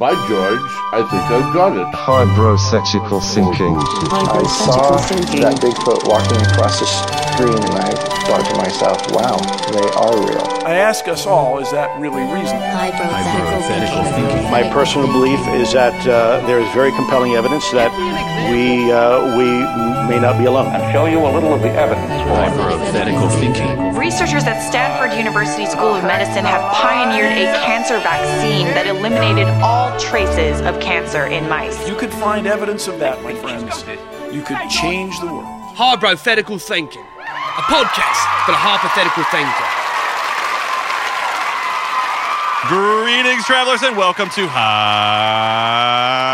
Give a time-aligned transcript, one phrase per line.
[0.00, 0.64] By George,
[0.96, 1.84] I think I've got it.
[1.92, 3.76] Hybrosexual thinking.
[3.76, 7.92] I saw that Bigfoot walking across the screen and I
[8.24, 9.36] thought to myself, wow,
[9.76, 10.64] they are real.
[10.64, 12.64] I ask us all, is that really reasonable?
[12.72, 14.50] Hypothetical thinking.
[14.50, 17.92] My personal belief is that uh, there is very compelling evidence that
[18.48, 19.52] we uh, we
[20.08, 20.68] may not be alone.
[20.68, 22.56] I'll show you a little of the evidence for it.
[22.56, 23.89] Hypothetical thinking.
[24.00, 29.92] Researchers at Stanford University School of Medicine have pioneered a cancer vaccine that eliminated all
[30.00, 31.76] traces of cancer in mice.
[31.86, 33.84] You could find evidence of that, my friends.
[34.32, 35.44] You could change the world.
[35.76, 37.04] Hypothetical thinking.
[37.04, 39.68] A podcast for the hypothetical thinker.
[42.72, 46.29] Greetings, travelers, and welcome to Hypothetical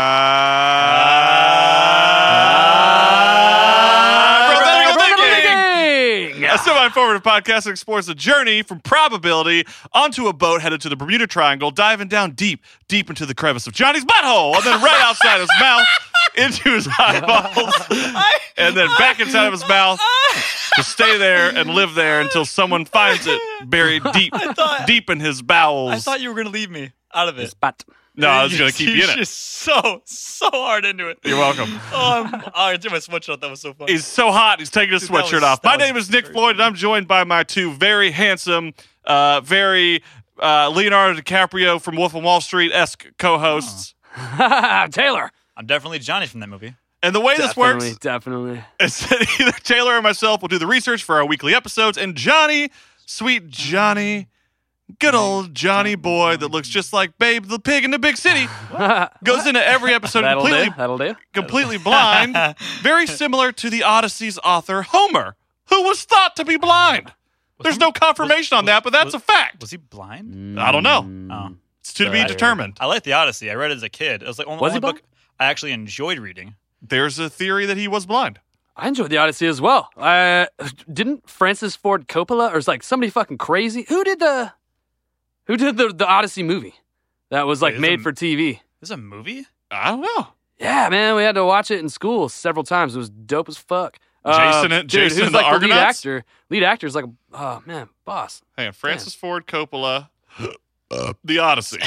[6.93, 7.03] Thinking.
[7.03, 10.95] A semi-informative podcast that explores the journey from probability onto a boat headed to the
[10.95, 15.01] Bermuda Triangle, diving down deep, deep into the crevice of Johnny's butthole, and then right
[15.01, 15.85] outside his mouth,
[16.37, 17.73] into his eyeballs,
[18.57, 19.99] and then back inside of his mouth
[20.75, 24.33] to stay there and live there until someone finds it buried deep,
[24.85, 25.93] deep in his bowels.
[25.93, 27.53] I thought you were going to leave me out of it.
[27.59, 27.83] But
[28.17, 29.15] no, I was going to keep you in it.
[29.17, 31.19] just so, so hard into it.
[31.23, 31.69] You're welcome.
[31.93, 33.39] Oh, I'm, oh, I took my sweatshirt off.
[33.41, 33.87] That was so fun.
[33.87, 34.59] He's so hot.
[34.59, 35.63] He's taking his Dude, sweatshirt was- off.
[35.63, 38.73] My name is Nick very Floyd, and I'm joined by my two very handsome,
[39.05, 40.03] uh, very
[40.41, 43.93] uh, Leonardo DiCaprio from Wolf of Wall Street esque co-hosts.
[44.91, 45.31] Taylor.
[45.55, 46.75] I'm definitely Johnny from that movie.
[47.03, 48.63] And the way this works definitely.
[48.79, 52.15] is that either Taylor or myself will do the research for our weekly episodes, and
[52.15, 52.69] Johnny,
[53.05, 54.27] sweet Johnny,
[54.99, 58.47] good old Johnny boy that looks just like Babe the Pig in the Big City,
[59.23, 60.75] goes into every episode That'll completely do.
[60.77, 61.15] That'll do.
[61.33, 62.35] completely blind,
[62.81, 65.35] very similar to the Odyssey's author Homer,
[65.69, 67.13] who was thought to be blind.
[67.61, 69.61] There's no confirmation on that, but that's was- a fact.
[69.61, 70.59] Was he blind?
[70.59, 71.33] I don't know.
[71.33, 71.55] Oh.
[71.81, 72.27] It's to be Right.
[72.27, 72.77] determined.
[72.79, 73.49] I like the Odyssey.
[73.49, 74.21] I read it as a kid.
[74.21, 75.01] It was like only, Was he only book?
[75.39, 76.55] I actually enjoyed reading.
[76.81, 78.39] There's a theory that he was blind.
[78.75, 79.89] I enjoyed the Odyssey as well.
[79.97, 80.45] Uh,
[80.91, 83.85] didn't Francis Ford Coppola or is like somebody fucking crazy?
[83.89, 84.53] Who did the
[85.47, 86.75] Who did the the Odyssey movie?
[87.29, 88.59] That was like Wait, made it- for TV.
[88.79, 89.45] This is a movie?
[89.71, 90.27] I don't know.
[90.59, 92.95] Yeah, man, we had to watch it in school several times.
[92.95, 93.97] It was dope as fuck.
[94.25, 96.23] Jason uh, and- dude, Jason who's and the like the lead actor?
[96.49, 98.41] Lead actor is like, oh man, boss.
[98.57, 100.09] Hang on, Francis Ford Coppola,
[101.23, 101.79] The Odyssey.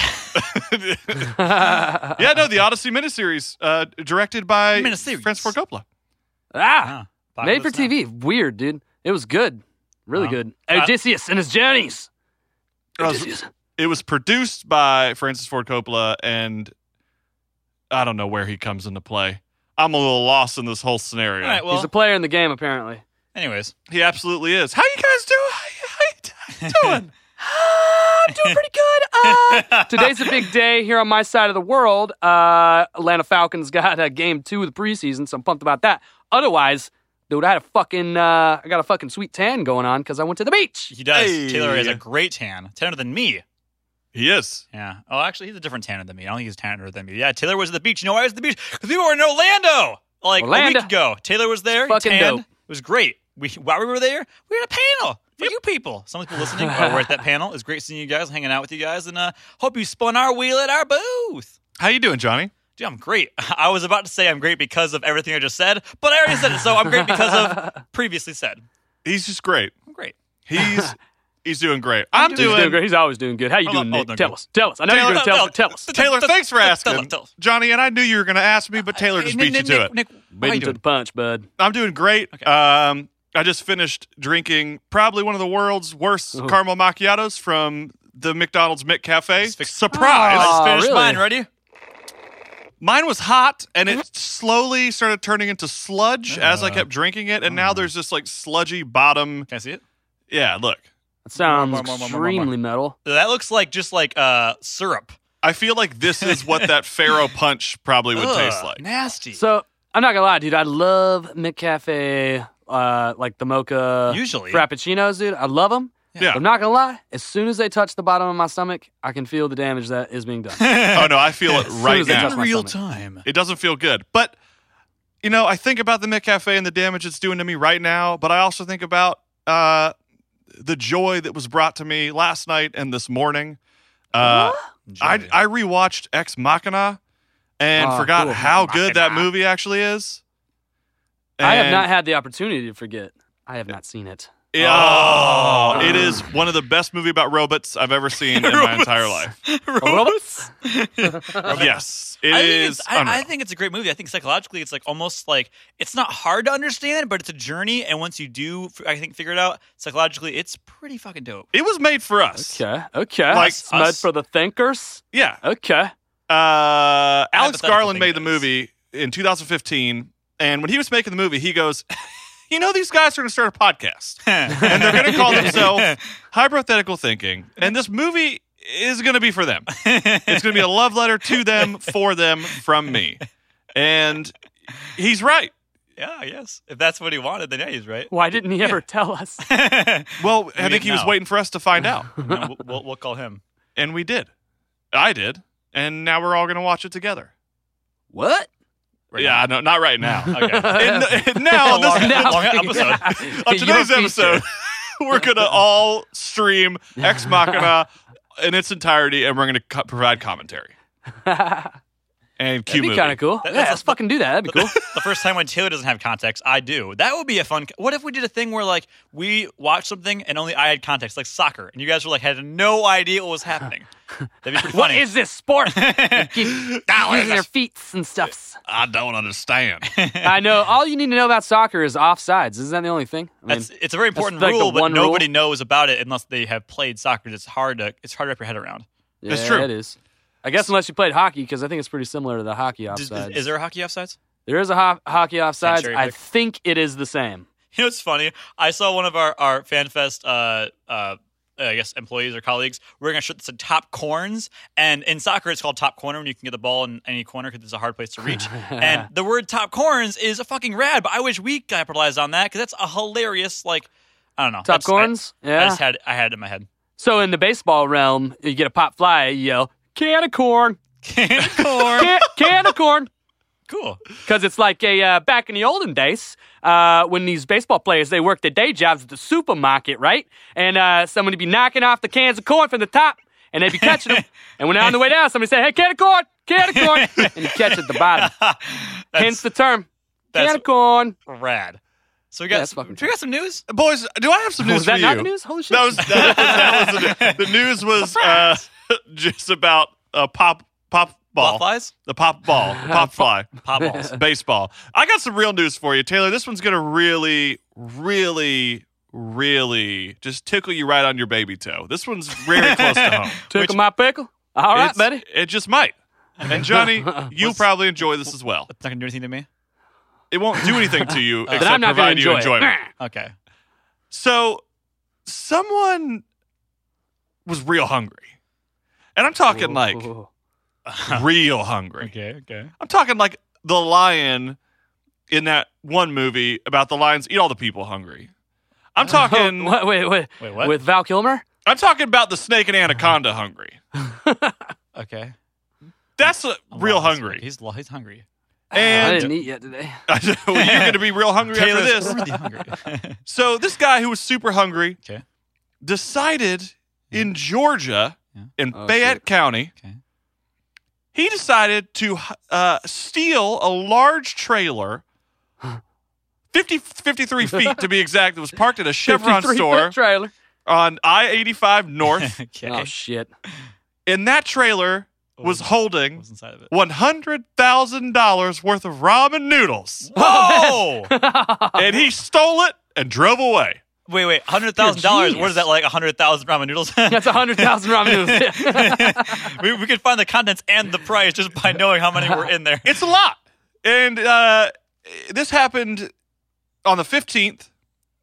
[1.38, 5.22] ah, yeah, no, the Odyssey miniseries, uh, directed by Miniseries.
[5.22, 5.84] Francis Ford Coppola.
[6.54, 7.06] Ah,
[7.44, 7.86] made for Apocalypse Now.
[7.86, 8.22] TV.
[8.24, 8.82] Weird, dude.
[9.04, 9.62] It was good,
[10.06, 10.30] really Wow.
[10.32, 10.52] good.
[10.68, 12.09] Uh, Odysseus and his journeys.
[13.00, 13.44] It was- Odysseus.
[13.78, 16.68] It was produced by Francis Ford Coppola, and
[17.90, 19.40] I don't know where he comes into play.
[19.78, 21.44] I'm a little lost in this whole scenario.
[21.46, 23.00] All right, well, He's a player in the game, apparently.
[23.34, 23.74] anyways.
[23.90, 24.74] He absolutely is.
[24.74, 25.50] How you guys doing?
[25.50, 27.12] How you, how you doing?
[27.40, 28.86] I'm doing pretty good.
[29.72, 32.12] Uh, today's a big day here on my side of the world.
[32.22, 36.00] Uh, Atlanta Falcons got a game two of the preseason, so I'm pumped about that.
[36.32, 36.90] Otherwise,
[37.30, 40.20] dude, I had a fucking, uh, I got a fucking sweet tan going on because
[40.20, 40.92] I went to the beach.
[40.94, 41.24] He does.
[41.26, 41.48] Hey.
[41.48, 42.70] Taylor has a great tan.
[42.74, 43.40] Tanner than me.
[44.12, 44.66] He is.
[44.74, 44.96] Yeah.
[45.08, 46.24] Oh, actually, he's a different tanner than me.
[46.24, 47.14] I don't think he's tanner than me.
[47.14, 48.02] Yeah, Taylor was at the beach.
[48.02, 48.58] You know why I was at the beach?
[48.72, 51.16] Because we were in Orlando like a week ago.
[51.22, 51.86] Taylor was there.
[51.86, 52.36] he Fucking tanned.
[52.38, 52.40] dope.
[52.40, 53.16] It was great.
[53.36, 56.02] We while we were there, we had a panel for you people.
[56.06, 57.54] Some people listening were at that panel.
[57.54, 59.30] It's great seeing you guys, hanging out with you guys, and uh,
[59.60, 61.60] hope you spun our wheel at our booth.
[61.78, 62.50] How you doing, Johnny?
[62.80, 63.28] Dude, I'm great.
[63.56, 66.18] I was about to say I'm great because of everything I just said, but I
[66.20, 68.60] already said it, so I'm great because of previously said.
[69.04, 69.72] He's just great.
[69.86, 70.14] I'm great.
[70.46, 70.94] He's
[71.44, 72.06] he's doing great.
[72.12, 72.56] I'm, He's doing.
[72.56, 72.82] doing great.
[72.84, 73.50] He's always doing good.
[73.50, 74.06] How you Oh, doing, oh, Nick?
[74.16, 74.32] tell good.
[74.32, 74.48] us.
[74.54, 74.80] Tell us.
[74.80, 75.84] I know Taylor, you're going to tell tell- us.
[75.86, 76.20] Tell us.
[76.20, 77.70] Taylor, thanks for asking, tell- tell- Johnny.
[77.72, 79.84] And I knew you were going to ask me, but Taylor just beat you to
[79.84, 79.94] it.
[79.94, 80.08] Nick,
[80.38, 81.48] Beat him you to the punch, bud.
[81.58, 82.30] I'm doing great.
[82.46, 88.34] Um, I just finished drinking probably one of the world's worst caramel macchiatos from the
[88.34, 89.44] McDonald's McCafe.
[89.44, 90.38] Just fix- Surprise!
[90.40, 90.94] I just Oh, finished really?
[90.94, 91.16] mine.
[91.18, 91.46] Ready?
[92.80, 97.42] Mine was hot, and it slowly started turning into sludge as I kept drinking it,
[97.44, 99.44] and now there's this like sludgy bottom.
[99.44, 99.82] Can I see it?
[100.30, 100.78] Yeah, look.
[101.24, 102.28] That sounds More, more, more, more, more, more.
[102.30, 102.98] extremely metal.
[103.04, 105.12] That looks like just like uh syrup.
[105.42, 108.80] I feel like this is what that Faro punch probably would taste like.
[108.80, 109.32] Nasty.
[109.32, 110.54] So I'm not gonna lie, dude.
[110.54, 114.52] I love McCafe, uh, like the mocha Usually.
[114.52, 115.34] frappuccinos, dude.
[115.34, 115.90] I love them.
[116.18, 116.32] Yeah.
[116.34, 116.98] I'm not gonna lie.
[117.12, 119.88] As soon as they touch the bottom of my stomach, I can feel the damage
[119.88, 120.54] that is being done.
[120.60, 122.28] Oh no, I feel it right as they now.
[122.28, 122.90] touch my real stomach.
[122.96, 123.22] time.
[123.26, 124.04] It doesn't feel good.
[124.12, 124.34] But
[125.22, 127.80] you know, I think about the McCafe and the damage it's doing to me right
[127.80, 129.92] now, but I also think about uh
[130.58, 133.58] the joy that was brought to me last night and this morning.
[134.12, 134.50] Uh
[135.00, 137.00] I I rewatched Ex Machina
[137.60, 138.32] and Oh, forgot cool.
[138.32, 140.22] how good that movie actually is.
[141.38, 143.12] I have not had the opportunity to forget.
[143.46, 144.28] I have not seen it.
[144.52, 148.74] Oh, it is one of the best movie about robots I've ever seen in my
[148.78, 149.40] entire life.
[149.66, 150.50] Robots?
[150.64, 153.90] Yes, it I is it's, I, I think it's a great movie.
[153.90, 157.34] I think psychologically, it's like almost like it's not hard to understand, but it's a
[157.34, 157.84] journey.
[157.84, 161.48] And once you do, I think, figure it out psychologically, it's pretty fucking dope.
[161.52, 162.60] It was made for us.
[162.60, 163.34] Okay, okay.
[163.34, 165.02] Like It's made for the thinkers.
[165.12, 165.36] Yeah.
[165.44, 165.90] Okay.
[166.28, 171.38] Uh, Alex Garland made the movie in 2015, and when he was making the movie,
[171.38, 171.84] he goes,
[172.50, 174.52] "You know, these guys are going to start a podcast, and
[174.82, 175.82] they're going to call themselves
[176.32, 178.40] Hypothetical Thinking, and this movie
[178.78, 179.64] is going to be for them.
[179.86, 183.18] It's going to be a love letter to them, for them, from me."
[183.76, 184.30] And
[184.96, 185.52] he's right.
[185.96, 186.62] Yeah, yes.
[186.66, 188.06] If that's what he wanted, then yeah, he's right.
[188.10, 189.36] Why didn't he ever tell us?
[190.24, 192.96] Well, I think he was waiting for us to find out, No, we'll, we'll, we'll
[192.96, 193.42] call him.
[193.76, 194.28] and we did.
[194.92, 195.42] I did,
[195.74, 197.34] and now we're all going to watch it together.
[198.10, 198.48] what?
[199.10, 200.22] Right yeah, no, not right now.
[200.28, 200.46] Okay.
[200.64, 203.42] And, and now, on this, Now- long episode.
[203.46, 204.42] on today's episode,
[205.00, 207.88] we're gonna all stream Ex Machina
[208.42, 210.74] in its entirety, and we're gonna co- provide commentary
[212.40, 213.40] and cue That'd be kind of cool.
[213.44, 214.32] That- yeah, let's fucking do that.
[214.42, 214.68] That'd be cool.
[214.94, 216.94] the first time when Taylor doesn't have context, I do.
[216.96, 217.66] That would be a fun.
[217.76, 220.82] What if we did a thing where like we watched something and only I had
[220.82, 223.84] context, like soccer, and you guys were like had no idea what was happening?
[224.18, 224.98] That'd be pretty funny.
[224.98, 225.72] is this sport?
[225.74, 226.82] Keep using
[227.28, 228.56] their feet and stuffs.
[228.66, 229.84] I don't understand.
[229.96, 230.62] I know.
[230.62, 232.52] All you need to know about soccer is offsides.
[232.52, 233.30] Isn't that the only thing?
[233.44, 235.32] I mean, it's a very important like rule, but nobody rule.
[235.32, 237.28] knows about it unless they have played soccer.
[237.28, 238.86] It's hard to it's hard to wrap your head around.
[239.20, 239.62] yeah, It's true.
[239.62, 239.98] It is.
[240.44, 242.84] I guess unless you played hockey, because I think it's pretty similar to the hockey
[242.84, 243.30] offsides.
[243.32, 244.16] Is, is there a hockey offsides?
[244.46, 245.94] there is a ho- hockey offsides.
[245.94, 247.46] I think it is the same.
[247.74, 248.32] You know what's funny?
[248.58, 251.16] I saw one of our our FanFest uh uh
[251.56, 255.50] I guess employees or colleagues wearing a shirt that said top corns and in soccer
[255.52, 257.72] it's called top corner when you can get the ball in any corner because it's
[257.72, 261.12] a hard place to reach and the word top corns is a fucking rad but
[261.12, 263.88] I wish we capitalized on that because that's a hilarious like
[264.36, 265.34] I don't know Top I- corns?
[265.44, 265.64] I, Yeah.
[265.68, 268.66] just had I had it in my head So in the baseball realm, you get
[268.66, 270.78] a pop fly, you yell, can of corn.
[271.02, 273.08] can of corn Can, can of corn.
[273.68, 277.78] cool Because it's like a uh, back in the olden days uh, when these baseball
[277.80, 280.26] players they worked their day jobs at the supermarket, right?
[280.56, 283.18] And uh, somebody be knocking off the cans of corn from the top,
[283.52, 284.24] and they'd be catching them.
[284.58, 286.74] and when they're on the way down, somebody say, "Hey, can of corn, can of
[286.74, 287.00] corn,"
[287.36, 288.30] and you catch at the bottom.
[289.14, 289.86] Hence the term,
[290.32, 291.16] can of corn.
[291.26, 291.80] rad
[292.32, 294.74] so we got fucking do we got some news Boys, do I have some news
[294.80, 295.22] Was that for not you?
[295.24, 295.42] the news?
[295.42, 295.76] Holy shit!
[295.76, 298.56] That was that, that was the, the news was uh,
[299.14, 303.44] just about uh, pop pop ball, flies the pop ball, the pop fly.
[303.64, 304.72] pop balls baseball.
[304.94, 306.30] I got some real news for you, Taylor.
[306.30, 311.86] This one's gonna really, really, really just tickle you right on your baby toe.
[311.88, 313.30] This one's very close to home.
[313.48, 314.28] Took my pickle.
[314.56, 315.22] All right, buddy.
[315.34, 315.94] It just might.
[316.38, 318.66] And Johnny, you'll probably enjoy this as well.
[318.70, 319.46] it's not gonna do anything to me
[320.30, 322.64] It won't do anything to you Then except I'm not provide to you enjoyment.
[322.98, 323.04] it.
[323.04, 323.28] okay
[324.08, 324.64] So,
[325.26, 326.24] someone
[327.46, 328.39] was real hungry,
[329.20, 330.02] and I'm talking like
[331.20, 332.06] real hungry.
[332.06, 334.56] okay okay I'm talking like the lion
[335.30, 338.30] in that one movie about the lions eat all the people hungry.
[338.96, 339.64] I'm talking.
[339.64, 340.68] What, wait, wait, Wait, what?
[340.68, 341.42] With Val Kilmer?
[341.66, 343.38] I'm talking about the snake and anaconda uh-huh.
[343.38, 344.52] hungry.
[344.96, 345.34] okay
[346.16, 347.06] That's a, I'm real lost.
[347.06, 347.40] hungry.
[347.42, 348.24] he's he's hungry
[348.70, 349.92] I And didn't eat yet today.
[350.08, 350.20] well,
[350.64, 352.06] you're going to be real hungry after this.
[352.06, 355.24] really hungry So this guy who was super hungry okay
[355.84, 356.72] decided
[357.10, 357.34] in mm.
[357.34, 358.42] Georgia, Yeah.
[358.58, 359.24] in Oh, Fayette shit.
[359.26, 359.94] County, Okay.
[361.12, 362.16] he decided to
[362.50, 365.02] uh, steal a large trailer,
[366.52, 368.36] 50, 53 feet to be exact.
[368.36, 370.32] It was parked at a Chevron store trailer.
[370.66, 372.40] on I 85 North.
[372.40, 373.28] okay Oh shit!
[374.06, 375.06] and that trailer
[375.38, 376.68] was holding What's inside of it?
[376.70, 380.12] $100,000 worth of ramen noodles.
[380.14, 381.04] Whoa!
[381.74, 383.80] and he stole it and drove away.
[384.10, 385.30] Wait, wait, hundred thousand dollars.
[385.30, 385.40] genius.
[385.40, 385.84] What is that like?
[385.84, 386.90] hundred thousand ramen noodles?
[386.96, 389.56] That's a hundred thousand ramen noodles.
[389.62, 392.48] we, we could find the contents and the price just by knowing how many were
[392.48, 392.80] in there.
[392.84, 393.36] It's a lot.
[393.84, 394.70] And uh,
[395.30, 396.10] this happened
[396.84, 397.68] on the 15th.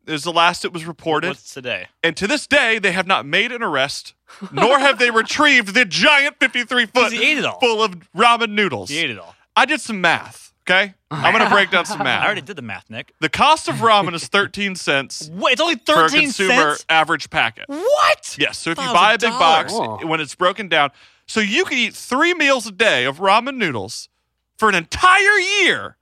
[0.05, 1.27] Is the last it was reported.
[1.27, 1.87] What's today?
[2.01, 4.13] and to this day, they have not made an arrest,
[4.53, 7.59] nor have they retrieved the giant 53 foot he ate it all.
[7.59, 8.89] full of ramen noodles.
[8.89, 9.35] He ate it all.
[9.57, 10.93] I did some math, okay?
[11.09, 12.21] I'm going to break down some math.
[12.21, 13.13] I already did the math, Nick.
[13.21, 16.85] The cost of ramen is 13 cents Wait, it's only for a thirteen consumer cents.
[16.89, 17.65] average packet.
[17.67, 18.35] What?
[18.39, 18.57] Yes.
[18.57, 20.05] So if you buy a big box, Whoa.
[20.05, 20.91] when it's broken down,
[21.25, 24.09] so you can eat three meals a day of ramen noodles
[24.57, 25.95] for an entire year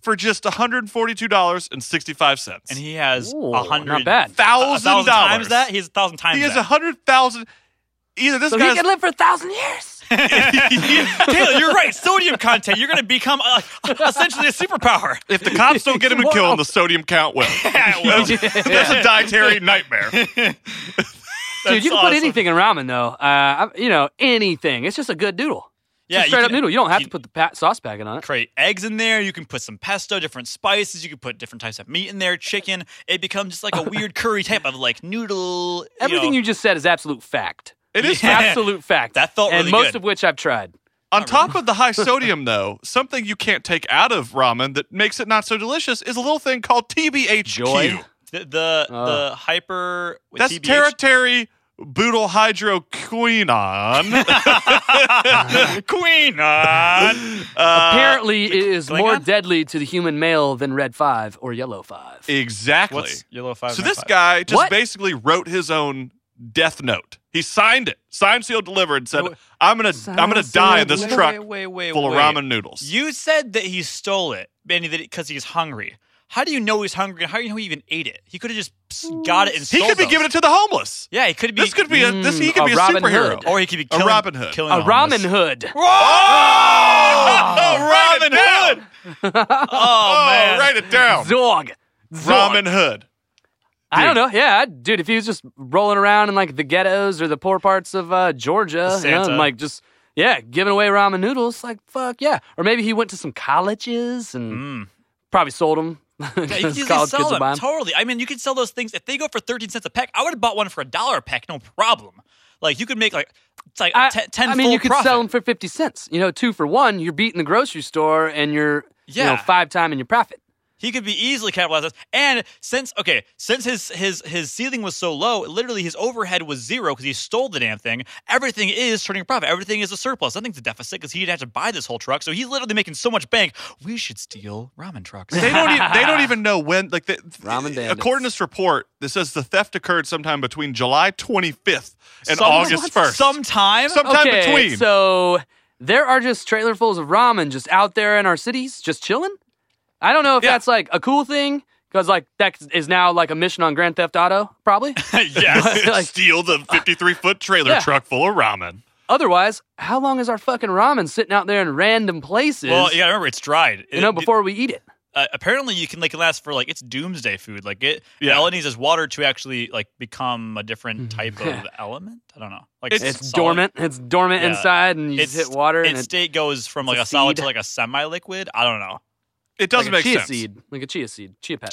[0.00, 2.60] for just $142.65.
[2.70, 4.30] And he has Ooh, a hundred not bad.
[4.30, 5.48] a Thousand thousand times dollars.
[5.48, 5.70] that.
[5.70, 6.60] He has a thousand times he has that.
[6.60, 7.46] a hundred thousand.
[8.16, 10.01] Either this so he guy's can live for a thousand years.
[11.32, 11.94] Taylor, you're right.
[11.94, 12.78] Sodium content.
[12.78, 13.60] You're going to become uh,
[14.06, 15.16] essentially a superpower.
[15.28, 17.46] If the cops don't get him and kill him, the sodium count will.
[17.64, 18.26] Yeah, it will.
[18.38, 20.10] That's, that's a dietary nightmare.
[20.12, 23.08] Dude, you can put anything in ramen though.
[23.10, 24.84] Uh, you know, anything.
[24.84, 25.70] It's just a good noodle.
[26.08, 26.68] It's Yeah, a you straight up noodle.
[26.70, 28.24] You don't have you- to put the pa- sauce packet on it.
[28.24, 29.20] create eggs in there.
[29.20, 31.04] You can put some pesto, different spices.
[31.04, 32.84] You can put different types of meat in there, chicken.
[33.06, 35.86] It becomes just like a weird curry type of like noodle.
[36.00, 36.36] Everything know.
[36.38, 37.74] you just said is absolute fact.
[37.94, 38.38] It is Yeah.
[38.40, 39.14] Absolute fact.
[39.14, 39.96] That felt and really most good.
[39.96, 40.74] of which I've tried.
[41.12, 44.90] On top of the high sodium, though, something you can't take out of ramen that
[44.90, 47.44] makes it not so delicious is a little thing called TBHQ.
[47.44, 48.00] Joy.
[48.32, 49.06] the the, Oh.
[49.28, 50.18] the hyper.
[50.32, 51.48] That's TBH tertiary
[51.92, 54.26] butyl hydroquinone.
[55.86, 57.16] Queen on.
[57.54, 59.24] Uh, Apparently, it is more Klingon?
[59.24, 62.24] deadly to the human male than red five or yellow five.
[62.28, 62.96] exactly.
[63.02, 63.72] What's yellow five?
[63.72, 64.06] so this five?
[64.08, 64.70] guy just What?
[64.70, 66.12] basically wrote his own
[66.52, 67.18] death note.
[67.32, 70.80] He signed it, signed, sealed, delivered, and said, Wait, "I'm gonna, I'm gonna Signed, die
[70.82, 73.82] in this Wait, truck wait, wait, wait, full of ramen noodles." You said that he
[73.82, 75.96] stole it, Benny, because he's hungry.
[76.28, 77.24] How do you know he's hungry?
[77.26, 78.20] How do you know he even ate it?
[78.24, 78.72] He could have just
[79.26, 80.10] got it and he sold could be those.
[80.10, 81.08] giving it to the homeless.
[81.10, 81.60] Yeah, he could be.
[81.62, 82.38] This could be a this.
[82.38, 83.34] He could a be a Robin superhero.
[83.34, 83.46] Hood.
[83.46, 84.52] or he could be A Robin Hood.
[84.54, 85.22] killing A the homeless.
[85.22, 85.64] ramen hood.
[85.74, 85.78] Oh,
[87.90, 88.86] write it down.
[89.24, 89.32] Oh,
[89.72, 91.24] Oh, man, write it down.
[91.24, 91.70] Zog.
[92.12, 93.06] Ramen Hood.
[93.92, 94.28] I don't know.
[94.32, 97.58] Yeah, dude, if he was just rolling around in like the ghettos or the poor
[97.58, 99.28] parts of uh, Georgia, you know, Santa.
[99.28, 99.82] and, like just
[100.16, 102.38] yeah, giving away ramen noodles, like fuck yeah.
[102.56, 104.88] Or maybe he went to some colleges and Mm.
[105.30, 105.98] probably sold them.
[106.36, 107.56] Yeah, you sell them.
[107.56, 107.94] Totally.
[107.96, 110.10] I mean, you could sell those things if they go for thirteen cents a peck.
[110.14, 112.20] I would have bought one for a dollar a peck, no problem.
[112.60, 113.30] Like you could make like
[113.70, 115.04] it's like I, ten, ten I mean, full you could profit.
[115.04, 116.08] sell them for fifty cents.
[116.12, 117.00] You know, two for one.
[117.00, 119.36] You're beating the grocery store, and you're you know Yeah.
[119.36, 120.40] five time in your profit.
[120.82, 121.84] He could be easily capitalized.
[121.86, 121.98] on this.
[122.12, 126.58] And since okay, since his his his ceiling was so low, literally his overhead was
[126.58, 128.02] zero because he stole the damn thing.
[128.28, 129.48] Everything is turning a profit.
[129.48, 130.34] Everything is a surplus.
[130.34, 132.22] Nothing's a deficit because he'd have to buy this whole truck.
[132.22, 133.54] So he's literally making so much bank.
[133.84, 135.32] We should steal ramen trucks.
[135.34, 135.70] They don't.
[135.70, 136.88] Even, they don't even know when.
[136.88, 137.92] Like the, Ramen bandits.
[137.92, 141.94] according to this report, this says the theft occurred sometime between July 25th
[142.28, 143.12] and Some- August 1st.
[143.12, 143.88] Sometime.
[143.88, 144.76] Sometime okay, between.
[144.76, 145.38] so
[145.80, 149.34] there are just trailerfuls of ramen just out there in our cities, just chilling.
[150.02, 150.52] I don't know if Yeah.
[150.52, 153.96] that's like a cool thing because like that is now like a mission on Grand
[153.96, 154.94] Theft Auto, probably.
[155.12, 155.86] yes.
[155.86, 157.80] like- Steal the 53 foot trailer Yeah.
[157.80, 158.82] truck full of ramen.
[159.08, 162.70] Otherwise, how long is our fucking ramen sitting out there in random places?
[162.70, 163.86] Well, you gotta remember it's dried.
[163.92, 164.82] you know, It- before we eat it.
[165.14, 167.62] uh, apparently you can like it last for like it's doomsday food.
[167.64, 168.38] Like it, Yeah.
[168.38, 172.22] all it needs is water to actually like become a different type of element.
[172.34, 172.66] I don't know.
[172.80, 173.72] Like It's- It's dormant.
[173.76, 174.48] It's dormant Yeah.
[174.50, 177.02] inside, and you It's just hit water, and Its it, state goes from like a
[177.02, 178.48] a, solid to like a semi-liquid.
[178.54, 179.00] I don't know.
[179.58, 180.28] It doesn't like a make chia sense.
[180.28, 181.72] seed, like a chia seed, chia pet.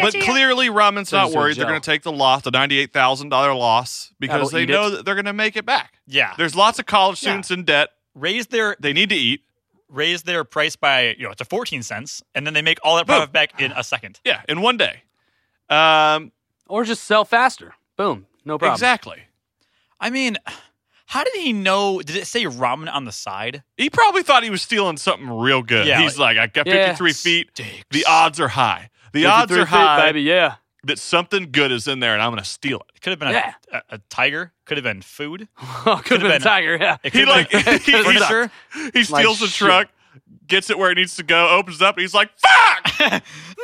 [0.00, 1.56] But clearly, ramen's not Turns to a worried.
[1.56, 4.86] They're going to take the loss, the ninety-eight thousand dollar loss, because That'll they know
[4.88, 4.90] it.
[4.90, 5.94] that they're going to make it back.
[6.06, 7.90] Yeah, There's lots of college students in debt.
[8.14, 9.42] raise their They need to eat.
[9.88, 13.06] raise their price by you know to fourteen cents, and then they make all that
[13.06, 13.16] Boom.
[13.16, 14.20] profit back in a second.
[14.24, 15.02] Yeah, in one day.
[15.68, 16.32] Um,
[16.66, 17.74] Or just sell faster.
[17.96, 18.74] Boom, no problem.
[18.74, 19.22] exactly.
[20.00, 20.38] I mean,
[21.08, 22.00] how did he know?
[22.00, 23.62] Did it say ramen on the side?
[23.76, 25.86] He probably thought he was stealing something real good.
[25.86, 26.88] Yeah, He's like, I got Yeah.
[26.94, 27.48] 53 feet.
[27.54, 27.84] Steaks.
[27.90, 28.90] The odds are high.
[29.12, 30.22] The odds are feet, high baby.
[30.22, 30.56] Yeah.
[30.84, 32.86] that something good is in there, and I'm going to steal it.
[32.96, 33.54] It could have been Yeah.
[33.72, 34.52] a, a, a tiger.
[34.64, 35.48] Could have been food.
[35.86, 36.76] Oh, could have been, been- a tiger.
[36.80, 36.96] Yeah.
[37.02, 38.50] It He like been he, he, furniture.
[38.92, 39.66] he steals the shit.
[39.66, 39.88] truck,
[40.46, 43.00] gets it where it needs to go, opens it up, and he's like, "Fuck!"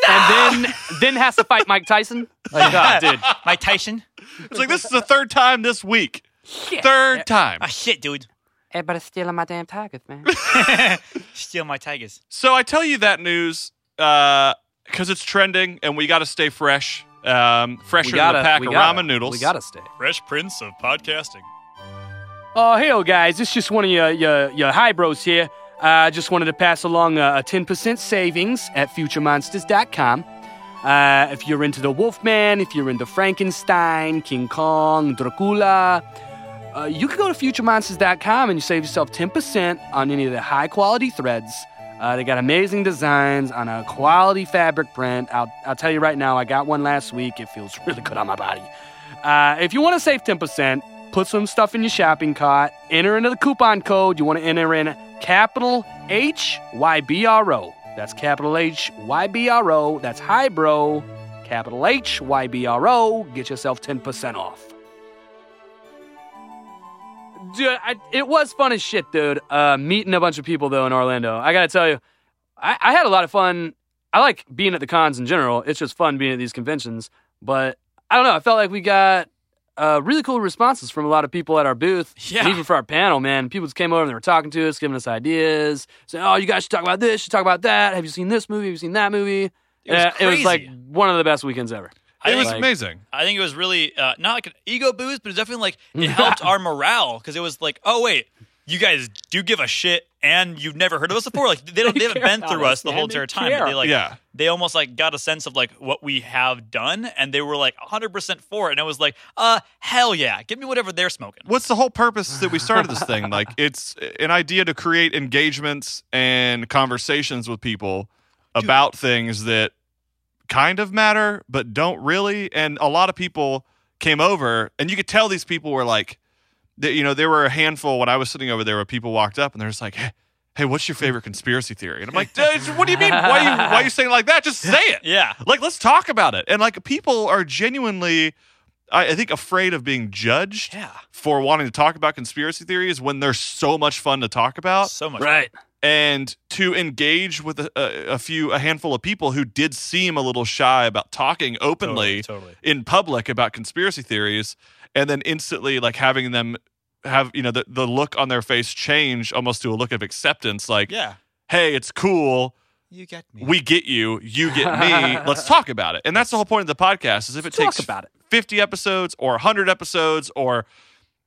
[0.09, 2.27] And then then has to fight Mike Tyson.
[2.53, 3.21] Like, oh, dude.
[3.47, 4.03] Mike Tyson.
[4.51, 6.23] It's like this is the third time this week.
[6.45, 7.59] Third time.
[7.61, 8.27] Ah, shit, dude.
[8.73, 10.25] Everybody's stealing my damn tigers, man.
[11.35, 12.21] Steal my tigers.
[12.29, 17.07] So I tell you that news because it's trending, and we got to stay fresh.
[17.25, 19.33] Um, fresher we gotta, than a pack we of gotta, ramen noodles.
[19.33, 19.81] We gotta stay.
[19.97, 21.41] Fresh Prince of podcasting.
[22.57, 23.41] Oh, hey, guys.
[23.41, 25.49] It's just one of your, your, your high bros here.
[25.81, 30.25] I uh, just wanted to pass along a, a 10% savings at futuremonsters.com.
[30.85, 36.03] Uh, if you're into the Wolfman, if you're into Frankenstein, King Kong, Dracula,
[36.77, 40.41] uh, you can go to futuremonsters.com and you save yourself 10% on any of the
[40.41, 41.53] high quality threads.
[42.01, 45.29] Uh, they got amazing designs on a quality fabric print.
[45.33, 47.39] I'll, I'll tell you right now, I got one last week.
[47.39, 48.63] It feels really good on my body.
[49.23, 53.17] Uh, if you want to save 10%, put some stuff in your shopping cart, enter
[53.17, 54.19] into the coupon code.
[54.19, 57.73] You want to enter in capital H Y B R O.
[57.97, 60.01] That's capital H Y B R O.
[60.01, 61.05] That's high bro.
[61.45, 63.23] Capital H Y B R O.
[63.35, 64.74] Get yourself 10% off.
[67.57, 69.41] Dude, I, it was fun as shit, dude.
[69.51, 71.37] Uh, meeting a bunch of people though in Orlando.
[71.39, 72.01] I gotta tell you,
[72.57, 73.75] I, I had a lot of fun.
[74.13, 75.63] I like being at the cons in general.
[75.63, 77.11] It's just fun being at these conventions.
[77.43, 77.79] But
[78.11, 78.35] I don't know.
[78.35, 79.29] I felt like we got
[79.77, 82.49] uh, really cool responses from a lot of people at our booth, Yeah.
[82.49, 83.19] even for our panel.
[83.19, 86.25] Man, people just came over and they were talking to us, giving us ideas, saying,
[86.25, 87.95] "Oh, you guys should talk about this, should talk about that.
[87.95, 88.67] Have you seen this movie?
[88.67, 89.51] Have you seen that movie?"
[89.85, 91.91] It was Uh, it was like one of the best weekends ever.
[92.25, 93.01] I It was think- amazing.
[93.13, 95.77] I think it was really uh, not like an ego boost, but it's definitely like
[95.95, 98.27] it helped our morale because it was like, oh wait,
[98.67, 101.47] you guys do give a shit, and you've never heard of us before.
[101.47, 103.51] Like they don't, they, They haven't been through us, us the whole entire time.
[103.53, 104.15] But they like, Yeah.
[104.35, 107.57] they almost like got a sense of like what we have done, and they were
[107.57, 108.73] like 100 percent for it.
[108.73, 111.43] And it was like, uh, hell yeah, give me whatever they're smoking.
[111.45, 113.29] What's the whole purpose that we started this thing?
[113.29, 118.09] Like, it's an idea to create engagements and conversations with people
[118.55, 119.73] about things that
[120.55, 122.53] kind of matter, but don't really.
[122.53, 123.67] And a lot of people
[123.99, 126.19] came over, and you could tell these people were like,
[126.79, 129.13] that, you know, there were a handful when I was sitting over there where people
[129.13, 130.13] walked up and they're just like, hey,
[130.57, 132.03] hey, what's your favorite conspiracy theory?
[132.03, 133.11] And I'm like, what do you mean?
[133.11, 134.45] Why are you, why are you saying it like that?
[134.45, 135.01] Just say it.
[135.05, 136.45] Yeah, Like, let's talk about it.
[136.49, 138.35] And like, people are genuinely,
[138.91, 143.01] I, I think, afraid of being judged yeah, for wanting to talk about conspiracy theories
[143.01, 145.23] when they're so much fun to talk about so much.
[145.23, 145.51] Right.
[145.85, 150.17] And to engage with a, a, a few a handful of people who did seem
[150.17, 152.55] a little shy about talking openly Totally, totally.
[152.63, 154.57] in public about conspiracy theories
[154.95, 156.57] and then instantly like having them
[157.05, 160.03] have you know the, the look on their face change almost to a look of
[160.03, 161.15] acceptance like Yeah,
[161.51, 162.57] hey it's cool
[162.91, 163.43] you get me.
[163.45, 166.63] we get you you get me let's talk about it and that's the whole point
[166.63, 168.11] of the podcast is if it Talk takes about it.
[168.31, 170.65] 50 episodes or 100 episodes or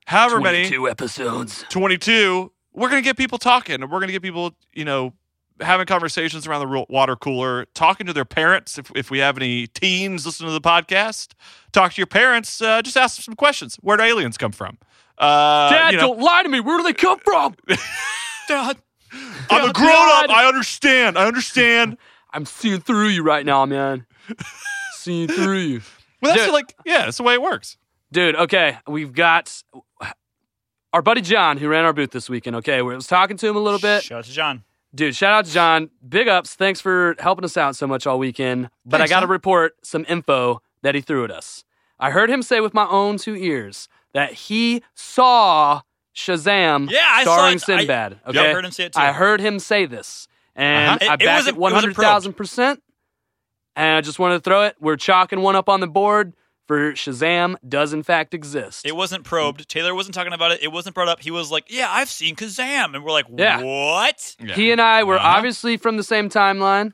[0.08, 1.64] however many Two episodes.
[1.70, 5.14] 22 we're going to get people talking and we're going to get people you know
[5.60, 9.66] having conversations around the water cooler talking to their parents if, if we have any
[9.68, 11.34] teens listening to the podcast
[11.72, 14.78] talk to your parents uh, just ask them some questions where do aliens come from
[15.18, 16.60] uh, Dad, you know, don't lie to me.
[16.60, 17.56] Where do they come from?
[18.48, 18.78] Dad,
[19.50, 19.74] i'm a Dad.
[19.74, 21.98] grown-up i understand i understand
[22.34, 24.06] I'm seeing through you right now, man.
[24.92, 25.82] seeing through you.
[26.22, 26.54] well that's Dude.
[26.54, 27.78] like yeah that's the way it works
[28.12, 29.62] Dude, okay, we've got
[30.94, 32.56] our buddy John who ran our booth this weekend.
[32.58, 34.04] Okay, we was talking to him a little bit.
[34.04, 34.64] Shout out to John.
[34.96, 35.90] Dude, shout out to John.
[36.08, 36.56] Big ups.
[36.56, 38.70] Thanks for helping us out so much all weekend.
[38.86, 41.64] But Thanks, I got to report some info that he threw at us.
[42.00, 45.82] I heard him say with my own two ears that he saw
[46.16, 47.64] Shazam Yeah, I saw starring it.
[47.70, 48.12] I- Sinbad.
[48.12, 49.00] Yep, Okay, heard him say it too.
[49.00, 50.98] I heard him say this, and Uh-huh.
[51.02, 52.82] It- I it back it it hundred thousand percent.
[53.76, 54.76] And I just wanted to throw it.
[54.80, 56.34] We're chalking one up on the board
[56.68, 58.86] for Shazam does in fact exist.
[58.86, 59.68] It wasn't probed.
[59.70, 60.62] Taylor wasn't talking about it.
[60.62, 61.22] It wasn't brought up.
[61.22, 63.62] He was like, "Yeah, I've seen Kazam," and we're like, Yeah.
[63.62, 64.54] "What?" Yeah.
[64.56, 65.28] He and I were Uh-huh.
[65.38, 66.94] obviously from the same timeline.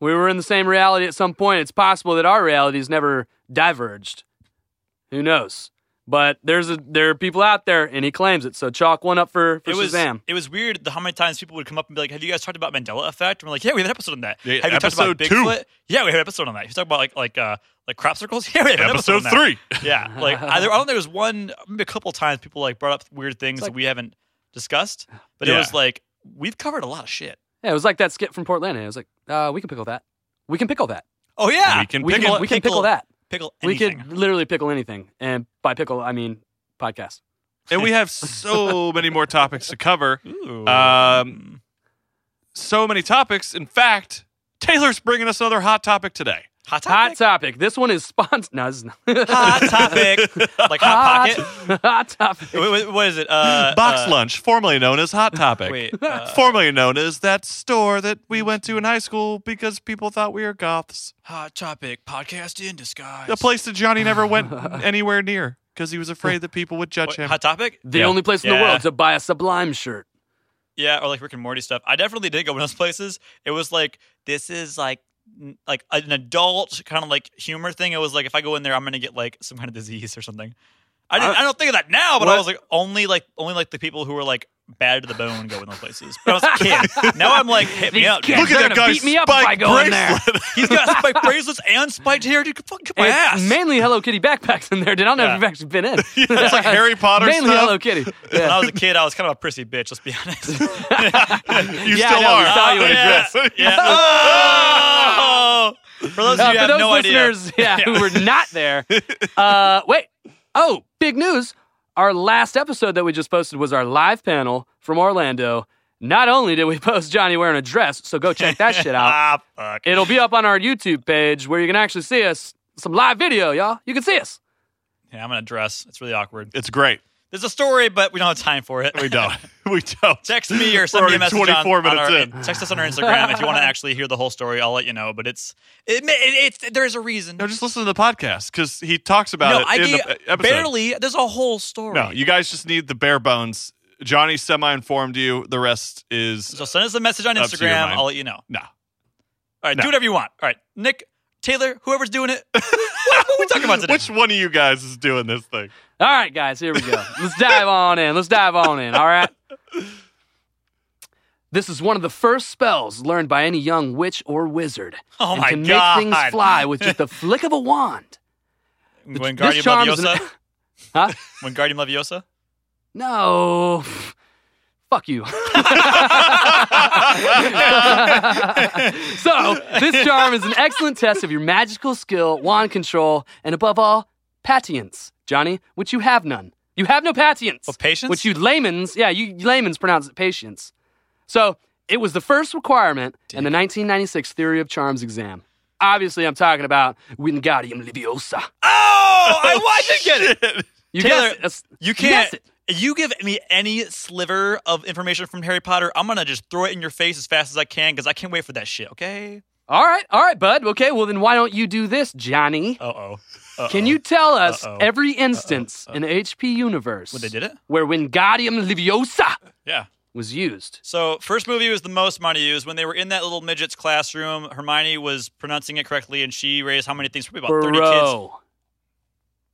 [0.00, 1.60] We were in the same reality at some point.
[1.60, 4.24] It's possible that our realities never diverged.
[5.10, 5.70] Who knows?
[6.06, 8.54] But there's a there are people out there, and he claims it.
[8.54, 10.20] So chalk one up for, for it was Shazam.
[10.26, 12.22] it was weird the, how many times people would come up and be like, "Have
[12.22, 14.20] you guys talked about Mandela effect?" And we're like, "Yeah, we have an episode on
[14.20, 15.34] that." Yeah, have you talked about episode two.
[15.44, 15.64] Bigfoot?
[15.88, 16.66] Yeah, we have an episode on that.
[16.68, 17.56] You talk about like like uh
[17.88, 18.46] like crop circles?
[18.54, 19.58] Yeah, we have an episode, episode on that.
[19.80, 22.40] three Yeah, like I, there, I don't think there was one maybe a couple times
[22.40, 24.14] people like brought up weird things that we haven't
[24.52, 26.02] discussed, but it was like
[26.36, 27.38] we've covered a lot of shit.
[27.62, 28.78] Yeah, it was like that skit from Portland.
[28.78, 30.02] It was like, uh, we can pickle that.
[30.48, 31.04] We can pickle that.
[31.38, 33.06] Oh yeah, We can We pickle can we can pickle that.
[33.34, 33.98] Pickle We anything.
[34.00, 36.38] could literally pickle anything, and by pickle I mean
[36.80, 37.20] podcast.
[37.70, 40.20] and we have so many more topics to cover
[40.66, 41.60] Um,
[42.54, 43.54] so many topics.
[43.54, 44.24] In fact,
[44.60, 46.44] Taylor's bringing us another hot topic today.
[46.66, 47.18] Hot Hot topic.
[47.18, 47.58] topic.
[47.58, 48.52] This one is sponsored.
[48.54, 48.96] No, this is not.
[49.28, 50.36] hot topic.
[50.70, 51.80] like hot pocket.
[51.84, 52.52] Hot topic.
[52.52, 53.26] Wait, wait, what is it?
[53.30, 55.70] Uh, Box uh, Lunch, formerly known as Hot Topic.
[55.70, 59.78] Wait, uh, formerly known as that store that we went to in high school because
[59.80, 61.14] people thought we were goths.
[61.22, 63.28] hot topic podcast in disguise.
[63.28, 66.90] A place that Johnny never went anywhere near because he was afraid that people would
[66.90, 67.28] judge What, him.
[67.28, 67.80] hot topic.
[67.84, 68.06] The Yeah.
[68.06, 70.06] only place in the world to buy a Sublime shirt.
[70.76, 71.82] Yeah, or like Rick and Morty stuff.
[71.86, 73.20] I definitely did go in those places.
[73.44, 75.04] It was like this is like n-
[75.66, 77.92] like an adult kind of like humor thing.
[77.92, 79.74] It was like if I go in there, I'm gonna get like some kind of
[79.74, 80.54] disease or something.
[81.10, 83.52] I didn't, I, don't think of that now, but I was like only like only
[83.54, 86.16] like the people who were like bad to the bone go in those places.
[86.24, 87.16] But I was a kid.
[87.16, 88.26] now I'm like hit me up.
[88.26, 90.16] Look at that guy's beat me up if I go in there.
[90.54, 92.42] He's got spiked bracelets and spiked hair.
[92.42, 93.42] Dude, kick my It's ass.
[93.42, 94.96] mainly Hello Kitty backpacks in there.
[94.96, 95.34] Dude, I don't know Yeah.
[95.34, 95.98] if you've actually been in.
[96.16, 97.60] it's like Harry Potter mainly stuff.
[97.60, 98.10] Hello Kitty.
[98.30, 99.90] when I was a kid, I was kind of a prissy bitch.
[99.92, 100.58] Let's be honest.
[100.58, 102.54] You Yeah, I still know, we are.
[102.54, 103.26] saw you in a yeah.
[103.30, 103.50] dress.
[103.58, 103.76] Yeah.
[103.78, 104.73] Oh!
[105.98, 108.20] For those of Uh, you who for have those no listeners, idea, yeah, who were
[108.20, 108.84] not there.
[109.36, 110.06] Uh, wait.
[110.54, 111.54] Oh, big news.
[111.96, 115.66] Our last episode that we just posted was our live panel from Orlando.
[116.00, 119.04] Not only did we post Johnny wearing a dress, so go check that shit out.
[119.12, 119.86] ah, fuck.
[119.86, 122.54] It'll be up on our YouTube page where you can actually see us.
[122.76, 123.78] Some live video, y'all.
[123.86, 124.40] You can see us.
[125.12, 125.86] Yeah, I'm gonna dress.
[125.88, 126.50] It's really awkward.
[126.54, 127.00] It's great.
[127.34, 128.94] There's a story, but we don't have time for it.
[129.02, 129.32] We don't.
[129.66, 130.22] We don't.
[130.22, 132.30] Text me or send me a message on, 24 on minutes our, in.
[132.44, 134.60] text us on our Instagram if you want to actually hear the whole story.
[134.60, 135.14] I'll let you know.
[135.14, 135.54] But it's
[135.86, 137.38] it, it, it's there's a reason.
[137.38, 140.10] No, just listen to the podcast because he talks about No, it I in the
[140.30, 140.42] episode.
[140.42, 140.94] barely.
[141.00, 141.94] There's a whole story.
[141.94, 143.72] No, you guys just need the bare bones.
[144.02, 145.46] Johnny semi-informed you.
[145.48, 147.86] The rest is so send us a message on Up to your Instagram.
[147.88, 148.40] I'll let you know.
[148.50, 148.60] no.
[148.60, 148.66] All
[149.64, 149.82] right, No.
[149.82, 150.30] do whatever you want.
[150.42, 151.04] All right, Nick,
[151.40, 152.44] Taylor, whoever's doing it.
[152.52, 153.94] what, what are we talking about today?
[153.94, 155.70] Which one of you guys is doing this thing?
[156.00, 157.02] All right, guys, here we go.
[157.22, 158.14] Let's dive on in.
[158.14, 158.94] Let's dive on in.
[158.94, 159.28] All right.
[161.52, 164.96] This is one of the first spells learned by any young witch or wizard.
[165.20, 165.96] Oh and my can God.
[165.98, 168.18] make things fly with just the flick of a wand.
[169.04, 169.64] when this Guardian
[169.96, 170.14] Leviosa.
[170.20, 170.28] an-
[170.92, 171.12] Huh?
[171.42, 172.24] when Guardian Leviosa.
[172.92, 173.84] No.
[174.90, 175.24] Fuck you.
[179.16, 183.78] so, this charm is an excellent test of your magical skill, wand control, and above
[183.78, 184.08] all,
[184.44, 186.52] patience, Johnny, which you have none.
[186.76, 187.66] You have no patience.
[187.66, 188.10] What, patience?
[188.10, 190.72] Which you layman's, yeah, you layman's pronounce it patience.
[191.26, 191.56] So,
[191.88, 195.42] it was the first requirement in the 1996 Theory of Charms exam.
[195.80, 198.42] Obviously, I'm talking about Wingardium Leviosa.
[198.42, 200.66] Oh, I, oh, I did get it.
[200.92, 201.78] You Taylor, guessed it.
[201.80, 202.34] You can't.
[202.34, 202.42] it.
[202.68, 206.72] You give me any sliver of information from Harry Potter, I'm gonna just throw it
[206.72, 208.90] in your face as fast as I can because I can't wait for that shit.
[208.92, 209.42] Okay.
[209.68, 210.64] All right, all right, bud.
[210.66, 212.76] Okay, well then why don't you do this, Johnny?
[212.80, 212.84] Uh
[213.58, 213.68] oh.
[213.70, 214.78] Can you tell us Uh-oh.
[214.80, 217.52] every instance in the HP universe When they did it?
[217.68, 219.84] where Wingardium Leviosa Yeah.
[220.12, 220.80] was used?
[220.82, 223.76] So first movie was the most money used when they were in that little midget's
[223.76, 224.48] classroom.
[224.50, 227.28] Hermione was pronouncing it correctly, and she raised how many things?
[227.28, 228.32] Probably about thirty kids.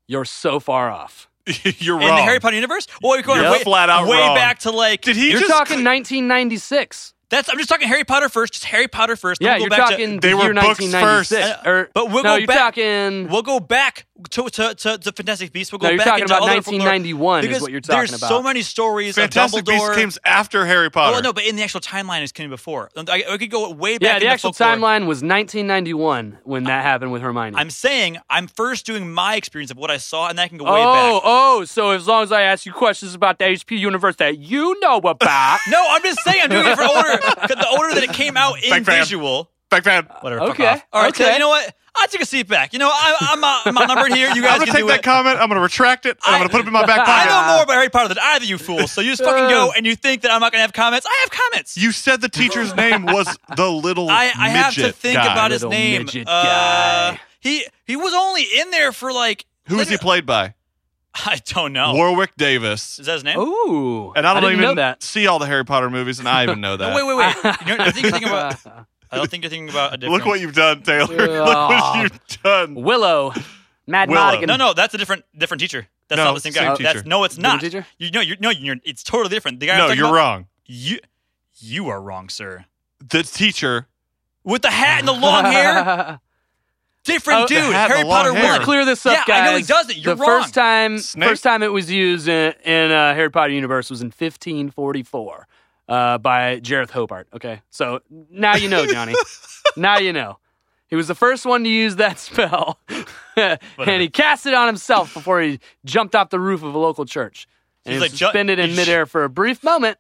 [0.09, 1.29] You're so far off.
[1.79, 2.17] You're In wrong.
[2.17, 2.87] the Harry Potter universe?
[3.03, 4.35] Well, we're going You're way, flat out way wrong.
[4.35, 5.03] back to like.
[5.03, 5.51] Did he You're just?
[5.53, 7.15] talking 1996.
[7.31, 7.49] That's.
[7.49, 8.53] I'm just talking Harry Potter first.
[8.55, 9.41] Just Harry Potter first.
[9.41, 11.47] Yeah, we'll you're go back to- talking They were year books 1996.
[11.57, 11.67] first.
[11.67, 13.29] Or, uh, But we'll no, go you're back- talking.
[13.29, 15.73] We'll go back to to, to, to Fantastic Beasts.
[15.73, 16.79] We'll go No, you're back talking into about other folklore.
[16.89, 18.29] 1991 is because what you're talking there's about.
[18.29, 19.95] so many stories Fantastic of Dumbledore.
[19.97, 21.13] Beasts came after Harry Potter.
[21.13, 22.91] Well, no, but in the actual timeline, it's came before.
[22.97, 24.03] I, I could go way back.
[24.03, 24.77] yeah, in the actual folklore.
[24.77, 27.57] timeline was 1991 when that happened with Hermione.
[27.57, 30.59] I'm saying I'm first doing my experience of what I saw, and then I can
[30.59, 31.23] go way oh, back.
[31.25, 34.39] oh, oh, so as long as I ask you questions about the HP universe that
[34.39, 35.21] you know about.
[35.71, 37.19] No, I'm just saying I'm doing it for order.
[37.19, 38.99] 'cause the order that it came out in Big fan.
[38.99, 39.51] visual.
[39.71, 40.07] Back fan.
[40.21, 40.41] Whatever.
[40.41, 40.85] fuck Okay, off.
[40.93, 41.15] All right.
[41.15, 41.75] So you know what?
[41.97, 42.73] I'll take a seat back.
[42.73, 44.29] You know, I, I'm uh, I'm outnumbered here.
[44.35, 45.03] You guys I'm gonna take do that it.
[45.03, 45.39] comment.
[45.39, 46.19] I'm gonna retract it.
[46.25, 47.31] And I'm gonna put it in my back pocket.
[47.31, 48.91] I know more about Harry Potter than either of you fools.
[48.93, 51.07] So you just fucking go and you think that I'm not gonna have comments.
[51.07, 51.77] I have comments.
[51.77, 55.33] You said the teacher's name was the little I, I have to think guy.
[55.33, 56.03] about his Little name.
[56.05, 56.43] midget Uh,
[57.13, 57.21] guy.
[57.41, 60.55] He he was only in there for like Who was he played by?
[61.13, 61.93] I don't know.
[61.95, 63.01] Warwick Davis.
[63.01, 63.37] Is that his name?
[63.37, 65.03] Ooh, And I don't didn't even know that.
[65.03, 66.95] see all the Harry Potter movies, and I even know that.
[66.95, 67.35] Wait, wait, wait.
[67.67, 68.55] you know, I think you're thinking about.
[69.13, 70.15] I don't think you're thinking about a different.
[70.25, 71.07] Look what you've done, Taylor.
[71.45, 72.75] Look what you've done.
[72.75, 73.33] Willow,
[73.87, 74.25] Mad Willow.
[74.27, 74.47] Madigan.
[74.49, 75.87] No, no, that's a different different teacher.
[76.09, 76.75] That's No, not the same guy.
[76.75, 77.61] same That's no, it's not.
[77.61, 77.87] teacher?
[77.99, 78.77] You know, you're no, you're.
[78.85, 79.61] It's totally different.
[79.61, 79.73] The guy.
[79.75, 80.47] I'm No, talking you're about- wrong.
[80.67, 80.99] You,
[81.59, 82.65] you are wrong, sir.
[83.01, 83.87] The teacher.
[84.45, 86.19] With the hat and the long hair,
[87.05, 87.59] different Oh, dude.
[87.59, 88.43] hat and Harry the long Potter hair.
[88.45, 88.53] one.
[88.53, 89.49] Let's clear this up, Yeah, guys.
[89.49, 89.97] I know he does it.
[89.99, 90.43] You're the wrong.
[90.43, 91.29] first time, Snape?
[91.29, 95.47] first time it was used in, in uh, Harry Potter universe was in 1544
[95.91, 97.29] uh, by Jarleth Hobart.
[97.35, 98.01] Okay, so
[98.31, 99.15] now you know, Johnny.
[99.77, 100.39] now you know.
[100.89, 102.79] He was the first one to use that spell,
[103.37, 103.59] and
[104.03, 107.47] he cast it on himself before he jumped off the roof of a local church.
[107.85, 109.99] And He's he was like, ju- suspended in midair for a brief moment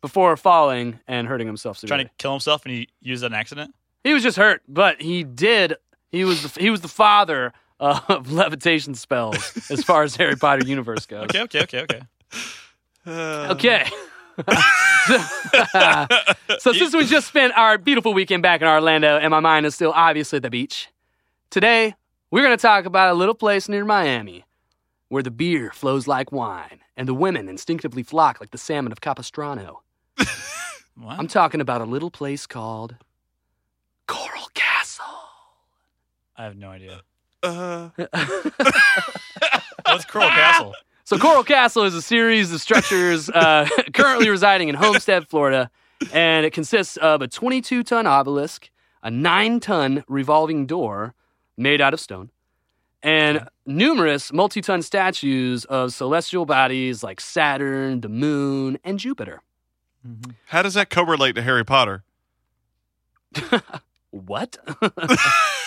[0.00, 2.04] before falling and hurting himself severely.
[2.04, 3.74] Trying to kill himself and he used an accident.
[4.04, 5.76] He was just hurt, but he did.
[6.10, 9.36] He was the, he was the father of levitation spells
[9.70, 11.24] as far as Harry Potter universe goes.
[11.24, 12.00] Okay, okay, okay, okay.
[13.06, 13.86] Okay.
[15.06, 16.06] So,
[16.58, 19.74] so since we just spent our beautiful weekend back in Orlando and my mind is
[19.74, 20.88] still obviously at the beach,
[21.50, 21.94] today
[22.30, 24.44] we're going to talk about a little place near Miami
[25.08, 29.00] where the beer flows like wine and the women instinctively flock like the salmon of
[29.00, 29.82] Capistrano.
[30.94, 31.18] What?
[31.18, 32.96] I'm talking about a little place called
[34.06, 35.04] Coral Castle.
[36.36, 37.00] I have no idea.
[37.42, 37.88] Uh,
[39.86, 40.74] What's Coral Castle?
[41.12, 45.70] So Coral Castle is a series of structures uh, currently residing in Homestead, Florida,
[46.10, 48.70] and it consists of a 22-ton obelisk,
[49.02, 51.12] a 9-ton revolving door
[51.54, 52.30] made out of stone,
[53.02, 59.42] and numerous multi-ton statues of celestial bodies like Saturn, the Moon, and Jupiter.
[60.46, 62.04] how does that correlate to Harry Potter?
[64.12, 64.58] What?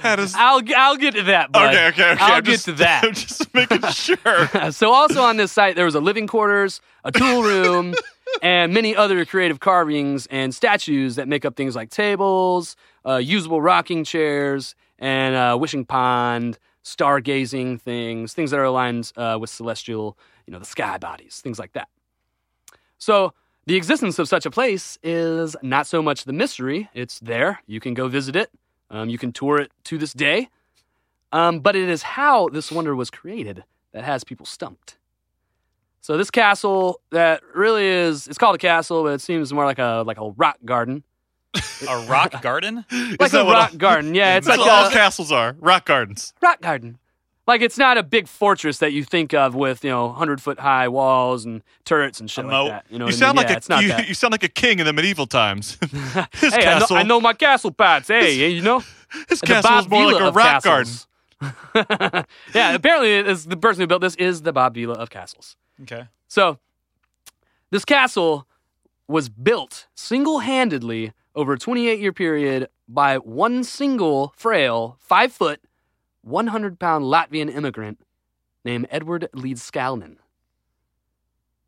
[0.00, 0.34] How does?
[0.34, 1.52] I'll I'll get to that.
[1.52, 1.74] Bud.
[1.74, 2.24] Okay, okay, okay.
[2.24, 3.04] I'll I'm get just, to that.
[3.04, 4.70] I'm just making sure.
[4.72, 7.94] so also on this site there was a living quarters, a tool room,
[8.42, 13.60] and many other creative carvings and statues that make up things like tables, uh, usable
[13.60, 20.16] rocking chairs, and uh, wishing pond, stargazing things, things that are aligned uh, with celestial
[20.48, 21.88] you know, the sky bodies, things like that.
[22.96, 23.34] So
[23.66, 26.88] the existence of such a place is not so much the mystery.
[26.94, 27.60] It's there.
[27.66, 28.50] You can go visit it.
[28.90, 30.48] Um, you can tour it to this day.
[31.32, 34.96] Um, but it is how this wonder was created that has people stumped.
[36.00, 39.78] So this castle that really is it's called a castle, but it seems more like
[39.78, 41.02] a like a rock garden.
[41.88, 42.84] A rock garden?
[42.90, 44.14] Like that a rock all- garden.
[44.14, 45.54] Yeah, it's That's like what all a castles are.
[45.60, 46.32] Rock gardens.
[46.40, 46.98] rock garden.
[47.48, 50.60] Like it's not a big fortress that you think of with, you know, hundred foot
[50.60, 52.86] high walls and turrets and shit A like that.
[52.90, 53.42] You know, You what I sound mean?
[53.44, 55.78] like yeah, a it's not you, you sound like a king in the medieval times.
[56.34, 58.08] His Hey, I know, I know my castle pats.
[58.08, 58.84] Hey, you know,
[59.30, 60.92] his castle is more like Vila a of rock garden.
[60.92, 61.06] castles.
[62.54, 65.56] yeah, apparently the person who built this is the Bob Vila of castles.
[65.82, 66.04] Okay.
[66.28, 66.58] So,
[67.70, 68.46] this castle
[69.06, 75.60] was built single handedly over a 28 year period by one single frail, five foot,
[76.28, 78.00] 100 pound Latvian immigrant
[78.64, 80.16] named Edward Leedskalnin.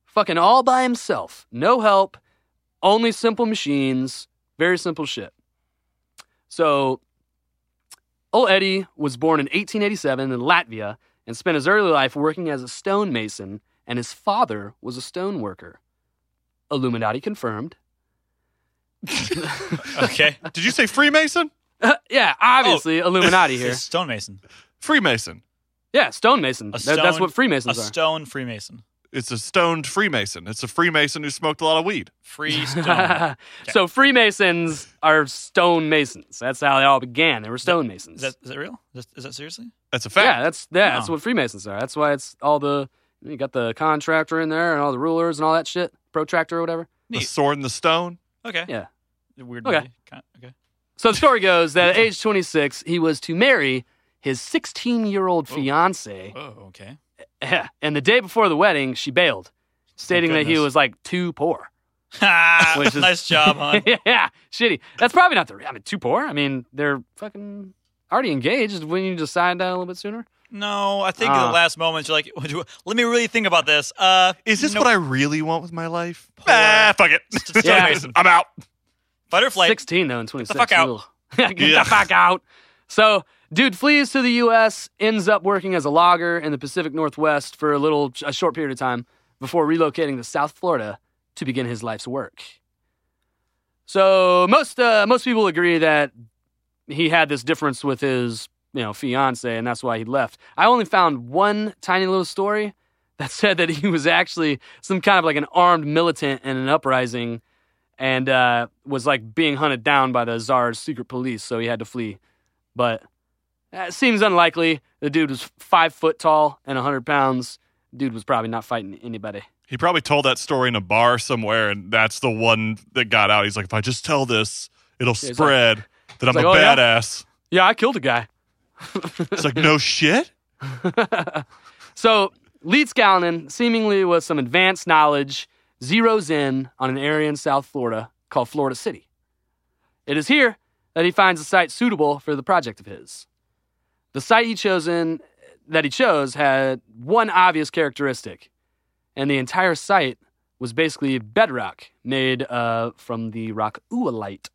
[0.04, 1.46] Fucking all by himself.
[1.52, 2.16] No help,
[2.82, 5.32] only simple machines, very simple shit.
[6.48, 7.00] So,
[8.32, 10.96] old Eddie was born in 1887 in Latvia
[11.26, 15.40] and spent his early life working as a stonemason, and his father was a stone
[15.40, 15.80] worker.
[16.70, 17.76] Illuminati confirmed.
[20.02, 20.36] Okay.
[20.52, 21.50] Did you say Freemason?
[22.10, 23.06] yeah, obviously oh.
[23.08, 23.70] Illuminati here.
[23.70, 24.40] It's stonemason.
[24.78, 25.42] Freemason.
[25.92, 26.68] Yeah, stonemason.
[26.68, 27.82] A That- stone, that's what A Freemasons are.
[27.82, 28.82] stone Freemason.
[29.12, 30.46] It's a stoned Freemason.
[30.46, 32.12] It's a Freemason who smoked a lot of weed.
[32.22, 33.34] Free stone.
[33.70, 36.38] so Freemasons are stonemasons.
[36.38, 37.42] That's how they all began.
[37.42, 38.16] They were stonemasons.
[38.16, 38.80] Is that, is that real?
[38.94, 39.72] Is that, is that seriously?
[39.90, 40.26] That's a fact.
[40.26, 41.14] yeah, that's yeah, that's Oh.
[41.14, 41.80] what Freemasons are.
[41.80, 42.88] That's why it's all the
[43.20, 46.58] you got the contractor in there and all the rulers and all that shit, protractor
[46.58, 46.86] or whatever.
[47.10, 47.26] the Neat.
[47.26, 48.18] sword and the stone.
[48.46, 48.64] Okay.
[48.68, 48.86] Yeah.
[49.36, 49.76] Weird Okay.
[50.12, 50.22] movie.
[50.38, 50.54] Okay.
[51.00, 53.86] So the story goes that at age 26, he was to marry
[54.20, 56.30] his 16 year old fiance.
[56.36, 56.98] Oh, okay.
[57.80, 59.50] And the day before the wedding, she bailed,
[59.96, 61.70] stating that he was like too poor.
[62.76, 63.82] Which is- nice job, hon.
[64.04, 64.80] yeah, shitty.
[64.98, 65.56] That's probably not the.
[65.56, 66.26] re- I mean, too poor.
[66.26, 67.72] I mean, they're fucking
[68.12, 68.84] already engaged.
[68.84, 70.26] Wouldn't you decide that a little bit sooner?
[70.50, 71.46] No, I think in Ah.
[71.46, 72.30] the last moments you're like,
[72.84, 73.90] let me really think about this.
[73.96, 74.84] Uh, Is this nope.
[74.84, 76.28] what I really want with my life?
[76.46, 77.22] Ah, fuck it.
[77.64, 77.94] Yeah.
[78.16, 78.46] I'm out.
[79.30, 79.68] Fight or flight.
[79.68, 80.58] 16 though, and 26.
[80.58, 81.00] fuck out.
[81.36, 81.84] Get Yeah.
[81.84, 82.42] the fuck out.
[82.88, 86.92] So, dude flees to the U.S., ends up working as a logger in the Pacific
[86.92, 89.06] Northwest for a little, a short period of time
[89.40, 90.98] before relocating to South Florida
[91.36, 92.42] to begin his life's work.
[93.86, 96.12] So most uh, most people agree that
[96.86, 100.38] he had this difference with his you know fiance, and that's why he left.
[100.56, 102.74] I only found one tiny little story
[103.18, 106.68] that said that he was actually some kind of like an armed militant in an
[106.68, 107.42] uprising
[108.00, 111.78] and uh, was like being hunted down by the Tsar's secret police, so he had
[111.78, 112.18] to flee.
[112.74, 113.02] But
[113.72, 114.80] uh, it seems unlikely.
[114.98, 117.58] The dude was five foot tall and 100 pounds.
[117.96, 119.42] Dude was probably not fighting anybody.
[119.68, 123.30] He probably told that story in a bar somewhere, and that's the one that got
[123.30, 123.44] out.
[123.44, 125.84] He's like, if I just tell this, it'll he's spread
[126.18, 127.24] that I'm like, a "Oh, badass.
[127.52, 128.26] Yeah, I killed a guy.
[129.30, 130.32] It's like, no shit.
[132.00, 132.32] So
[132.64, 135.49] Leedskalnin, seemingly with some advanced knowledge,
[135.82, 139.08] zeroes in on an area in South Florida called Florida City.
[140.06, 140.56] It is here
[140.94, 143.26] that he finds a site suitable for the project of his.
[144.12, 145.20] The site he chosen
[145.68, 148.50] that he chose had one obvious characteristic,
[149.14, 150.18] and the entire site
[150.58, 154.48] was basically bedrock made uh, from the rock oolite.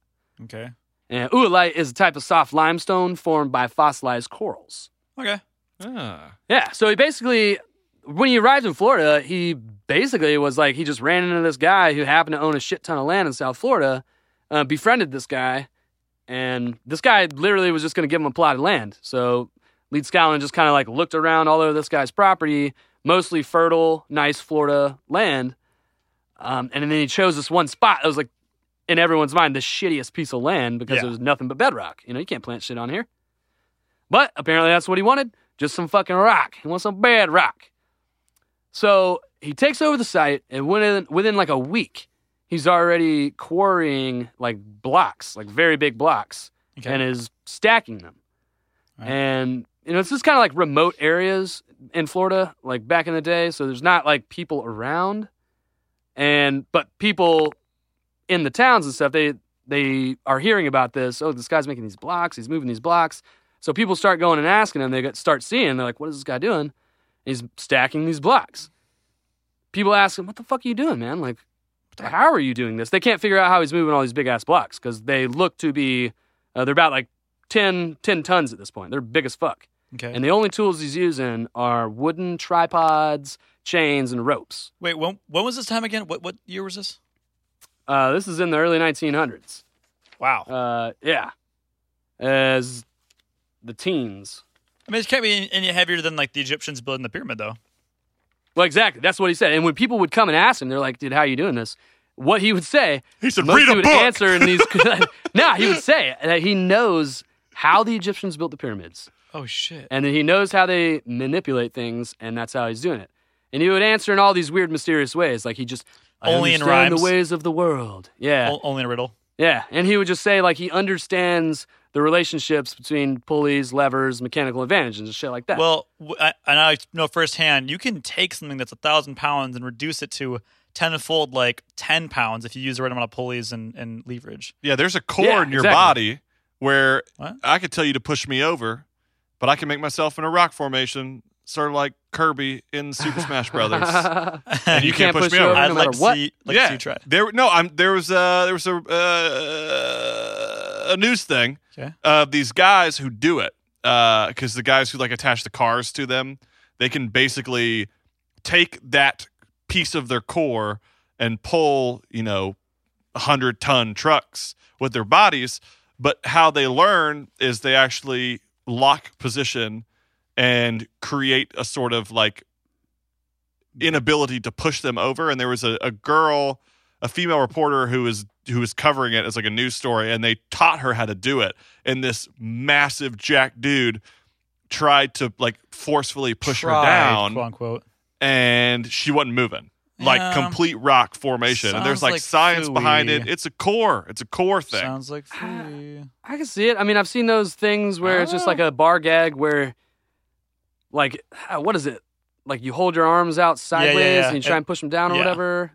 [0.44, 0.72] Okay.
[1.10, 4.90] And oolite is a type of soft limestone formed by fossilized corals.
[5.20, 5.40] Okay.
[5.84, 6.36] Ah.
[6.50, 7.60] Yeah, so he basically,
[8.06, 11.94] when he arrived in Florida, he basically was like, he just ran into this guy
[11.94, 14.04] who happened to own a shit ton of land in South Florida,
[14.52, 15.68] uh, befriended this guy,
[16.28, 18.98] and this guy literally was just going to give him a plot of land.
[19.02, 19.50] So
[19.94, 24.40] Leedskalnin just kind of like looked around all over this guy's property, mostly fertile, nice
[24.40, 25.56] Florida land,
[26.38, 28.30] um, and then he chose this one spot that was like,
[28.88, 31.06] in everyone's mind, the shittiest piece of land because Yeah.
[31.08, 32.02] it was nothing but bedrock.
[32.06, 33.08] You know, you can't plant shit on here.
[34.12, 35.36] But apparently that's what he wanted.
[35.58, 36.56] Just some fucking rock.
[36.62, 37.72] He wants some bad rock.
[38.76, 42.10] So he takes over the site, and within, within like a week,
[42.48, 46.92] he's already quarrying like blocks, like very big blocks, Okay.
[46.94, 48.16] and is stacking them.
[49.00, 49.08] Right.
[49.08, 53.14] And you know, it's just kind of like remote areas in Florida, like back in
[53.14, 53.50] the day.
[53.50, 55.30] So there's not like people around,
[56.18, 57.54] and but people
[58.28, 59.36] in the towns and stuff, they
[59.68, 61.22] they are hearing about this.
[61.22, 62.36] Oh, this guy's making these blocks.
[62.36, 63.22] He's moving these blocks.
[63.62, 64.92] So people start going and asking him.
[64.92, 65.78] They get, start seeing.
[65.78, 66.74] They're like, "What is this guy doing?"
[67.26, 68.70] He's stacking these blocks.
[69.72, 71.20] People ask him, "What the fuck are you doing, man?
[71.20, 71.38] Like,
[72.00, 74.28] how are you doing this?" They can't figure out how he's moving all these big
[74.28, 76.14] ass blocks because they look to be
[76.56, 77.08] uh, they're about like
[77.50, 78.92] 10, 10 tons at this point.
[78.92, 79.68] They're big as fuck.
[79.94, 80.14] Okay.
[80.14, 84.72] And the only tools he's using are wooden tripods, chains and ropes.
[84.80, 86.08] Wait, when when was this time again?
[86.08, 87.00] What what year was this?
[87.88, 89.64] Uh, this is in the early 1900s.
[90.20, 90.42] Wow.
[90.44, 91.32] Uh, yeah,
[92.20, 92.86] as
[93.64, 94.44] the teens.
[94.88, 97.54] I mean, it can't be any heavier than like the Egyptians building the pyramid, though.
[98.56, 99.02] Well, exactly.
[99.02, 99.52] That's what he said.
[99.52, 101.56] And when people would come and ask him, they're like, "Dude, how are you doing
[101.56, 101.76] this?"
[102.16, 104.62] What he would say, He said, most "Read a he would book." answer in these.
[105.34, 109.88] no, he would say that he knows how the Egyptians built the pyramids, Oh shit.
[109.92, 113.10] and that he knows how they manipulate things, and that's how he's doing it.
[113.52, 115.84] And he would answer in all these weird, mysterious ways, like he just
[116.22, 116.96] I Only in rhymes?
[116.98, 118.10] the ways of the world.
[118.18, 119.14] Yeah, O- only in a riddle.
[119.38, 124.62] yeah, and he would just say like he understands the relationships between pulleys, levers, mechanical
[124.62, 125.58] advantages, and shit like that.
[125.58, 129.56] Well, w- I, and I know firsthand, you can take something that's a thousand pounds
[129.56, 130.42] and reduce it to
[130.74, 134.54] tenfold, like ten pounds, if you use the right amount of pulleys and, and leverage.
[134.62, 135.74] Yeah, there's a core Yeah, in your exactly.
[135.74, 136.20] body
[136.60, 137.38] where What?
[137.46, 138.84] I could tell you to push me over,
[139.40, 143.22] but I can make myself in a rock formation, sort of like Kirby in Super
[143.22, 143.88] Smash Brothers.
[144.66, 145.52] and you, can't, push, me over.
[145.52, 146.16] over I'd no like to what.
[146.16, 146.98] see, like to yeah, see you try.
[147.08, 147.32] there.
[147.32, 147.70] No, I'm.
[147.74, 148.82] There was a there was a uh,
[150.86, 151.94] a news thing Okay.
[152.04, 155.92] of these guys who do it uh, because the guys who like attach the cars
[155.94, 156.40] to them,
[156.78, 157.88] they can basically
[158.44, 159.28] take that
[159.68, 160.80] piece of their core
[161.20, 162.56] and pull, you know,
[163.16, 165.60] hundred ton trucks with their bodies.
[166.00, 169.86] But how they learn is they actually lock position
[170.38, 172.44] and create a sort of like
[173.80, 175.30] inability to push them over.
[175.30, 176.60] And there was a, a girl,
[177.02, 180.24] a female reporter who was who was covering it as like a news story, and
[180.24, 181.56] they taught her how to do it.
[181.84, 184.02] And this massive jack dude
[184.70, 187.84] tried to like forcefully push her down, quote unquote.
[188.22, 189.72] and she wasn't moving.
[189.98, 190.34] Like Yeah.
[190.34, 193.30] complete rock formation, and there's like, like science behind it.
[193.30, 194.06] It's a core.
[194.10, 194.82] It's a core thing.
[194.82, 196.04] Sounds like free.
[196.22, 196.76] I can see it.
[196.78, 199.74] I mean, I've seen those things where it's just like a bar gag where,
[200.92, 202.02] like, ah, what is it?
[202.46, 204.28] Like you hold your arms out sideways yeah.
[204.28, 205.22] and you try and, push them down or yeah.
[205.22, 205.72] whatever.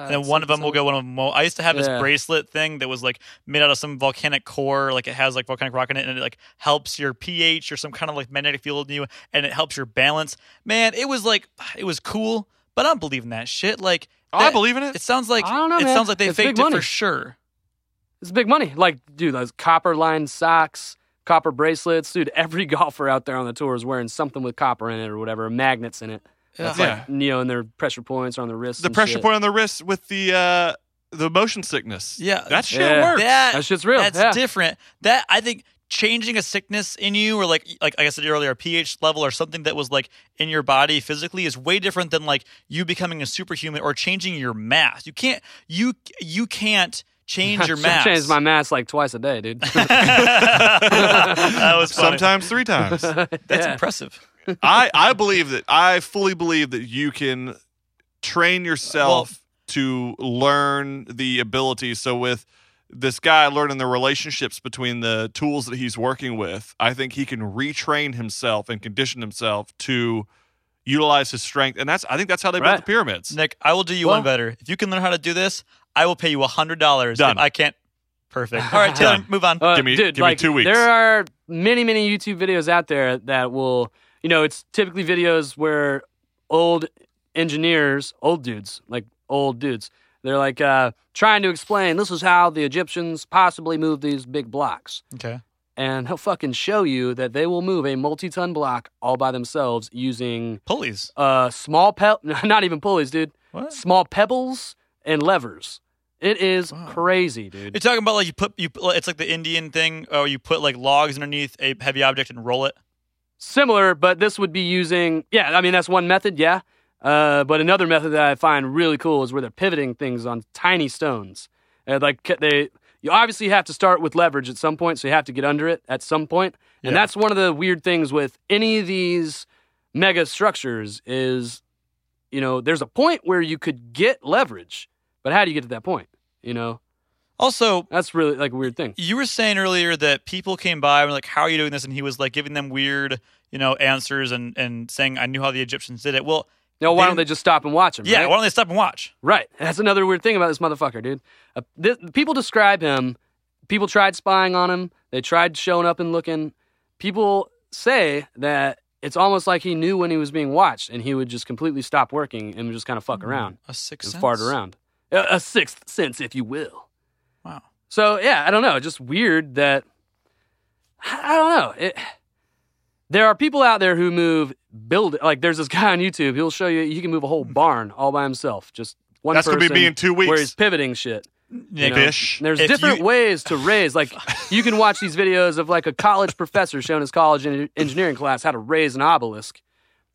[0.00, 1.18] Uh, and then one of them will go one of them.
[1.18, 1.98] I used to have this Yeah.
[2.00, 5.46] bracelet thing that was like made out of some volcanic core, like it has like
[5.46, 8.30] volcanic rock in it, and it like helps your pH or some kind of like
[8.30, 10.36] magnetic field in you, and it helps your balance.
[10.64, 13.80] Man, it was like it was cool, but I don't believe in that shit.
[13.80, 14.94] Like I that- believe in it.
[14.96, 15.96] It sounds like I don't know, it man.
[15.96, 16.76] sounds like they It's big faked it money.
[16.76, 17.36] for sure.
[18.22, 18.72] It's big money.
[18.76, 22.12] Like, dude, those copper lined socks, copper bracelets.
[22.12, 25.08] Dude, every golfer out there on the tour is wearing something with copper in it
[25.08, 26.22] or whatever, magnets in it.
[26.56, 27.04] That's Yeah.
[27.06, 28.82] like, you know, and their pressure points are on the wrists.
[28.82, 29.22] the pressure shit.
[29.22, 30.72] point on the wrist with the uh
[31.12, 32.18] the motion sickness.
[32.20, 33.02] Yeah, that shit Yeah.
[33.02, 33.22] works.
[33.22, 34.32] That, That shit's real, That's yeah.
[34.32, 34.78] different.
[35.00, 38.56] That I think changing a sickness in you, or like like I said earlier, a
[38.56, 40.08] pH level or something that was like
[40.38, 44.34] in your body physically, is way different than like you becoming a superhuman or changing
[44.36, 45.04] your mass.
[45.06, 48.04] You can't you you can't change your I mass.
[48.04, 49.60] change my mass like twice a day, dude.
[50.80, 52.08] that was funny.
[52.18, 53.02] Sometimes three times.
[53.02, 53.72] That's Yeah.
[53.72, 54.20] impressive.
[54.62, 57.56] I I believe that I fully believe that you can
[58.22, 61.94] train yourself to learn the ability.
[61.94, 62.44] So with
[62.90, 67.24] this guy learning the relationships between the tools that he's working with, I think he
[67.24, 70.26] can retrain himself and condition himself to
[70.84, 71.78] utilize his strength.
[71.78, 73.34] And that's I think that's how they built the pyramids.
[73.36, 74.56] Nick, I will do you Well- one better.
[74.60, 75.62] If you can learn how to do this,
[75.94, 77.18] I will pay you a hundred dollars.
[77.18, 77.38] Done.
[77.38, 77.74] I can't.
[78.28, 78.72] Perfect.
[78.72, 79.58] All right, Taylor, move on.
[79.60, 80.70] Uh, Give me- dude, give me two weeks.
[80.70, 85.56] There are many, many YouTube videos out there that will, you know, it's typically videos
[85.56, 86.02] where
[86.48, 86.86] old
[87.34, 89.90] engineers, old dudes, like old dudes,
[90.22, 94.50] they're like uh, trying to explain this is how the Egyptians possibly moved these big
[94.50, 95.02] blocks.
[95.14, 95.40] okay.
[95.76, 99.88] And he'll fucking show you that they will move a multi-ton block all by themselves
[99.92, 101.10] using Pulleys.
[101.16, 103.30] uh, small pe- not even pulleys, dude.
[103.52, 103.72] What?
[103.72, 105.80] Small pebbles and levers.
[106.20, 107.72] It is crazy, dude.
[107.72, 108.68] You're talking about like you put you.
[108.76, 112.44] It's like the Indian thing, or you put like logs underneath a heavy object and
[112.44, 112.74] roll it.
[113.40, 115.56] Similar, but this would be using yeah.
[115.56, 116.60] I mean that's one method, yeah.
[117.02, 120.44] Uh, but another method that I find really cool is where they're pivoting things on
[120.52, 121.48] tiny stones.
[121.88, 122.68] Uh, like they,
[123.00, 125.42] you obviously have to start with leverage at some point, so you have to get
[125.44, 126.56] under it at some point.
[126.84, 127.00] And Yeah.
[127.00, 129.46] that's one of the weird things with any of these
[129.94, 131.62] mega structures is,
[132.30, 134.90] you know, there's a point where you could get leverage,
[135.22, 136.08] but how do you get to that point?
[136.42, 136.80] You know,
[137.40, 138.94] Also, that's really like a weird thing.
[138.96, 141.72] you were saying earlier that people came by and were like, "How are you doing
[141.72, 145.26] this?" And he was like giving them weird, you know, answers and and saying, "I
[145.26, 146.46] knew how the Egyptians did it." Well,
[146.82, 148.06] know, why don't they just stop and watch him?
[148.06, 148.20] yeah.
[148.20, 148.28] right?
[148.28, 149.14] Why don't they stop and watch?
[149.22, 149.48] Right.
[149.58, 151.20] That's another weird thing about this motherfucker, dude.
[151.56, 153.16] Uh, th- people describe him.
[153.68, 154.90] People tried spying on him.
[155.10, 156.52] They tried showing up and looking.
[156.98, 161.14] People say that it's almost like he knew when he was being watched, and he
[161.14, 164.20] would just completely stop working and just kind of fuck around A sixth and sense.
[164.20, 164.76] fart around.
[165.10, 166.88] A, a sixth sense, if you will.
[167.90, 168.80] So yeah, I don't know.
[168.80, 169.84] Just weird that
[171.04, 171.86] I don't know.
[171.86, 171.96] It
[173.10, 174.54] there are people out there who move
[174.88, 176.36] build like there's this guy on YouTube.
[176.36, 178.72] He'll show you he can move a whole barn all by himself.
[178.72, 180.28] Just one That's gonna be me in two weeks.
[180.28, 181.26] Where he's pivoting shit.
[181.50, 181.96] Nick, know?
[181.96, 183.94] There's If different you- ways to raise.
[183.96, 184.12] Like
[184.52, 188.14] you can watch these videos of like a college professor showing his college en- engineering
[188.14, 189.60] class how to raise an obelisk,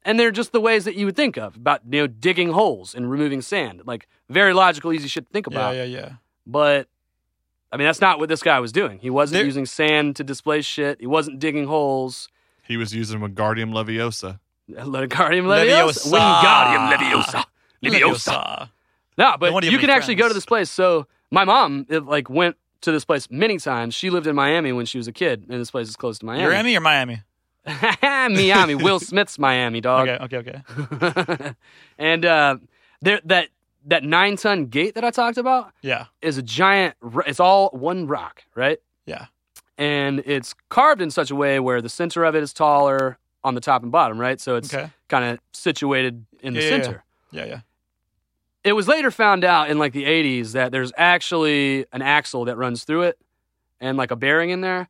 [0.05, 2.95] and they're just the ways that you would think of about you know digging holes
[2.95, 3.81] and removing sand.
[3.85, 5.75] Like very logical, easy shit to think about.
[5.75, 6.11] Yeah, yeah, yeah.
[6.47, 6.87] But
[7.71, 8.99] I mean, that's not what this guy was doing.
[8.99, 10.99] He wasn't There- using sand to displace shit.
[10.99, 12.29] He wasn't digging holes.
[12.63, 14.39] He was using Wingardium Leviosa.
[14.71, 16.07] Wingardium Leviosa.
[16.07, 16.11] Leviosa.
[16.11, 17.43] Wingardium Leviosa.
[17.83, 18.01] Leviosa.
[18.01, 18.69] Leviosa.
[19.17, 20.69] No, but you you can actually go to this place.
[20.71, 23.93] So my mom, it, like, went to this place many times.
[23.95, 26.25] She lived in Miami when she was a kid, and this place is close to
[26.25, 26.43] Miami.
[26.43, 27.21] You're Emmy or Miami?
[28.01, 28.75] Miami.
[28.75, 30.07] Will Smith's Miami, dog.
[30.07, 30.61] Okay, okay,
[30.93, 31.53] okay.
[31.97, 32.57] and uh,
[33.01, 33.49] there, that
[33.85, 36.95] that nine ton gate that I talked about Yeah, is a giant.
[37.27, 38.79] It's all one rock, right?
[39.05, 39.27] yeah.
[39.77, 43.55] and it's carved in such a way where the center of it is taller on
[43.55, 44.39] the top and bottom, right?
[44.39, 44.89] So it's Okay.
[45.09, 46.83] kind of situated in the Yeah, yeah, yeah.
[46.83, 47.03] center.
[47.31, 47.59] Yeah, yeah.
[48.63, 52.55] It was later found out in like the 80s that there's actually an axle that
[52.57, 53.19] runs through it
[53.81, 54.87] and like a bearing in there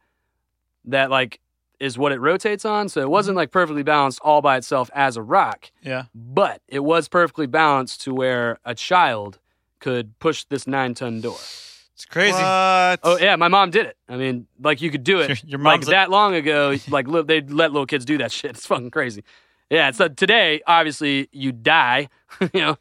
[0.85, 1.39] that like
[1.79, 2.89] is what it rotates on.
[2.89, 3.37] So it wasn't mm-hmm.
[3.39, 6.05] like perfectly balanced all by itself as a rock, Yeah.
[6.13, 9.39] but it was perfectly balanced to where a child
[9.79, 11.37] could push this nine ton door.
[11.93, 12.33] It's crazy.
[12.33, 12.99] What?
[13.03, 13.97] Oh yeah, my mom did it.
[14.09, 15.29] I mean, like you could do it.
[15.29, 16.75] Your- your like mom's a- that long ago.
[16.89, 18.51] Like li- they let little kids do that shit.
[18.51, 19.23] It's fucking crazy.
[19.69, 19.91] Yeah.
[19.91, 22.09] So today, obviously, you die.
[22.53, 22.77] you know,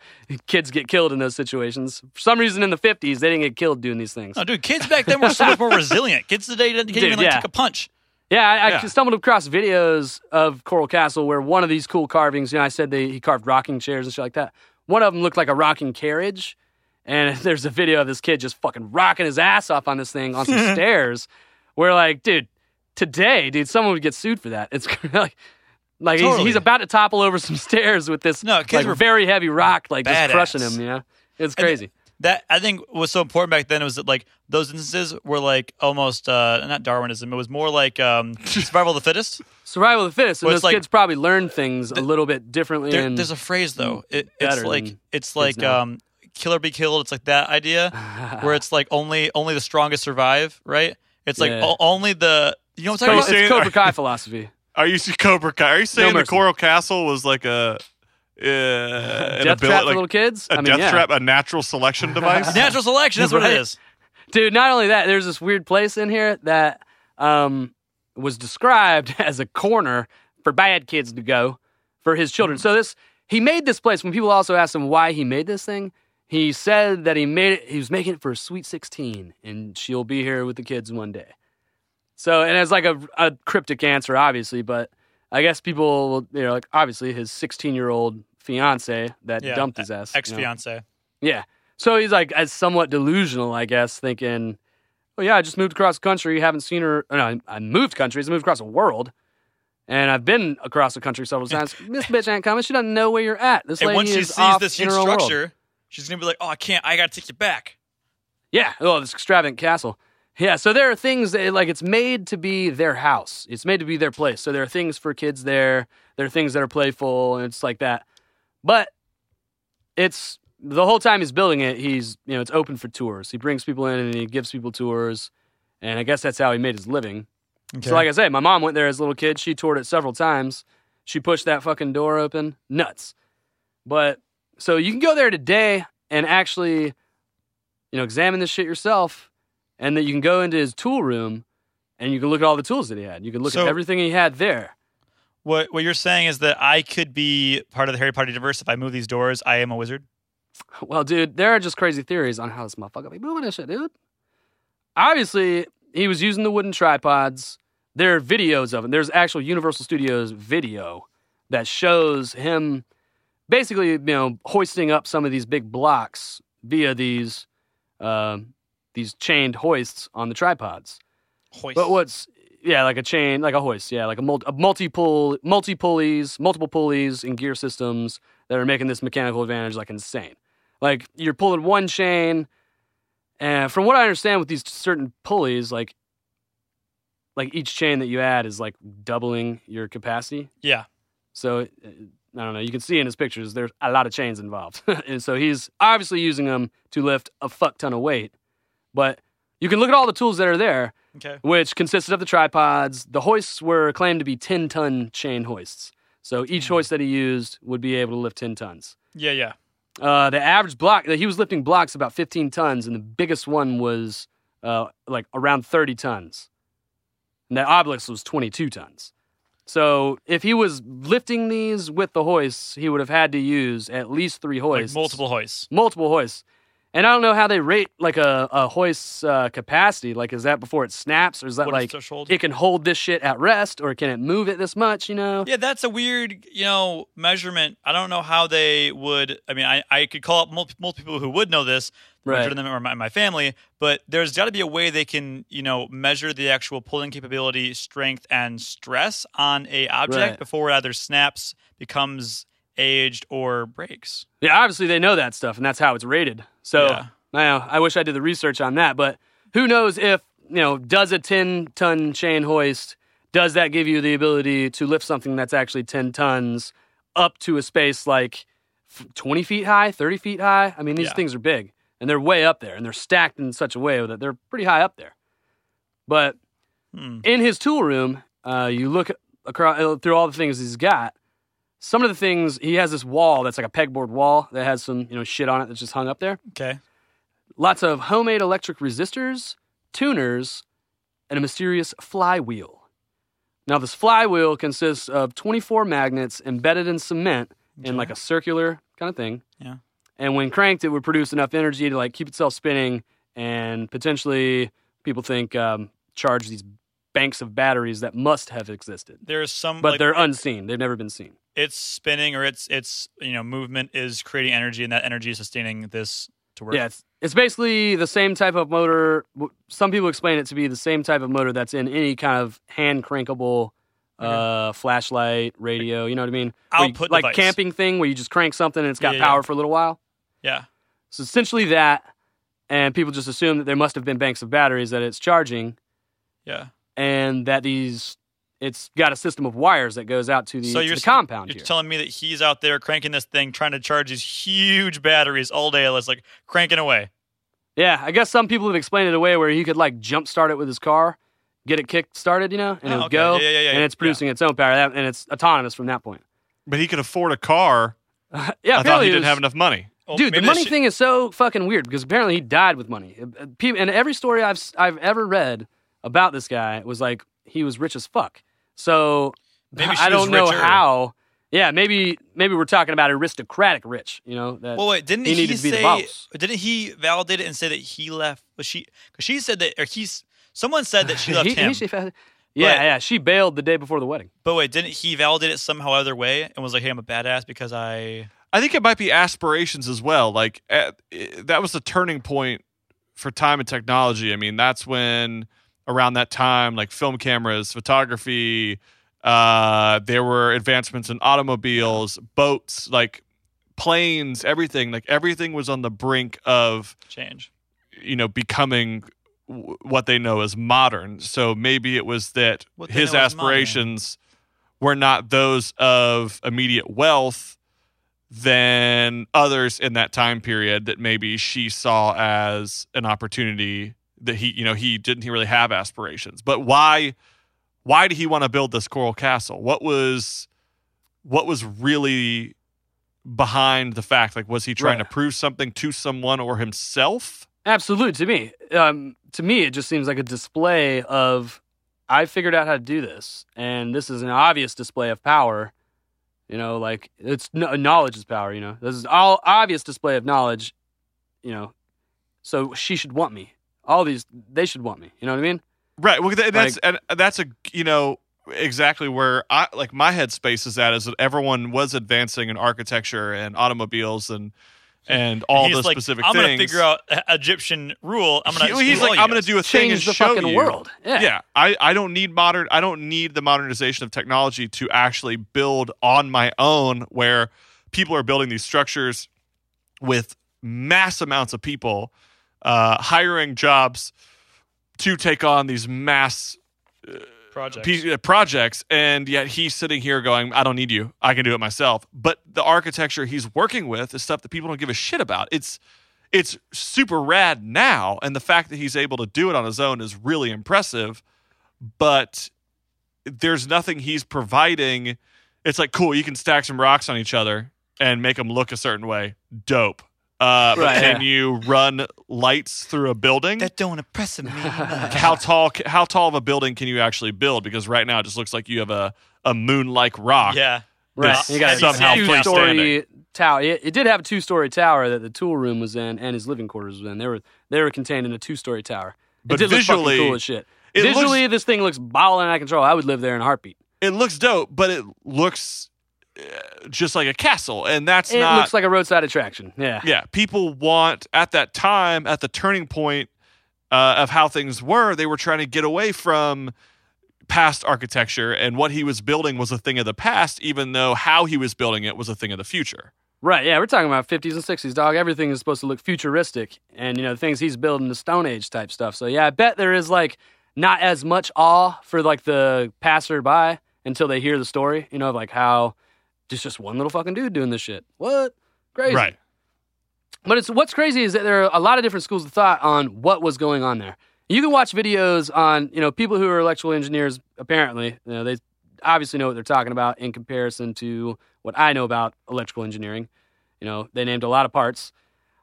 [0.48, 2.02] kids get killed in those situations.
[2.12, 4.36] For some reason, in the fifties, they didn't get killed doing these things.
[4.36, 6.26] Oh, dude, kids back then were so much more resilient.
[6.26, 7.36] Kids today didn't can't Dude, even like yeah.
[7.36, 7.88] take a punch.
[8.30, 12.52] Yeah, I, I stumbled across videos of Coral Castle where one of these cool carvings.
[12.52, 14.52] You know, I said they, he carved rocking chairs and shit like that.
[14.86, 16.56] One of them looked like a rocking carriage,
[17.04, 20.10] and there's a video of this kid just fucking rocking his ass off on this
[20.10, 21.28] thing on some stairs.
[21.74, 22.48] Where like, dude,
[22.94, 24.68] today, dude, someone would get sued for that.
[24.72, 25.36] It's like,
[26.00, 26.44] like he's, Totally.
[26.46, 29.48] he's about to topple over some stairs with this No, kids like were very heavy
[29.48, 30.80] rock, like just crushing him.
[30.80, 31.02] You know,
[31.38, 31.90] it's And crazy.
[32.24, 35.72] That I think was so important back then was that like those instances were like
[35.78, 37.32] almost uh not Darwinism.
[37.32, 39.42] It was more like um survival of the fittest.
[39.64, 42.90] Survival of the fittest, and those like- kids probably learn things a little bit differently.
[42.90, 44.02] There, and there's a phrase though.
[44.10, 45.82] It, it's like it's like now.
[45.82, 45.98] um
[46.34, 47.02] kill or be killed.
[47.02, 47.90] It's like that idea
[48.40, 50.96] where it's like only only the strongest survive, right?
[51.26, 51.64] It's like Yeah.
[51.64, 53.36] o- only the you know what I'm So talking it's about?
[53.36, 54.50] saying- Cobra Kai philosophy.
[54.76, 55.70] Are you Cobra Kai?
[55.70, 56.24] Are you saying the.
[56.24, 57.78] Coral Castle was like a an
[58.42, 60.48] Death abil- trap for like little kids.
[60.50, 60.90] a I mean, death yeah.
[60.90, 62.54] trap, a natural selection device?
[62.54, 63.20] Natural selection.
[63.22, 63.52] That's what Right.
[63.52, 63.76] it is.
[64.32, 64.52] dude.
[64.52, 66.80] Not only that, there's this weird place in here that
[67.18, 67.74] um,
[68.16, 70.08] was described as a corner
[70.42, 71.58] for bad kids to go
[72.02, 72.58] for his children.
[72.58, 72.94] So this
[73.28, 74.02] he made this place.
[74.04, 75.92] When people also asked him why he made this thing,
[76.26, 77.68] he said that he made it.
[77.68, 80.92] He was making it for a sweet sixteen, and she'll be here with the kids
[80.92, 81.32] one day.
[82.16, 84.90] So and it's like a, a cryptic answer, obviously, but
[85.34, 89.54] I guess people, will, you know, like obviously his sixteen year old fiance that Yeah,
[89.54, 90.18] dumped his ass, you know.
[90.18, 90.80] Ex fiance.
[91.20, 91.42] Yeah.
[91.76, 94.58] So he's like as somewhat delusional, I guess, thinking,
[95.18, 97.04] "Oh yeah, I just moved across the country, haven't seen her.
[97.10, 99.10] No, I- moved countries, I moved across the world,
[99.88, 101.74] and I've been across the country several times.
[101.88, 102.62] this bitch ain't coming.
[102.62, 103.66] She doesn't know where you're at.
[103.66, 105.20] This And lady once she is sees off this huge own world.
[105.22, 105.52] structure,
[105.88, 106.84] she's gonna be like, "Oh, I can't.
[106.86, 107.76] I gotta take you back."
[108.52, 108.74] Yeah.
[108.80, 109.98] Oh, this extravagant castle.
[110.38, 110.56] Yeah.
[110.56, 113.46] So there are things that like it's made to be their house.
[113.48, 114.40] It's made to be their place.
[114.40, 115.86] So there are things for kids there.
[116.16, 118.06] There are things that are playful, and it's like that.
[118.62, 118.88] But
[119.96, 121.78] it's the whole time he's building it.
[121.78, 123.30] He's you know it's open for tours.
[123.30, 125.30] He brings people in and he gives people tours,
[125.80, 127.26] and I guess that's how he made his living.
[127.76, 127.88] Okay.
[127.88, 129.38] So like I say, my mom went there as a little kid.
[129.38, 130.64] She toured it several times.
[131.04, 132.56] She pushed that fucking door open.
[132.68, 133.14] Nuts.
[133.86, 134.20] But
[134.58, 139.30] so you can go there today and actually, you know, examine this shit yourself,
[139.78, 141.44] and that you can go into his tool room
[141.98, 143.24] and you can look at all the tools that he had.
[143.24, 144.76] You can look So- at everything he had there.
[145.42, 148.62] What what you're saying is that I could be part of the Harry Potter universe
[148.62, 149.42] if I move these doors.
[149.44, 150.04] I am a wizard.
[150.80, 153.66] Well, dude, there are just crazy theories on how this motherfucker be moving this shit,
[153.66, 153.90] dude.
[154.96, 157.58] Obviously, he was using the wooden tripods.
[157.94, 158.90] There are videos of it.
[158.90, 161.06] There's actual Universal Studios video
[161.50, 162.84] that shows him
[163.48, 167.46] basically, you know, hoisting up some of these big blocks via these
[168.00, 168.38] uh,
[168.94, 170.98] these chained hoists on the tripods.
[171.52, 171.76] Hoist.
[171.76, 172.26] But what's
[172.64, 175.74] yeah, like a chain, like a hoist, yeah, like a, mul- a multi pull, multi
[175.74, 180.34] pulleys, multiple pulleys and gear systems that are making this mechanical advantage like insane.
[180.80, 182.48] Like you're pulling one chain,
[183.38, 185.94] and from what I understand with these certain pulleys, like
[187.36, 190.48] like each chain that you add is like doubling your capacity.
[190.62, 190.84] Yeah.
[191.32, 192.60] So uh, I don't know.
[192.60, 195.70] You can see in his pictures there's a lot of chains involved, and so he's
[195.80, 198.32] obviously using them to lift a fuck ton of weight.
[198.94, 199.20] But
[199.60, 201.38] you can look at all the tools that are there, Okay.
[201.42, 203.04] which consisted of the tripods.
[203.04, 205.92] The hoists were claimed to be 10 ton chain hoists.
[206.22, 208.96] So each hoist that he used would be able to lift 10 tons.
[209.14, 209.52] Yeah, yeah.
[210.00, 213.46] Uh, the average block, that he was lifting blocks about 15 tons, and the biggest
[213.46, 214.26] one was
[214.62, 216.48] uh, like around 30 tons.
[217.50, 219.12] And the obelisk was 22 tons.
[219.66, 223.88] So if he was lifting these with the hoists, he would have had to use
[223.88, 224.94] at least three Like hoists.
[224.94, 225.68] multiple hoists.
[225.70, 226.44] multiple hoists.
[226.94, 230.14] And I don't know how they rate like a, a hoist's uh, capacity.
[230.14, 232.30] Like, is that before it snaps, or is that What is like threshold?
[232.30, 235.08] it can hold this shit at rest, or can it move it this much?
[235.08, 235.42] You know?
[235.44, 237.78] Yeah, that's a weird, you know, measurement.
[237.84, 239.40] I don't know how they would.
[239.48, 241.90] I mean, I, I could call up multiple, multiple people who would know this,
[242.24, 242.54] Right.
[242.54, 245.62] them or my, my family, but there's got to be a way they can, you
[245.62, 250.38] know, measure the actual pulling capability, strength, and stress on a object Right.
[250.38, 252.46] before it either snaps, becomes
[252.76, 254.26] aged, or breaks.
[254.40, 256.44] Yeah, obviously they know that stuff, and that's how it's rated.
[256.62, 257.06] So Yeah.
[257.32, 257.44] I
[257.76, 259.18] I wish I did the research on that, but
[259.54, 262.96] who knows if you know does a ten ton chain hoist
[263.32, 266.72] does that give you the ability to lift something that's actually ten tons
[267.16, 268.46] up to a space like
[269.14, 270.74] twenty feet high, thirty feet high?
[270.78, 271.14] I mean, these Yeah.
[271.14, 274.04] things are big, and they're way up there, and they're stacked in such a way
[274.06, 275.16] that they're pretty high up there.
[276.06, 276.36] But
[276.94, 277.20] Hmm.
[277.24, 279.10] in his tool room, uh, you look
[279.44, 281.14] across through all the things he's got.
[281.84, 284.82] Some of the things he has this wall that's like a pegboard wall that has
[284.82, 286.40] some you know shit on it that's just hung up there.
[286.52, 286.78] Okay.
[287.58, 289.56] Lots of homemade electric resistors,
[289.92, 290.62] tuners,
[291.28, 292.88] and a mysterious flywheel.
[293.66, 299.10] Now, this flywheel consists of 24 magnets embedded in cement in like a circular kind
[299.10, 299.42] of thing.
[299.58, 299.76] Yeah.
[300.18, 303.04] And when cranked, it would produce enough energy to like keep itself spinning
[303.36, 304.70] and potentially,
[305.02, 306.64] people think, um, charge these
[307.14, 309.18] banks of batteries that must have existed.
[309.24, 310.66] There's some, But like, they're unseen.
[310.66, 311.36] They've never been seen.
[311.56, 315.38] it's spinning or it's it's you know movement is creating energy, and that energy is
[315.38, 316.74] sustaining this to work.
[316.74, 319.24] Yeah, it's, it's basically the same type of motor.
[319.68, 322.42] Some people explain it to be the same type of motor that's in any kind
[322.42, 323.70] of hand crankable
[324.18, 326.06] uh, flashlight, radio.
[326.06, 326.52] You know what I mean?
[326.70, 327.36] Where you- Output like device.
[327.36, 329.26] camping thing where you just crank something and it's got Yeah, yeah.
[329.26, 329.98] power for a little while.
[330.42, 330.64] yeah.
[331.10, 332.02] So essentially that,
[332.68, 335.76] and people just assume that there must have been banks of batteries that it's charging,
[336.44, 336.66] Yeah.
[336.96, 338.16] And that these
[338.60, 341.48] it's got a system of wires that goes out to the, so you're the compound
[341.50, 341.64] You're here.
[341.64, 345.50] telling me that he's out there cranking this thing, trying to charge these huge batteries
[345.50, 345.84] all day.
[345.94, 347.10] It's like cranking away.
[347.76, 350.50] Yeah, I guess some people have explained it away where he could like jump start
[350.50, 351.18] it with his car,
[351.66, 353.16] get it kick started, you know, and Oh, it would okay.
[353.16, 356.02] go, Yeah, yeah, yeah, and it's producing its own power, and it's autonomous from that
[356.02, 356.22] point.
[356.66, 357.96] But he could afford a car.
[358.32, 359.88] Yeah, I thought apparently he it didn't have enough money.
[360.08, 362.76] Well, Dude, the money this shit- thing is so fucking weird because apparently he died
[362.76, 363.16] with money.
[363.20, 365.66] Uh, and every story I've s- I've ever read
[366.04, 368.42] about this guy was like he was rich as fuck.
[368.76, 369.34] So
[369.72, 370.62] Maybe she I don't was know richer.
[370.62, 371.14] how.
[371.50, 374.20] Yeah, maybe maybe we're talking about aristocratic rich.
[374.24, 374.76] You know that.
[374.78, 375.82] Well, wait, didn't he he, needed to be the say?
[375.82, 376.28] boss.
[376.36, 378.44] Didn't he validate it and say that he left?
[378.56, 378.86] Was she?
[379.12, 380.24] Because she said that, or he's.
[380.52, 381.68] Someone said that she left He- him.
[381.68, 382.12] he- she- yeah, But-
[382.56, 382.98] yeah.
[382.98, 384.30] She bailed the day before the wedding.
[384.44, 387.02] but wait, didn't he validate it somehow other way and was like, "Hey, I'm a
[387.02, 390.30] badass because I." I think it might be aspirations as well.
[390.32, 392.62] Like at, i- that was the turning point
[393.14, 394.32] for time and technology.
[394.32, 395.46] I mean, that's when
[395.86, 398.78] around that time, like film cameras, photography,
[399.22, 403.22] uh, there were advancements in automobiles, boats, like
[403.76, 404.90] planes, everything.
[404.90, 407.52] Like everything was on the brink of Change.
[408.02, 409.02] you know becoming
[409.48, 411.20] w- what they know as modern.
[411.20, 413.50] So maybe it was that What his know as modern.
[413.50, 414.18] aspirations
[414.80, 417.56] were not those of immediate wealth
[418.30, 423.94] than others in that time period that maybe she saw as an opportunity
[424.24, 427.14] that he you know he didn't he really have aspirations but why
[427.82, 430.48] why did he want to build this coral castle what was
[431.22, 432.54] what was really
[433.36, 435.04] behind the fact like was he trying Right.
[435.04, 438.12] to prove something to someone or himself Absolutely.
[438.12, 441.62] To me, um, to me, it just seems like a display of
[442.10, 445.72] I figured out how to do this, and this is an obvious display of power.
[446.46, 448.52] You know, like it's knowledge is power.
[448.52, 450.74] You know, this is all obvious display of knowledge.
[451.42, 451.72] You know,
[452.42, 453.54] so she should want me.
[453.86, 455.10] All these, they should want me.
[455.20, 455.60] You know what I mean?
[455.98, 456.22] Right.
[456.22, 458.18] Well, th- that's and that's a you know
[458.52, 463.32] exactly where I like my headspace is at is that everyone was advancing in architecture
[463.32, 464.52] and automobiles and
[465.06, 466.46] and all he's those like, specific I'm things.
[466.46, 468.42] gonna figure out Egyptian rule.
[468.46, 468.74] I'm gonna.
[468.80, 470.56] He- he's like, I'm going to do a thing and Change the show fucking you.
[470.56, 470.90] world.
[471.04, 471.20] Yeah.
[471.20, 471.40] Yeah.
[471.54, 472.68] I, I don't need modern.
[472.70, 477.02] I don't need the modernization of technology to actually build on my own.
[477.10, 477.50] Where
[477.90, 479.28] people are building these structures
[480.00, 482.10] with mass amounts of people,
[482.64, 484.12] uh, hiring jobs
[484.98, 486.56] to take on these mass
[487.54, 487.86] project.
[487.86, 491.12] P- uh, projects, and yet he's sitting here going, "I don't need you.
[491.22, 494.68] I can do it myself." But the architecture he's working with is stuff that people
[494.68, 495.48] don't give a shit about.
[495.50, 495.78] It's
[496.32, 499.80] it's super rad now, and the fact that he's able to do it on his
[499.80, 501.22] own is really impressive.
[501.98, 502.50] But
[503.24, 505.16] there's nothing he's providing.
[505.64, 508.72] It's like cool, you can stack some rocks on each other and make them look
[508.72, 509.36] a certain way.
[509.64, 510.02] Dope.
[510.44, 511.26] Uh, Right, can yeah.
[511.26, 513.58] you run lights through a building?
[513.58, 514.50] That don't impress me.
[514.54, 515.70] how tall?
[515.86, 517.64] How tall of a building can you actually build?
[517.64, 519.14] Because right now it just looks like you have a
[519.44, 520.54] a moon like rock.
[520.54, 520.82] yeah.
[521.16, 521.48] Right.
[521.48, 523.62] You got a somehow two story tower.
[523.62, 526.34] It, it did have a two story tower that the tool room was in and
[526.34, 527.18] his living quarters was in.
[527.18, 527.40] They were
[527.70, 529.14] they were contained in a two story tower.
[529.44, 530.66] But it did look visually, cool as shit.
[530.94, 532.82] it Visually, looks- this thing looks balling out of control.
[532.82, 533.76] I would live there in a heartbeat.
[534.00, 535.88] It looks dope, but it looks
[536.90, 538.38] just like a castle, and that's not.
[538.38, 538.56] It not.
[538.58, 539.72] looks like a roadside attraction.
[539.76, 540.00] Yeah.
[540.04, 543.30] yeah, people want at that time at the turning point
[543.90, 545.14] uh, of how things were.
[545.14, 546.72] They were trying to get away from
[547.48, 551.14] past architecture, and what he was building was a thing of the past, even though
[551.14, 553.12] how he was building it was a thing of the future.
[553.44, 555.16] Right, yeah, we're talking about 50s and 60s, dog.
[555.16, 558.46] Everything is supposed to look futuristic and, you know, the things he's building the Stone
[558.46, 559.14] Age type stuff.
[559.14, 560.38] So, yeah, I bet there is, like,
[560.76, 565.28] not as much awe for, like, the passerby until they hear the story, you know,
[565.28, 565.94] of, like, how
[566.48, 568.04] just just one little fucking dude doing this shit.
[568.18, 568.54] What?
[568.94, 569.14] Crazy.
[569.14, 569.36] Right.
[570.44, 572.82] But it's what's crazy is that there are a lot of different schools of thought
[572.82, 574.16] on what was going on there.
[574.48, 578.44] You can watch videos on, you know, people who are electrical engineers, apparently, you know,
[578.44, 578.58] they
[579.02, 583.28] obviously know what they're talking about in comparison to what I know about electrical engineering.
[583.80, 585.12] You know, they named a lot of parts.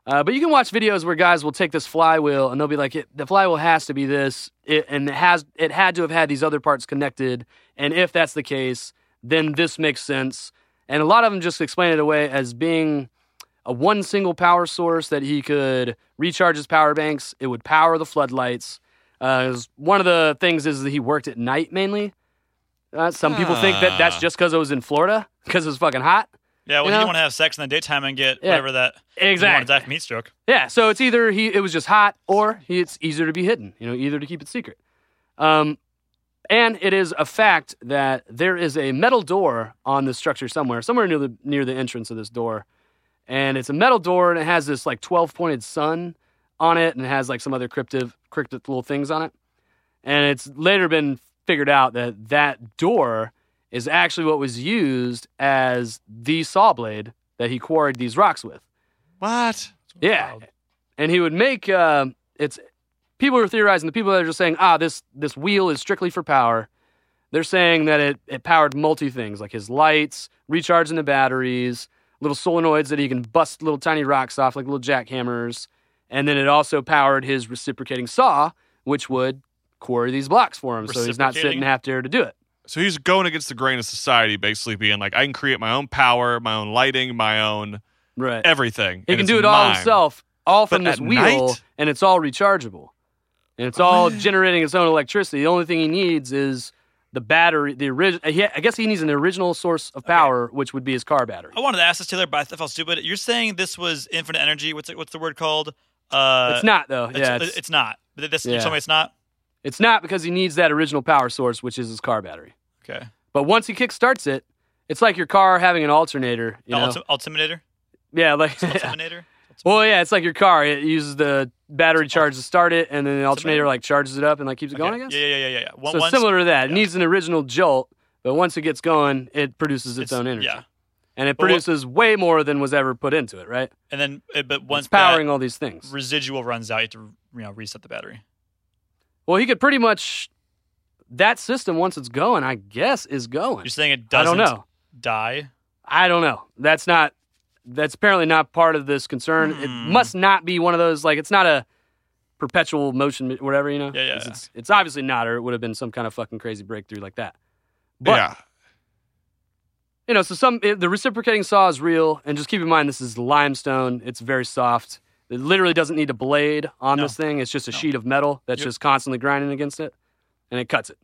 [0.07, 2.75] Uh, but you can watch videos where guys will take this flywheel and they'll be
[2.75, 6.01] like, it, "The flywheel has to be this, it, and it has it had to
[6.01, 7.45] have had these other parts connected,
[7.77, 10.51] and if that's the case, then this makes sense."
[10.91, 13.09] And a lot of them just explain it away as being
[13.65, 17.33] a one single power source that he could recharge his power banks.
[17.39, 18.79] It would power the floodlights.
[19.21, 22.13] Uh, one of the things is that he worked at night mainly.
[22.91, 24.19] Uh, some people think that that's Ah.
[24.19, 26.27] just because it was in Florida because it was fucking hot.
[26.65, 27.05] Yeah, well, You know?
[27.05, 28.49] want to have sex in the daytime and get Yeah.
[28.49, 29.65] whatever that Exactly.
[29.65, 30.31] die from heat stroke.
[30.47, 33.43] Yeah, so it's either he it was just hot or he, it's easier to be
[33.45, 34.77] hidden, you know, either to keep it secret.
[35.37, 35.77] Um,
[36.49, 40.81] and it is a fact that there is a metal door on the structure somewhere,
[40.81, 42.65] somewhere near the near the entrance of this door,
[43.27, 46.15] and it's a metal door and it has this like twelve pointed sun
[46.59, 49.33] on it and it has like some other cryptic cryptic little things on it,
[50.03, 53.31] and it's later been figured out that that door
[53.71, 58.61] is actually what was used as the saw blade that he quarried these rocks with.
[59.19, 59.71] What?
[60.01, 60.37] Yeah,
[60.97, 62.59] and he would make uh, it's
[63.22, 66.09] people are theorizing the people that are just saying ah this this wheel is strictly
[66.09, 66.67] for power.
[67.32, 71.88] They're saying that it it powered multi things like his lights, recharging the batteries,
[72.19, 75.67] little solenoids that he can bust little tiny rocks off like little jackhammers,
[76.09, 78.51] and then it also powered his reciprocating saw,
[78.84, 79.41] which would
[79.80, 82.36] quarry these blocks for him, so he's not sitting half there to do it.
[82.67, 85.72] So he's going against the grain of society, basically being like, I can create my
[85.72, 87.82] own power, my own lighting, my own
[88.17, 88.45] Right.
[88.45, 89.03] everything.
[89.07, 91.63] He can do it all himself, all from But this wheel, night?
[91.78, 92.89] and it's all rechargeable.
[93.62, 95.41] And it's all generating its own electricity.
[95.43, 96.72] The only thing he needs is
[97.14, 98.22] the battery, the original.
[98.24, 101.53] I guess he needs an original source of power, which would be his car battery.
[101.55, 102.99] I wanted to ask this, Taylor, but I felt stupid.
[103.03, 104.74] You're saying this was infinite energy.
[104.74, 105.76] What's it, what's the word called?
[106.09, 107.05] Uh, it's not though.
[107.05, 107.99] It's, yeah, it's, it's, not.
[108.16, 108.53] But this, Yeah.
[108.53, 109.14] you're telling me it's not.
[109.64, 112.55] it's not because he needs that original power source, which is his car battery.
[112.84, 113.05] Okay.
[113.32, 114.43] But once he kickstarts it,
[114.89, 116.57] it's like your car having an alternator.
[116.66, 116.91] You know?
[117.09, 117.62] Ultiminator.
[118.12, 119.24] yeah, like Ultiminator.
[119.66, 120.66] Well, yeah, it's like your car.
[120.66, 124.24] It uses the battery charge to start it, and then the alternator like charges it
[124.24, 124.93] up and like keeps it going.
[124.95, 125.14] I guess.
[125.14, 125.70] Yeah, yeah, yeah, yeah, yeah.
[125.76, 127.89] One- so once- similar to that, it needs an original jolt,
[128.24, 130.45] but once it gets going, it produces its, own energy.
[130.47, 130.64] yeah.
[131.18, 133.47] and it But what- produces way more than was ever put into it.
[133.47, 133.72] Right?
[133.91, 135.91] And then, uh, but once It's powering all these things.
[135.91, 138.22] residual runs out, you have to you know reset the battery.
[139.26, 140.30] Well, he could pretty much
[141.12, 142.43] that system once it's going.
[142.43, 143.60] I guess is going.
[143.66, 144.66] You're saying it I doesn't don't know.
[144.99, 145.49] die.
[145.86, 146.43] I don't know.
[146.58, 147.14] That's not.
[147.66, 149.51] That's apparently not part of this concern.
[149.51, 149.91] It Hmm.
[149.91, 151.66] must not be one of those like it's not a
[152.39, 153.91] perpetual motion, whatever you know.
[153.93, 156.39] Yeah, yeah, It's, it's, obviously not, or it would have been some kind of fucking
[156.39, 157.36] crazy breakthrough like that.
[157.99, 158.36] But yeah.
[160.07, 162.89] you know, so some it, the reciprocating saw is real, and just keep in mind
[162.89, 164.01] this is limestone.
[164.03, 164.99] It's very soft.
[165.30, 167.03] It literally doesn't need a blade on No.
[167.03, 167.39] this thing.
[167.39, 168.66] It's just a sheet of metal that's Yep.
[168.68, 169.93] just constantly grinding against it,
[170.49, 170.97] and it cuts it.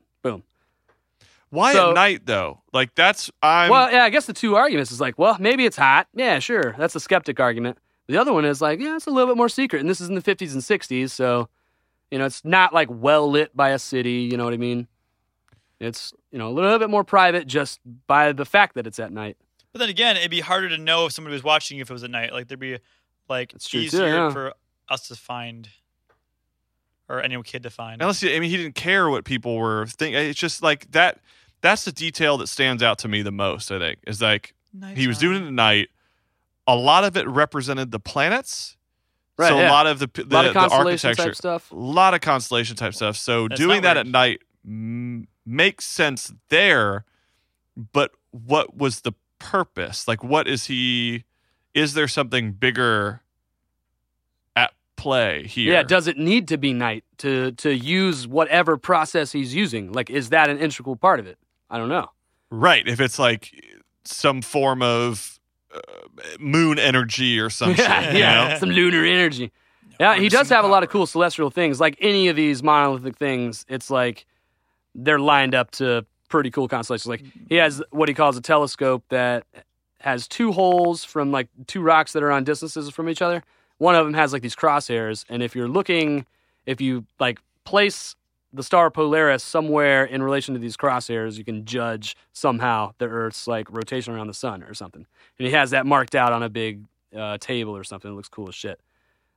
[1.51, 1.57] Boom.
[1.57, 2.61] Why So- at night though?
[2.73, 5.77] Like that's I'm well, yeah, I guess the two arguments is like, well, maybe it's
[5.77, 6.07] hot.
[6.13, 6.75] Yeah, sure.
[6.77, 7.77] That's a skeptic argument.
[8.07, 9.79] The other one is like, yeah, it's a little bit more secret.
[9.79, 11.49] And this is in the 50s and 60s, so,
[12.09, 14.29] you know, it's not like well lit by a city.
[14.31, 14.87] You know what I mean?
[15.79, 19.11] It's, you know, a little bit more private just by the fact that it's at
[19.11, 19.37] night.
[19.73, 22.03] But then again, it'd be harder to know if somebody was watching if it was
[22.03, 22.33] at night.
[22.33, 22.79] Like there'd be
[23.29, 24.29] like true, too, easier yeah.
[24.31, 24.53] for
[24.89, 25.69] us to find
[27.09, 28.01] or any kid to find.
[28.01, 30.15] Unless he, I mean, he didn't care what people were thinking.
[30.15, 31.19] Eh, it's just like that.
[31.61, 33.71] That's the detail that stands out to me the most.
[33.71, 34.53] I think is like
[34.95, 35.89] he was doing it at night.
[36.67, 38.77] A lot of it represented the planets,
[39.37, 41.71] Right, so a lot of the the, lot of the constellation architecture, type stuff.
[41.71, 43.15] a lot of constellation type stuff.
[43.17, 47.05] So That's doing not that at night m- makes sense there,
[47.75, 50.07] but what was the purpose?
[50.07, 51.23] Like, what is he?
[51.75, 53.26] Is there something bigger at
[54.97, 55.71] play here?
[55.71, 59.93] Yeah, does it need to be night to to use whatever process he's using?
[59.93, 61.37] Like, is that an integral part of it?
[61.69, 62.09] I don't know.
[62.49, 62.85] right.
[62.87, 63.51] If it's like
[64.03, 65.39] some form of
[65.73, 65.79] uh,
[66.39, 68.57] moon energy or some yeah, shit, you yeah, know?
[68.59, 69.51] some lunar energy.
[69.99, 71.79] Yeah, he does have a lot of cool celestial things.
[71.79, 74.25] Like any of these monolithic things, it's like
[74.93, 77.07] they're lined up to pretty cool constellations.
[77.07, 79.45] Like he has what he calls a telescope that
[80.01, 83.43] has two holes from like two rocks that are on distances from each other.
[83.77, 86.25] One of them has like these crosshairs, and if you're looking,
[86.65, 88.15] if you like place
[88.53, 93.47] the star Polaris somewhere in relation to these crosshairs, you can judge somehow the Earth's
[93.47, 95.05] like rotation around the sun or something.
[95.37, 96.81] And he has that marked out on a big
[97.15, 98.11] uh, table or something.
[98.11, 98.79] It looks cool as shit.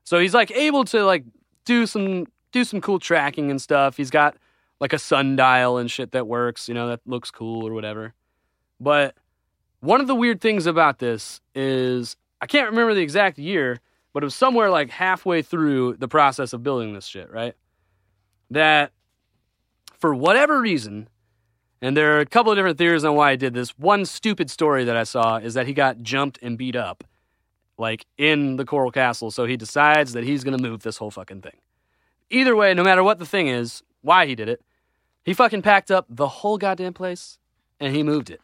[0.05, 1.25] So he's like able to like
[1.65, 3.97] do some do some cool tracking and stuff.
[3.97, 4.37] He's got
[4.81, 8.15] like a sundial and shit that works, you know, that looks cool or whatever.
[8.81, 9.15] But
[9.81, 13.81] one of the weird things about this is I can't remember the exact year,
[14.13, 17.55] but it was somewhere like halfway through the process of building this shit, right?
[18.51, 18.93] That
[19.99, 21.09] for whatever reason,
[21.83, 23.71] and there are a couple of different theories on why he did this.
[23.79, 27.05] One stupid story that I saw is that he got jumped and beat up,
[27.79, 29.31] like in the Coral Castle.
[29.31, 31.59] So he decides that he's going to move this whole fucking thing.
[32.31, 34.63] Either way, no matter what the thing is, why he did it,
[35.25, 37.39] he fucking packed up the whole goddamn place
[37.79, 38.41] and he moved it.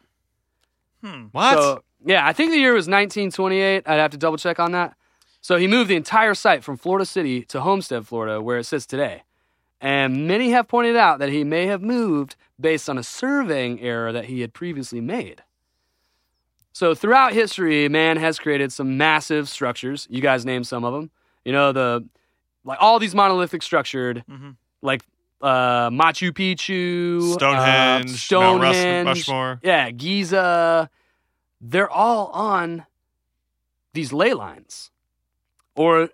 [1.02, 1.26] Hmm.
[1.32, 1.54] What?
[1.54, 3.82] So, yeah, I think the year was 1928.
[3.86, 4.95] I'd have to double check on that.
[5.46, 8.84] So he moved the entire site from Florida City to Homestead, Florida, where it sits
[8.84, 9.22] today.
[9.80, 14.10] And many have pointed out that he may have moved based on a surveying error
[14.10, 15.44] that he had previously made.
[16.72, 20.08] So throughout history, man has created some massive structures.
[20.10, 21.12] You guys named some of them.
[21.44, 22.04] You know the
[22.64, 24.24] like all these monolithic structured,
[24.82, 25.04] like
[25.40, 29.60] uh, Machu Picchu, Stonehenge, uh, Stonehenge, Rush- Rushmore.
[29.62, 30.90] yeah, Giza.
[31.60, 32.84] They're all on
[33.94, 34.90] these ley lines,
[35.76, 36.10] or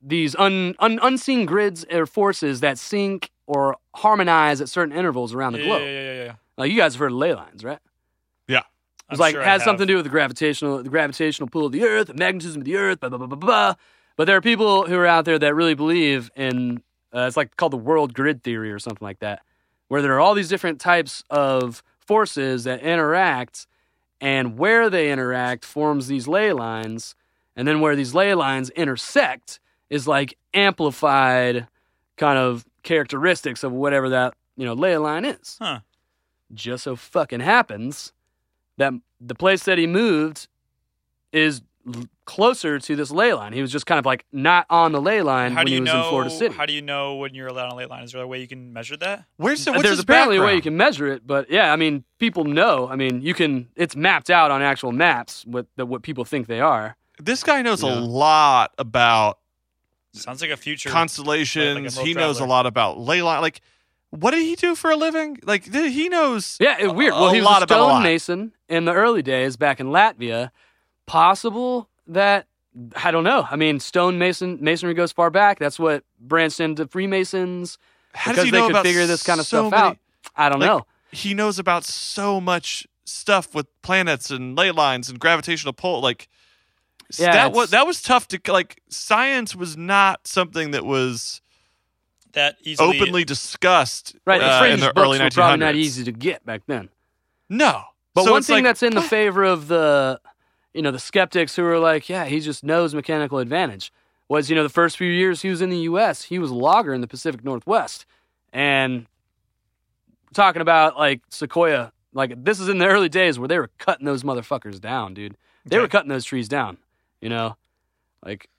[0.00, 5.52] these un, un, unseen grids or forces that sync or harmonize at certain intervals around
[5.54, 5.82] the Yeah, globe.
[5.82, 6.34] yeah, yeah, yeah, yeah.
[6.56, 7.78] Like you guys have heard of ley lines, right?
[8.46, 8.58] Yeah.
[8.58, 8.66] It's
[9.10, 9.64] I'm like sure I has have.
[9.66, 12.64] something to do with the gravitational the gravitational pull of the Earth, the magnetism of
[12.64, 13.74] the Earth, blah blah blah blah blah.
[14.16, 16.82] But there are people who are out there that really believe in
[17.14, 19.42] uh, it's like called the world grid theory or something like that,
[19.88, 23.66] where there are all these different types of forces that interact,
[24.20, 27.14] and where they interact forms these ley lines,
[27.56, 31.66] and then where these ley lines intersect is like amplified
[32.16, 35.80] kind of characteristics of whatever that you know ley line is Huh.
[36.52, 38.12] just so fucking happens
[38.76, 40.48] that the place that he moved
[41.32, 43.52] is l- closer to this ley line.
[43.52, 45.80] He was just kind of like not on the ley line How when do he
[45.80, 46.02] was know?
[46.04, 46.54] in Florida City.
[46.54, 48.02] How do you know when you're allowed on a ley line?
[48.04, 49.24] Is there a way you can measure that?
[49.36, 51.72] Where's the, Uh, what's There's his apparently a way you can measure it, but yeah,
[51.72, 52.88] I mean, people know.
[52.88, 53.68] I mean, you can.
[53.76, 56.96] It's mapped out on actual maps what that what people think they are.
[57.20, 59.38] This guy knows a lot about
[60.12, 61.74] Sounds like a future constellations.
[61.74, 63.40] like a world he knows a lot about ley line.
[63.40, 63.60] Like,
[64.10, 65.38] what did he do for a living?
[65.42, 66.56] Like, th- he knows.
[66.60, 67.12] Yeah, it, weird.
[67.12, 70.50] a Well, he was lot a a stonemason in the early days back in Latvia.
[71.06, 72.46] Possible that
[72.96, 73.46] I don't know.
[73.50, 75.58] I mean, stonemason masonry goes far back.
[75.58, 77.78] That's what branched into Freemasons
[78.14, 79.82] How because does he they know could about figure this kind of so stuff many-
[79.90, 79.98] out.
[80.36, 80.86] I don't like, know.
[81.12, 86.00] He knows about so much stuff with planets and ley lines and gravitational pull.
[86.00, 86.28] Like, s-
[87.18, 88.80] Yeah, that was that was tough to like.
[88.88, 91.40] Science was not something that was
[92.34, 95.34] that easily openly discussed Right, the uh, fringe in the books early were 1900s.
[95.34, 96.88] probably not easy to get back then.
[97.48, 97.82] No,
[98.14, 100.20] But So one thing like, that's in the favor of the,
[100.72, 103.92] you know, the skeptics who are like, yeah, he just knows mechanical advantage.
[104.28, 106.54] Was you know the first few years he was in the U.S., he was a
[106.54, 108.06] logger in the Pacific Northwest,
[108.54, 109.06] and
[110.32, 114.06] talking about like Sequoia, like this is in the early days where they were cutting
[114.06, 115.36] those motherfuckers down, dude.
[115.66, 116.78] They were cutting those trees down.
[117.24, 117.56] You know,
[118.22, 118.50] like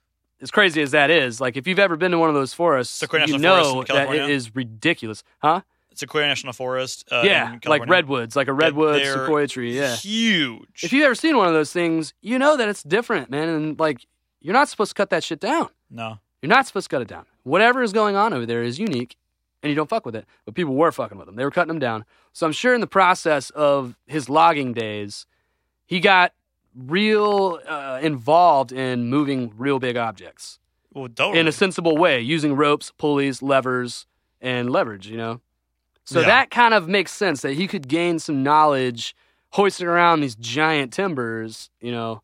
[0.42, 3.00] as crazy as that is, like if you've ever been to one of those forests,
[3.00, 5.60] you National Forest know in that it is ridiculous, huh?
[5.94, 7.08] Sequoia National Forest.
[7.10, 9.76] Uh, yeah, like redwoods, like a redwood they're sequoia tree.
[9.78, 10.82] Yeah, huge.
[10.82, 13.48] if you've ever seen one of those things, you know that it's different, man.
[13.48, 14.04] And like,
[14.40, 15.68] you're not supposed to cut that shit down.
[15.88, 17.24] no, You're not supposed to cut it down.
[17.44, 19.16] Whatever is going on over there is unique,
[19.62, 20.26] and you don't fuck with it.
[20.44, 21.36] But people were fucking with them.
[21.36, 22.04] They were cutting them down.
[22.32, 25.24] So I'm sure in the process of his logging days,
[25.86, 26.32] he got
[26.76, 30.58] real uh, involved in moving real big objects
[30.92, 31.38] well, totally.
[31.40, 34.06] in a sensible way, using ropes, pulleys, levers,
[34.40, 35.40] and leverage, you know?
[36.04, 36.26] So Yeah.
[36.26, 39.14] that kind of makes sense that he could gain some knowledge
[39.50, 42.22] hoisting around these giant timbers, you know.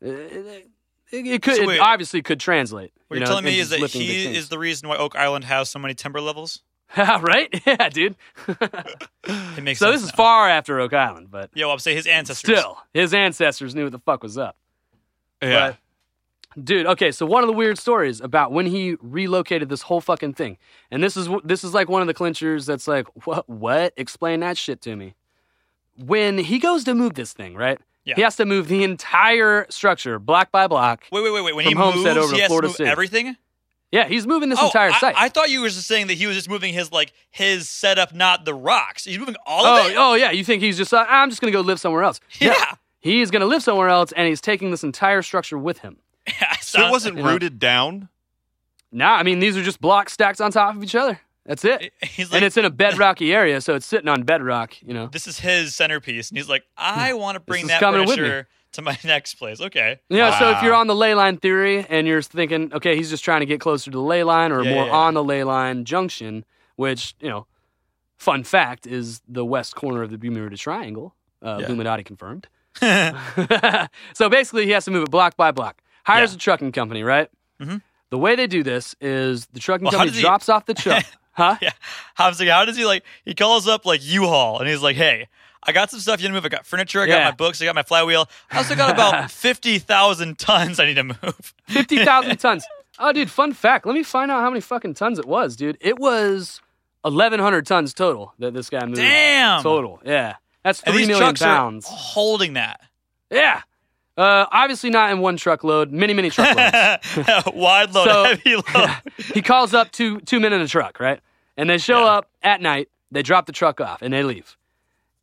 [0.00, 0.70] It, it-
[1.12, 2.90] It, it could So it obviously could translate.
[3.06, 5.44] What you you're know, telling me is that he is the reason why Oak Island
[5.44, 6.62] has so many timber levels.
[7.22, 7.48] right?
[7.66, 8.16] Yeah, dude.
[8.48, 12.06] It makes so sense this is far after Oak Island, but Yo, I'm saying his
[12.06, 12.58] ancestors.
[12.58, 14.56] still, his ancestors knew what the fuck was up.
[15.42, 15.74] Yeah.
[16.56, 20.00] But, dude, okay, so one of the weird stories about when he relocated this whole
[20.00, 20.58] fucking thing,
[20.90, 23.48] and this is this is like one of the clinchers that's like, what?
[23.48, 23.92] What?
[23.96, 25.14] Explain that shit to me.
[25.96, 27.78] When he goes to move this thing, right?
[28.04, 28.16] Yeah.
[28.16, 31.04] He has to move the entire structure, block by block.
[31.10, 31.54] Wait, wait, wait, wait.
[31.54, 32.90] When From he moves, over he has Florida to move City.
[32.90, 33.36] everything.
[33.94, 35.14] Yeah, he's moving this oh, entire I, site.
[35.16, 38.12] I thought you were just saying that he was just moving his like his setup,
[38.12, 39.04] not the rocks.
[39.04, 39.94] He's moving all oh, of it.
[39.96, 40.92] oh yeah, you think he's just?
[40.92, 42.18] Uh, I'm just gonna go live somewhere else.
[42.40, 42.48] No.
[42.54, 42.74] Yeah.
[42.98, 45.98] He's gonna live somewhere else, and he's taking this entire structure with him.
[46.60, 47.30] So it wasn't you know.
[47.30, 48.08] rooted down.
[48.90, 51.20] Nah, I mean these are just blocks stacked on top of each other.
[51.46, 51.92] That's it.
[52.02, 54.74] He's like, and it's in a bedrocky area, so it's sitting on bedrock.
[54.82, 55.06] You know.
[55.06, 58.10] this is his centerpiece, and he's like, I want to bring is that coming with
[58.10, 58.16] me.
[58.16, 59.60] furniture to my next place.
[59.60, 59.98] Okay.
[60.08, 60.30] Yeah.
[60.30, 63.24] know, so if you're on the ley line theory and you're thinking, okay, he's just
[63.24, 64.96] trying to get closer to the ley line or Yeah, more yeah, yeah.
[64.98, 66.44] on the ley line junction,
[66.76, 67.46] which, you know,
[68.16, 71.14] fun fact is the west corner of the Bermuda Triangle.
[71.42, 71.60] Uh.
[71.64, 72.48] Illuminati confirmed.
[74.14, 75.82] so basically, he has to move it block by block.
[76.04, 77.28] Hires a trucking company, right?
[77.60, 77.82] Mhm.
[78.10, 80.74] The way they do this is the trucking Well, company does he- drops off the
[80.74, 81.04] truck.
[81.32, 81.56] huh?
[81.60, 81.70] Yeah.
[82.18, 83.04] Like, how does he like?
[83.24, 85.28] He calls up like U-Haul, and he's like, Hey,
[85.66, 86.44] I got some stuff you need to move.
[86.44, 87.00] I got furniture.
[87.00, 87.60] I got my books.
[87.60, 88.28] I got my flywheel.
[88.50, 91.54] I also got about fifty thousand tons I need to move.
[91.68, 92.64] 50,000 tons.
[92.98, 93.86] Oh, dude, fun fact.
[93.86, 95.76] Let me find out how many fucking tons it was, dude.
[95.80, 96.60] It was
[97.02, 98.96] 1,100 tons total that this guy moved.
[98.98, 99.62] Damn.
[99.62, 100.34] Total, yeah.
[100.62, 101.86] That's three these million trucks pounds.
[101.86, 102.80] are holding that.
[103.30, 103.62] Yeah.
[104.16, 107.46] Uh, obviously not in one truckload, many, many truckloads.
[107.52, 108.90] Wide load, So- heavy load.
[109.34, 111.18] he calls up two two men in a truck, right?
[111.56, 112.12] And they show Yeah.
[112.12, 112.88] up at night.
[113.10, 114.56] They drop the truck off and they leave.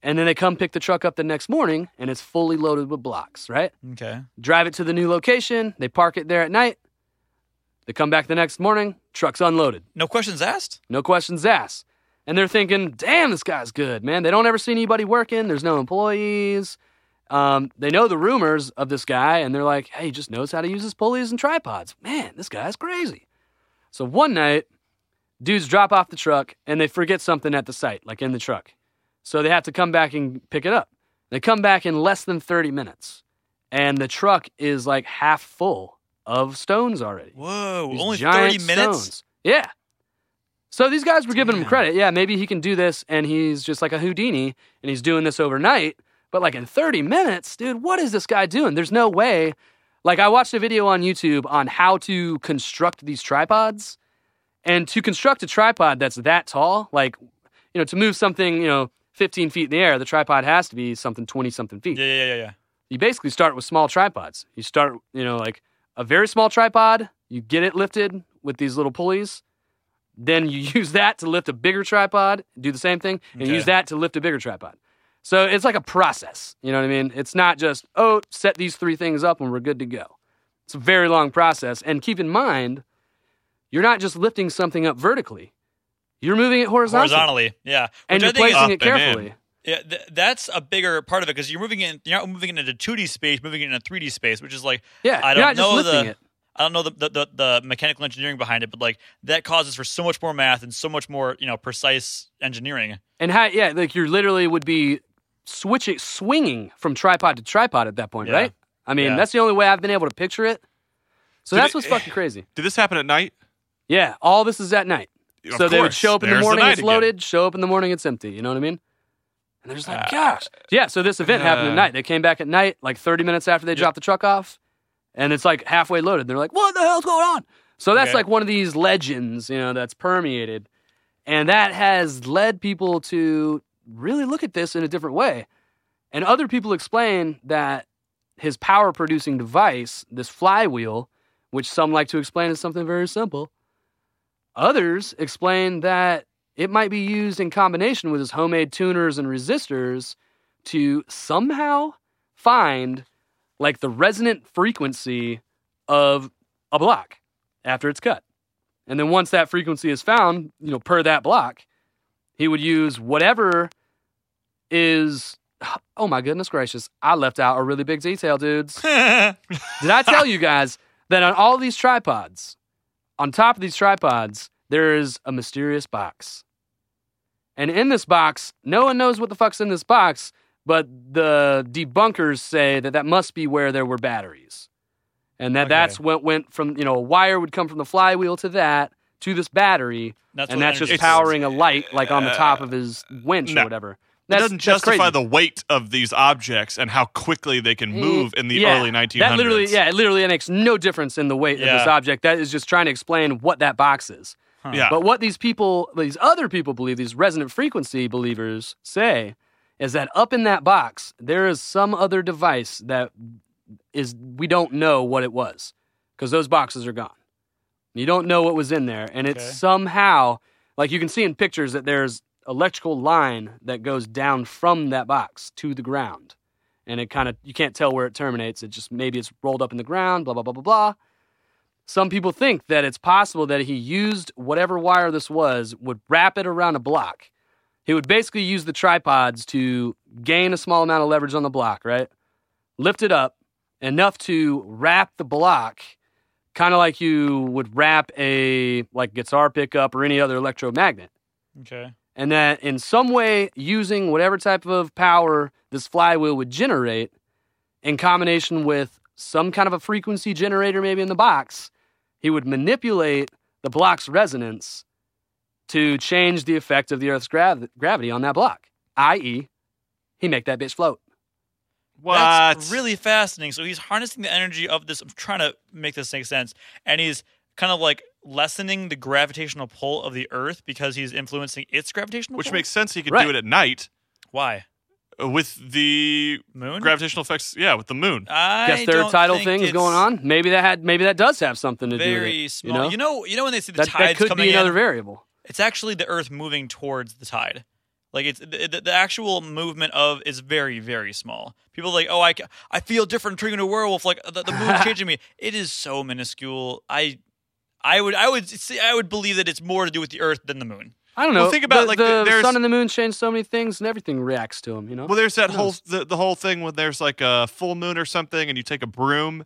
[0.03, 2.89] And then they come pick the truck up the next morning, and it's fully loaded
[2.89, 3.71] with blocks, right?
[3.91, 4.21] Okay.
[4.39, 5.75] Drive it to the new location.
[5.77, 6.79] They park it there at night.
[7.85, 8.95] They come back the next morning.
[9.13, 9.83] Truck's unloaded.
[9.93, 10.81] No questions asked.
[10.89, 11.85] No questions asked.
[12.25, 14.23] And they're thinking, damn, this guy's good, man.
[14.23, 15.47] They don't ever see anybody working.
[15.47, 16.77] There's no employees.
[17.29, 20.51] Um, they know the rumors of this guy, and they're like, hey, he just knows
[20.51, 21.95] how to use his pulleys and tripods.
[22.01, 23.27] Man, this guy's crazy.
[23.91, 24.65] So one night,
[25.41, 28.39] dudes drop off the truck and they forget something at the site, like in the
[28.39, 28.71] truck.
[29.23, 30.89] So they have to come back and pick it up.
[31.29, 33.23] They come back in less than 30 minutes,
[33.71, 37.31] and the truck is like half full of stones already.
[37.35, 38.97] Whoa, These only giant thirty minutes.
[39.01, 39.23] stones.
[39.43, 39.67] Yeah.
[40.69, 41.95] So these guys were giving him credit.
[41.95, 45.23] Yeah, maybe he can do this and he's just like a Houdini and he's doing
[45.25, 45.97] this overnight.
[46.31, 48.73] But like in 30 minutes, dude, what is this guy doing?
[48.75, 49.53] There's no way.
[50.05, 53.97] Like I watched a video on YouTube on how to construct these tripods.
[54.63, 57.17] And to construct a tripod that's that tall, like,
[57.73, 58.91] you know, to move something, you know,
[59.21, 62.05] 15 feet in the air, the tripod has to be something 20 something feet Yeah,
[62.05, 62.51] yeah, yeah, yeah.
[62.89, 64.47] you basically start with small tripods.
[64.55, 65.61] You start, you know, like
[65.95, 69.43] a very small tripod, you get it lifted with these little pulleys.
[70.17, 73.53] Then you use that to lift a bigger tripod, do the same thing, and Okay.
[73.53, 74.75] use that to lift a bigger tripod.
[75.21, 76.55] So it's like a process.
[76.63, 77.11] You know what I mean?
[77.13, 80.17] It's not just, oh, set these three things up and we're good to go.
[80.65, 81.83] It's a very long process.
[81.83, 82.81] And keep in mind,
[83.69, 85.53] you're not just lifting something up vertically,
[86.21, 87.09] you're moving it horizontally.
[87.09, 87.87] Horizontally, yeah.
[88.09, 89.33] And Which you're I think placing it Up and carefully.
[89.63, 92.01] Yeah, th- that's a bigger part of it because you're moving it.
[92.05, 94.81] You're not moving it into 2D space, moving it into 3D space, which is like
[95.03, 96.17] Yeah, I don't know the it.
[96.55, 99.75] I don't know the, the, the the mechanical engineering behind it, but like that causes
[99.75, 102.97] for so much more math and so much more you know precise engineering.
[103.19, 104.99] And how, yeah, like you literally would be
[105.45, 108.35] switching, swinging from tripod to tripod at that point, Yeah.
[108.35, 108.53] right?
[108.87, 109.15] I mean, Yeah.
[109.15, 110.61] that's the only way I've been able to picture it.
[111.43, 112.45] So Did that's it- what's fucking crazy.
[112.55, 113.33] Did this happen at night?
[113.87, 115.09] Yeah, all this is at night.
[115.57, 116.87] So they would show up in the morning, night it's again.
[116.87, 117.21] loaded.
[117.23, 118.29] Show up in the morning, it's empty.
[118.31, 118.79] You know what I mean?
[119.63, 120.87] And they're just like, Uh, gosh, yeah.
[120.87, 121.93] So this event happened at uh, night.
[121.93, 124.59] They came back at night, like 30 minutes after they dropped the truck off,
[125.15, 126.27] and it's like halfway loaded.
[126.27, 127.45] They're like, what the hell's going on?
[127.77, 128.17] So that's Okay.
[128.17, 130.69] like one of these legends, you know, that's permeated,
[131.25, 133.61] and that has led people to
[133.91, 135.47] really look at this in a different way.
[136.11, 137.87] And other people explain that
[138.37, 141.09] his power producing device, this flywheel,
[141.51, 143.51] which some like to explain as something very simple,
[144.55, 146.25] others explain that
[146.55, 150.15] it might be used in combination with his homemade tuners and resistors
[150.65, 151.91] to somehow
[152.35, 153.03] find
[153.59, 155.41] like the resonant frequency
[155.87, 156.29] of
[156.71, 157.17] a block
[157.63, 158.23] after it's cut.
[158.87, 161.61] And then once that frequency is found, you know, per that block,
[162.33, 163.69] he would use whatever
[164.69, 165.37] is
[165.95, 168.81] oh my goodness gracious, I left out a really big detail, dudes.
[168.81, 168.91] Did
[169.91, 170.77] I tell you guys
[171.09, 172.57] that on all these tripods,
[173.21, 176.43] on top of these tripods, there is a mysterious box.
[177.55, 180.31] And in this box, no one knows what the fuck's in this box,
[180.65, 184.69] but the debunkers say that that must be where there were batteries.
[185.37, 188.37] and that that's what went from you know a wire would come from the flywheel
[188.37, 188.91] to that
[189.21, 192.59] to this battery, That's and that's just energy powering a light like on the top
[192.59, 193.61] of his winch no.
[193.61, 193.97] or whatever.
[194.31, 195.11] It That's, doesn't justify crazy.
[195.11, 198.79] the weight of these objects and how quickly they can eh, move in the Yeah,
[198.79, 199.19] early 1900s.
[199.19, 202.23] That literally, yeah, it literally makes no difference in the weight of this object.
[202.23, 204.37] That is just trying to explain what that box is.
[204.73, 204.89] Yeah.
[204.89, 209.35] But what these people, these other people believe, these resonant frequency believers say,
[209.79, 213.11] is that up in that box there is some other device that
[213.93, 215.73] is we don't know what it was
[216.15, 217.09] because those boxes are gone.
[217.93, 219.53] You don't know what was in there, and it's Okay.
[219.53, 220.37] somehow
[220.77, 225.07] like you can see in pictures that there's electrical line that goes down from that
[225.07, 226.35] box to the ground,
[226.87, 228.63] and it kind of you can't tell where it terminates.
[228.63, 230.25] It just maybe it's rolled up in the ground.
[230.25, 230.93] Blah blah blah blah blah.
[231.87, 236.37] Some people think that it's possible that he used whatever wire this was, would wrap
[236.37, 237.29] it around a block.
[237.83, 241.49] He would basically use the tripods to gain a small amount of leverage on the
[241.49, 242.07] block, right?
[242.77, 243.35] Lift it up
[243.81, 245.81] enough to wrap the block,
[246.53, 251.09] kind of like you would wrap a like guitar pickup or any other electromagnet.
[251.61, 251.93] Okay.
[252.15, 257.11] And that in some way, using whatever type of power this flywheel would generate,
[257.83, 261.71] in combination with some kind of a frequency generator, maybe in the box,
[262.19, 263.31] he would manipulate
[263.63, 264.83] the block's resonance
[265.69, 268.67] to change the effect of the Earth's grav- gravity on that block.
[268.97, 269.47] I.e.,
[270.19, 270.99] he make that bitch float.
[272.01, 272.17] what?
[272.17, 273.53] That's really fascinating.
[273.53, 275.01] So he's harnessing the energy of this.
[275.01, 276.53] I'm trying to make this make sense,
[276.85, 277.23] and he's
[277.57, 282.37] kind of like lessening the gravitational pull of the Earth because he's influencing its gravitational
[282.37, 282.53] Which pull.
[282.53, 282.93] makes sense.
[282.93, 283.23] He could Right.
[283.23, 283.89] do it at night
[284.31, 284.65] why
[285.21, 287.55] uh, with the moon gravitational effects.
[287.57, 288.27] Yeah, with the moon.
[288.29, 290.19] I Guess there are don't tidal think things it's going on.
[290.23, 292.51] Maybe that had maybe that does have something to do with Very it.
[292.51, 292.71] small.
[292.73, 294.47] You know, You know, you know when they see the that, tides that could coming
[294.47, 295.25] be another in, variable.
[295.45, 297.65] it's actually the Earth moving towards the tide.
[298.13, 301.55] Like it's the, the, the actual movement of is very very small.
[301.73, 304.03] People are like, oh, I, ca- I feel different turning into a werewolf.
[304.05, 305.17] Like the, the moon's changing me.
[305.37, 306.83] It is so minuscule.
[306.89, 307.19] I
[307.83, 310.21] I would I would say, I would believe that it's more to do with the
[310.21, 310.93] Earth than the moon.
[311.17, 311.41] I don't know.
[311.43, 313.81] Well, think about, the, like, the there's- sun and the moon change so many things,
[313.81, 314.87] and everything reacts to them.
[314.89, 315.05] You know.
[315.07, 318.05] Well, there's that whole the, the whole thing when there's like a full moon or
[318.05, 319.45] something, and you take a broom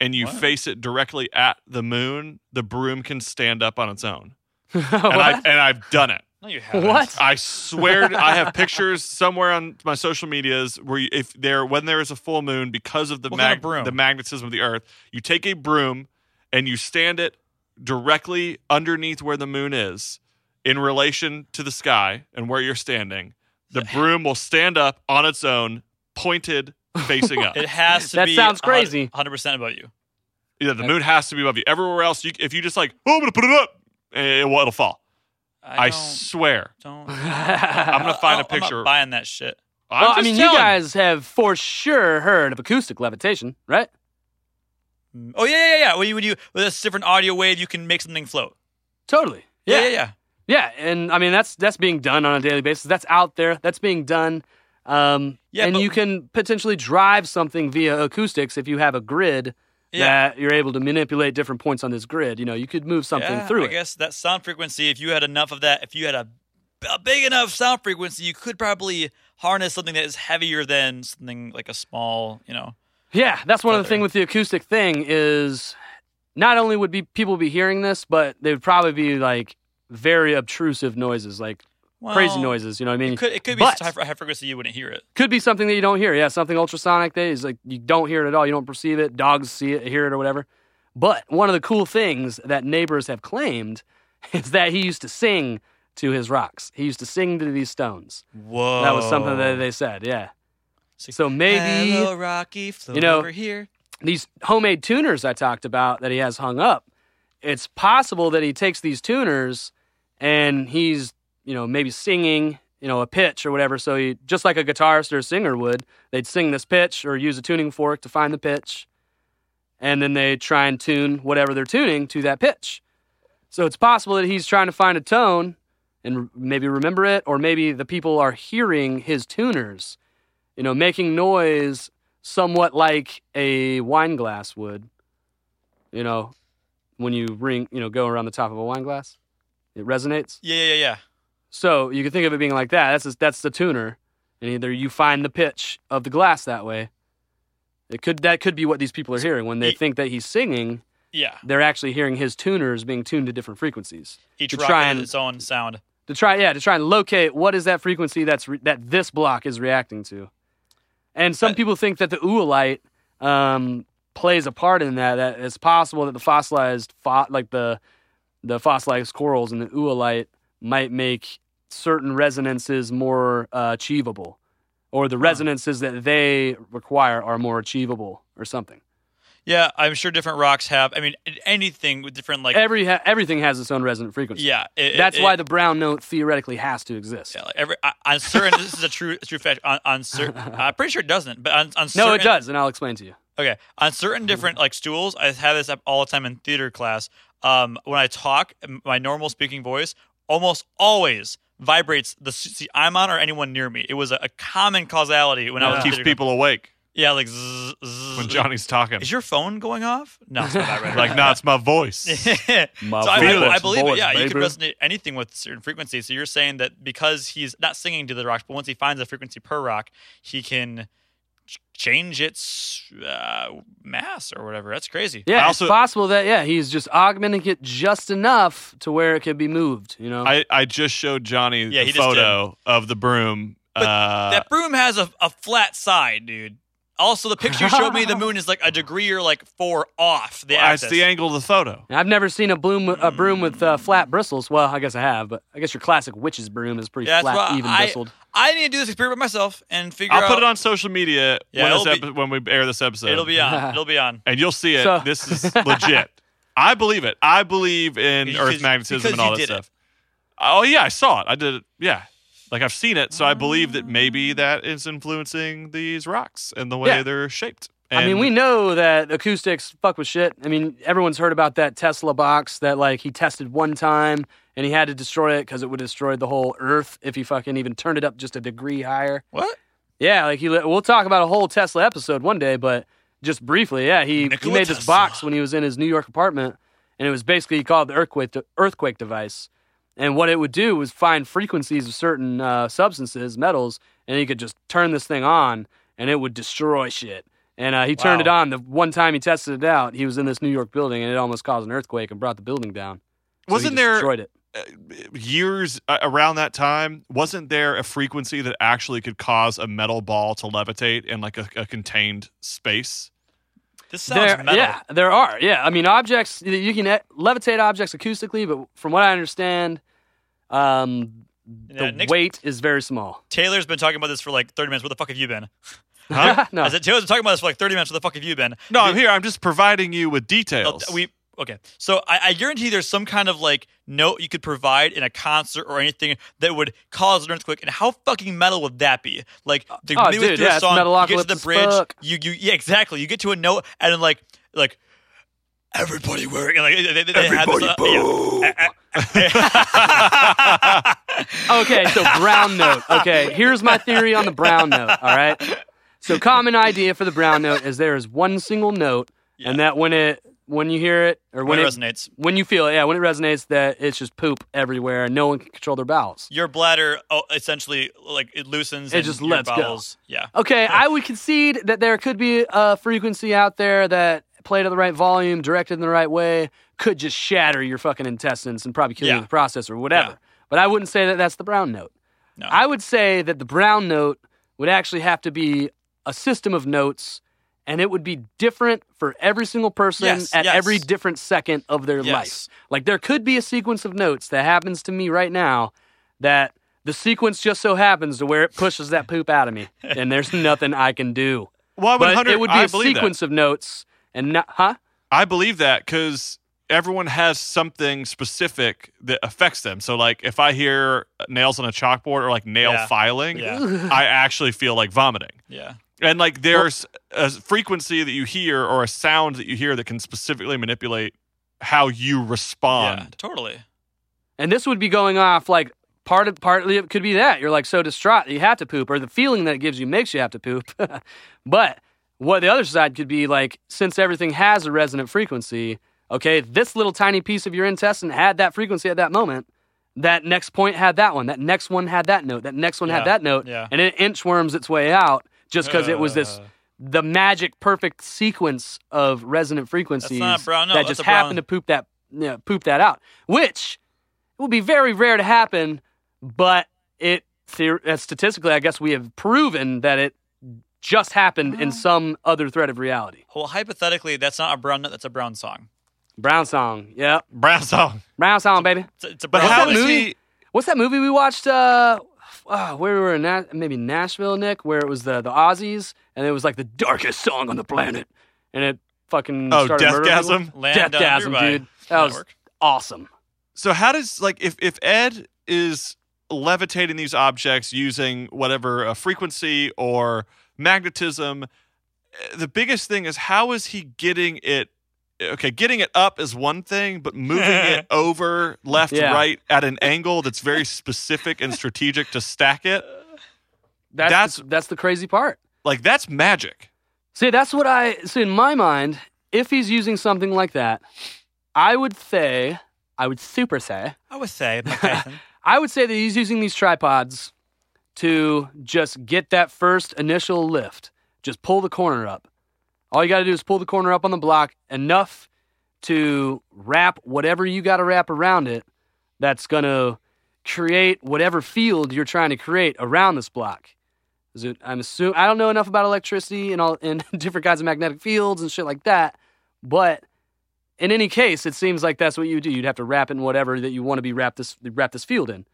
[0.00, 0.36] and you What?
[0.36, 2.40] face it directly at the moon.
[2.52, 4.34] The broom can stand up on its own,
[4.72, 6.22] and I and I've done it.
[6.42, 6.88] No, you haven't.
[6.88, 7.16] What?
[7.20, 11.64] I swear, to- I have pictures somewhere on my social medias where you, if there
[11.66, 13.84] when there is a full moon because of the What kind of broom?
[13.84, 16.08] the magnetism of the Earth, you take a broom
[16.52, 17.36] and you stand it
[17.82, 20.20] directly underneath where the moon is
[20.64, 23.34] in relation to the sky and where you're standing.
[23.70, 25.82] The broom will stand up on its own,
[26.14, 26.74] pointed
[27.06, 27.56] facing up.
[27.56, 28.36] It has to That be.
[28.36, 29.10] sounds crazy.
[29.12, 29.90] Hundred percent about you.
[30.60, 31.64] Yeah, the moon has to be above you.
[31.66, 33.80] Everywhere else, you, if you just like, oh, I'm gonna put it up,
[34.12, 35.02] it, will it'll fall.
[35.62, 36.70] I, don't, swear.
[36.80, 37.06] don't.
[37.08, 38.84] I'm gonna find a I'm not picture.
[38.84, 39.58] buying that shit.
[39.90, 43.88] I'm well, I mean, telling you guys have for sure heard of acoustic levitation, right?
[45.34, 45.96] Oh yeah, yeah, yeah.
[45.96, 48.56] When you, when you with a different audio wave, you can make something float.
[49.06, 49.44] Totally.
[49.66, 50.10] Yeah, yeah, yeah.
[50.46, 52.84] Yeah, and I mean that's that's being done on a daily basis.
[52.84, 53.58] That's out there.
[53.62, 54.42] That's being done.
[54.86, 59.00] Um, Yeah, and but- you can potentially drive something via acoustics if you have a
[59.00, 59.54] grid
[59.92, 60.28] Yeah.
[60.30, 62.38] that you're able to manipulate different points on this grid.
[62.38, 63.70] You know, you could move something yeah, through I it.
[63.70, 64.90] guess that sound frequency.
[64.90, 66.28] If you had enough of that, if you had a,
[66.90, 71.52] a big enough sound frequency, you could probably harness something that is heavier than something
[71.54, 72.42] like a small.
[72.46, 72.74] You know.
[73.14, 75.74] Yeah, that's one of the thing with the acoustic thing is
[76.36, 79.56] not only would be people be hearing this, but they would probably be like
[79.90, 81.62] very obtrusive noises, like
[82.12, 82.80] crazy noises.
[82.80, 83.12] You know what I mean?
[83.14, 85.04] It could, it could be But- high, high frequency you wouldn't hear it.
[85.14, 86.14] could be something that you don't hear.
[86.14, 88.44] Yeah, something ultrasonic that is like you don't hear it at all.
[88.46, 89.16] You don't perceive it.
[89.16, 90.46] Dogs see it, hear it, or whatever.
[90.96, 93.82] But one of the cool things that neighbors have claimed
[94.32, 95.60] is that he used to sing
[95.96, 96.72] to his rocks.
[96.74, 98.24] He used to sing to these stones.
[98.34, 100.04] Whoa, That was something that they said.
[100.04, 100.30] Yeah.
[100.96, 103.68] So maybe Hello, Rocky, float you know, over here.
[104.00, 106.90] these homemade tuners I talked about that he has hung up,
[107.42, 109.72] it's possible that he takes these tuners
[110.18, 111.12] and he's,
[111.44, 113.76] you know, maybe singing, you know, a pitch or whatever.
[113.76, 117.16] So he, just like a guitarist or a singer would, they'd sing this pitch or
[117.16, 118.88] use a tuning fork to find the pitch.
[119.80, 122.82] And then they try and tune whatever they're tuning to that pitch.
[123.50, 125.56] So it's possible that he's trying to find a tone
[126.02, 129.96] and maybe remember it, or maybe the people are hearing his tuners,
[130.56, 131.90] you know, making noise
[132.22, 134.88] somewhat like a wine glass would.
[135.92, 136.32] You know,
[136.96, 139.16] when you ring, you know, go around the top of a wine glass,
[139.74, 140.38] it resonates.
[140.42, 140.96] Yeah, yeah, yeah.
[141.50, 142.90] So you can think of it being like that.
[143.02, 143.98] That's that's the tuner,
[144.40, 146.90] and either you find the pitch of the glass that way.
[147.90, 150.08] It could that could be what these people are hearing when they Ye- think that
[150.08, 150.82] he's singing.
[151.12, 151.36] Yeah.
[151.44, 154.18] They're actually hearing his tuners being tuned to different frequencies.
[154.38, 155.80] Each to rock try has its own sound.
[156.08, 159.12] to try yeah to try and locate what is that frequency that's re- that this
[159.12, 160.28] block is reacting to
[161.14, 162.80] and some people think that the oolite
[163.20, 163.84] um,
[164.14, 165.16] plays a part in that.
[165.16, 167.80] That it's possible that the fossilized, fo- like the
[168.42, 170.26] the fossilized corals and the oolite,
[170.60, 171.38] might make
[171.70, 174.38] certain resonances more uh, achievable,
[174.92, 178.80] or the resonances that they require are more achievable, or something.
[179.46, 180.92] Yeah, I'm sure different rocks have.
[180.96, 181.14] I mean,
[181.44, 182.56] anything with different like.
[182.56, 184.44] Every ha- everything has its own resonant frequency.
[184.44, 187.34] yeah, it- that's it- why the brown note theoretically has to exist.
[187.34, 188.58] Yeah, like every on- on certain.
[188.58, 189.60] this is a true true fact.
[189.64, 191.42] On, on certain, I'm pretty sure it doesn't.
[191.42, 193.14] But on, on certain, No, it does, and I'll explain to you.
[193.38, 196.70] Okay, on certain different like stools, I have this up all the time in theater
[196.70, 197.08] class.
[197.42, 199.94] Um, when I talk, my normal speaking voice
[200.28, 203.84] almost always vibrates the seat I'm on or anyone near me.
[203.88, 207.26] It was a, a common causality when I was keeps theater people awake Yeah, like
[207.26, 208.16] zzz, zzz.
[208.18, 209.00] when Johnny's talking.
[209.00, 210.18] Is your phone going off?
[210.28, 210.96] No, it's not vibrating.
[210.96, 211.98] like, no, it's my voice.
[212.20, 213.98] so I, I, I believe voice, it.
[213.98, 214.40] Yeah, you can baby.
[214.46, 216.06] resonate anything with certain frequencies.
[216.06, 219.00] So you're saying that because he's not singing to the rocks, but once he finds
[219.00, 219.90] a frequency per rock,
[220.22, 220.86] he can
[221.46, 223.48] ch- change its uh,
[223.82, 224.70] mass or whatever.
[224.70, 225.24] That's crazy.
[225.26, 229.24] Yeah, also- it's possible that yeah he's just augmenting it just enough to where it
[229.24, 229.96] can be moved.
[229.98, 233.56] You know, I, I just showed Johnny Yeah, the he photo of the broom.
[233.74, 236.58] But uh, that broom has a, a flat side, dude.
[236.96, 239.88] Also, the picture you showed me, the moon is like a degree or like four
[239.98, 240.90] off the that's axis.
[240.90, 241.84] the angle of the photo.
[241.90, 244.48] I've never seen a bloom a broom with uh, flat bristles.
[244.48, 247.22] Well, I guess I have, but I guess your classic witch's broom is pretty Yeah,
[247.22, 248.12] that's flat, why even I, bristled.
[248.32, 250.22] I need to do this experiment myself and figure out.
[250.22, 250.34] I'll out.
[250.34, 252.80] put it on social media Yeah, when, this it'll be- epi- when we air this
[252.80, 253.10] episode.
[253.10, 253.70] It'll be on.
[253.72, 254.22] It'll be on.
[254.24, 254.84] and you'll see it.
[254.84, 256.10] So- this is legit.
[256.56, 257.16] I believe it.
[257.20, 259.64] I believe in Because- Earth magnetism because and all you that did it.
[259.64, 259.70] stuff.
[260.40, 261.26] Oh yeah, I saw it.
[261.28, 261.64] I did it.
[261.80, 262.02] Yeah,
[262.50, 263.88] like I've seen it, so I believe that ah.
[263.88, 267.02] maybe that is influencing these rocks and the way Yeah.
[267.02, 267.68] they're shaped.
[267.90, 270.32] I mean, we know that acoustics fuck with shit.
[270.44, 274.26] I mean, everyone's heard about that Tesla box that like he tested one time
[274.56, 277.22] and he had to destroy it because it would destroy the whole Earth if he
[277.22, 279.22] fucking even turned it up just a degree higher.
[279.30, 279.56] What?
[280.00, 280.48] Yeah, like he.
[280.48, 282.86] We'll talk about a whole Tesla episode one day, but
[283.22, 284.92] just briefly, yeah, he he made this Tesla.
[284.92, 286.56] box when he was in his New York apartment,
[286.98, 289.48] and it was basically called the earthquake earthquake device.
[289.96, 293.78] And what it would do was find frequencies of certain uh, substances, metals,
[294.08, 295.66] and he could just turn this thing on,
[295.96, 297.26] and it would destroy shit.
[297.56, 298.40] And uh, he turned it Wow.
[298.40, 298.50] on.
[298.50, 301.12] The one time he tested it out, he was in this New York building, and
[301.12, 302.96] it almost caused an earthquake and brought the building down.
[302.96, 303.02] So
[303.48, 304.30] he Wasn't there- destroyed it?
[305.12, 310.00] years uh, around that time, wasn't there a frequency that actually could cause a metal
[310.00, 313.10] ball to levitate in like a, a contained space?
[313.94, 314.56] This sounds There, metal.
[314.56, 315.38] yeah, there are.
[315.40, 319.80] Yeah, I mean, objects you can e- levitate objects acoustically, but from what I understand,
[320.50, 321.26] um,
[321.68, 323.22] Yeah, the Nick's- weight is very small.
[323.30, 324.82] Taylor's been talking about this for like 30 minutes.
[324.82, 325.48] Where the fuck have you been?
[326.10, 326.44] Huh?
[326.52, 327.90] no, I said Taylor's been talking about this for like 30 minutes.
[327.90, 328.56] Where the fuck have you been?
[328.70, 329.08] No, I'm here.
[329.08, 330.84] I'm just providing you with Oh, details.
[330.92, 331.58] we okay.
[331.78, 335.10] So I, I guarantee there's some kind of like note you could provide in a
[335.10, 337.60] concert or anything that would cause an earthquake.
[337.62, 339.24] And how fucking metal would that be?
[339.44, 341.32] Like the Oh, midway dude, through yeah, a it's song, you get to Metalocalypse the
[341.34, 341.94] as bridge, fuck.
[342.00, 343.00] you you yeah exactly.
[343.00, 344.22] You get to a note and then like
[344.54, 344.78] like.
[345.76, 348.52] Everybody wearing like they, they, they have this, uh,
[349.16, 350.94] yeah.
[351.62, 352.82] okay, so brown note.
[352.88, 354.90] Okay, here's my theory on the brown note.
[355.02, 355.40] All right.
[356.00, 359.10] So common idea for the brown note is there is one single note,
[359.44, 362.08] and that when it when you hear it or when, When it resonates.
[362.16, 365.28] when you feel it, yeah, when it resonates, that it's just poop everywhere, and no
[365.28, 366.28] one can control their bowels.
[366.30, 368.92] Your bladder oh, essentially like it loosens.
[368.92, 369.56] It and just your lets go.
[369.56, 370.26] bowels, Yeah.
[370.34, 374.68] Okay, I would concede that there could be a frequency out there that played at
[374.68, 378.74] the right volume, directed in the right way, could just shatter your fucking intestines and
[378.74, 380.10] probably kill you in the process or whatever.
[380.10, 380.16] Yeah.
[380.50, 381.92] But I wouldn't say that that's the brown note.
[382.36, 382.46] No.
[382.50, 384.18] I would say that the brown note
[384.58, 385.70] would actually have to be
[386.04, 387.22] a system of notes
[387.66, 390.54] and it would be different for every single person Yes, at yes.
[390.54, 392.12] every different second of their Yes.
[392.48, 392.48] life.
[392.70, 395.72] Like there could be a sequence of notes that happens to me right now
[396.20, 396.52] that
[396.84, 400.12] the sequence just so happens to where it pushes that poop out of me and
[400.12, 401.48] there's nothing I can do.
[401.76, 404.74] well, would But it would be I a believe sequence of notes and not, huh?
[405.10, 406.38] I believe that because
[406.70, 409.80] everyone has something specific that affects them.
[409.80, 412.86] So, like, if I hear nails on a chalkboard or like nail Yeah.
[412.86, 413.88] filing, Yeah.
[413.92, 415.30] I actually feel like vomiting.
[415.48, 415.74] Yeah.
[416.00, 419.84] And like, there's a frequency that you hear or a sound that you hear that
[419.84, 421.14] can specifically manipulate
[421.60, 422.30] how you Yeah.
[422.30, 423.14] respond.
[423.18, 423.58] Totally.
[424.38, 425.70] And this would be going off like
[426.04, 428.66] part of partly it could be that you're like so distraught that you have to
[428.66, 430.64] poop, or the feeling that it gives you makes you have to poop.
[431.46, 431.78] but
[432.18, 435.78] what the other side could be like, since everything has a resonant frequency,
[436.10, 439.46] okay, this little tiny piece of your intestine had that frequency at that moment.
[439.96, 441.26] That next point had that one.
[441.26, 442.42] That next one had that note.
[442.42, 443.46] That next one Yeah, had that note.
[443.46, 443.68] yeah.
[443.70, 445.24] And it inchworms its way out
[445.54, 446.44] just because it was this Uh.
[446.78, 451.42] the magic perfect sequence of resonant frequencies not brown note, that that's just happened to
[451.42, 453.00] poop that you know, poop that out.
[453.26, 453.78] Which
[454.38, 455.80] will be very rare to happen,
[456.22, 456.66] but
[456.98, 457.24] it
[457.58, 460.14] uh, statistically, I guess we have proven that it
[460.80, 463.24] just happened in some other thread of reality.
[463.34, 464.90] Well, hypothetically, that's not a brown nut.
[464.90, 465.68] That's a brown song.
[466.18, 467.24] Brown song, yep.
[467.32, 468.02] Brown song.
[468.18, 468.84] Brown song, baby.
[468.96, 470.04] It's a, it's a But brown how that is movie?
[470.04, 470.16] he?
[470.52, 471.46] What's that movie we watched?
[471.46, 471.98] Uh,
[472.46, 475.94] uh where we were in Na- maybe Nashville, Nick, where it was the the Aussies,
[476.16, 478.06] and it was like the darkest song on the planet,
[478.52, 480.44] and it fucking Oh, started Deathgasm?
[480.46, 480.60] people.
[480.60, 481.66] Land Down Under Deathgasm, dude.
[481.88, 482.36] That was Network.
[482.60, 483.08] awesome.
[483.54, 485.96] So how does like if if Ed is
[486.30, 490.26] levitating these objects using whatever a frequency or
[490.58, 494.70] magnetism, eh, the biggest thing is how is he getting it?
[495.22, 499.12] Okay, getting it up is one thing, but moving it over left, Yeah.
[499.12, 502.84] right at an angle that's very specific and strategic to stack it,
[503.92, 505.38] That's That's- the, that's the crazy part.
[505.64, 506.70] like that's magic.
[507.14, 508.98] See, that's what I see in my mind.
[509.30, 510.82] If he's using something like that,
[511.54, 512.58] I would say,
[512.98, 514.62] I would super say, I would say,
[515.44, 517.32] I would say that he's using these tripods
[517.96, 520.90] to just get that first initial lift.
[521.22, 522.26] Just pull the corner up.
[522.94, 525.28] All you got to do is pull the corner up on the block enough
[525.82, 528.64] to wrap whatever you got to wrap around it
[529.18, 529.98] that's going to
[530.44, 533.70] create whatever field you're trying to create around this block.
[534.36, 537.64] It, I'm assuming I don't know enough about electricity and all and different kinds of
[537.64, 539.16] magnetic fields and shit like that,
[539.62, 540.04] but
[540.78, 542.50] in any case, it seems like that's what you do.
[542.50, 544.92] You'd have to wrap it in whatever that you want to be wrap this wrap
[544.92, 545.46] this field in.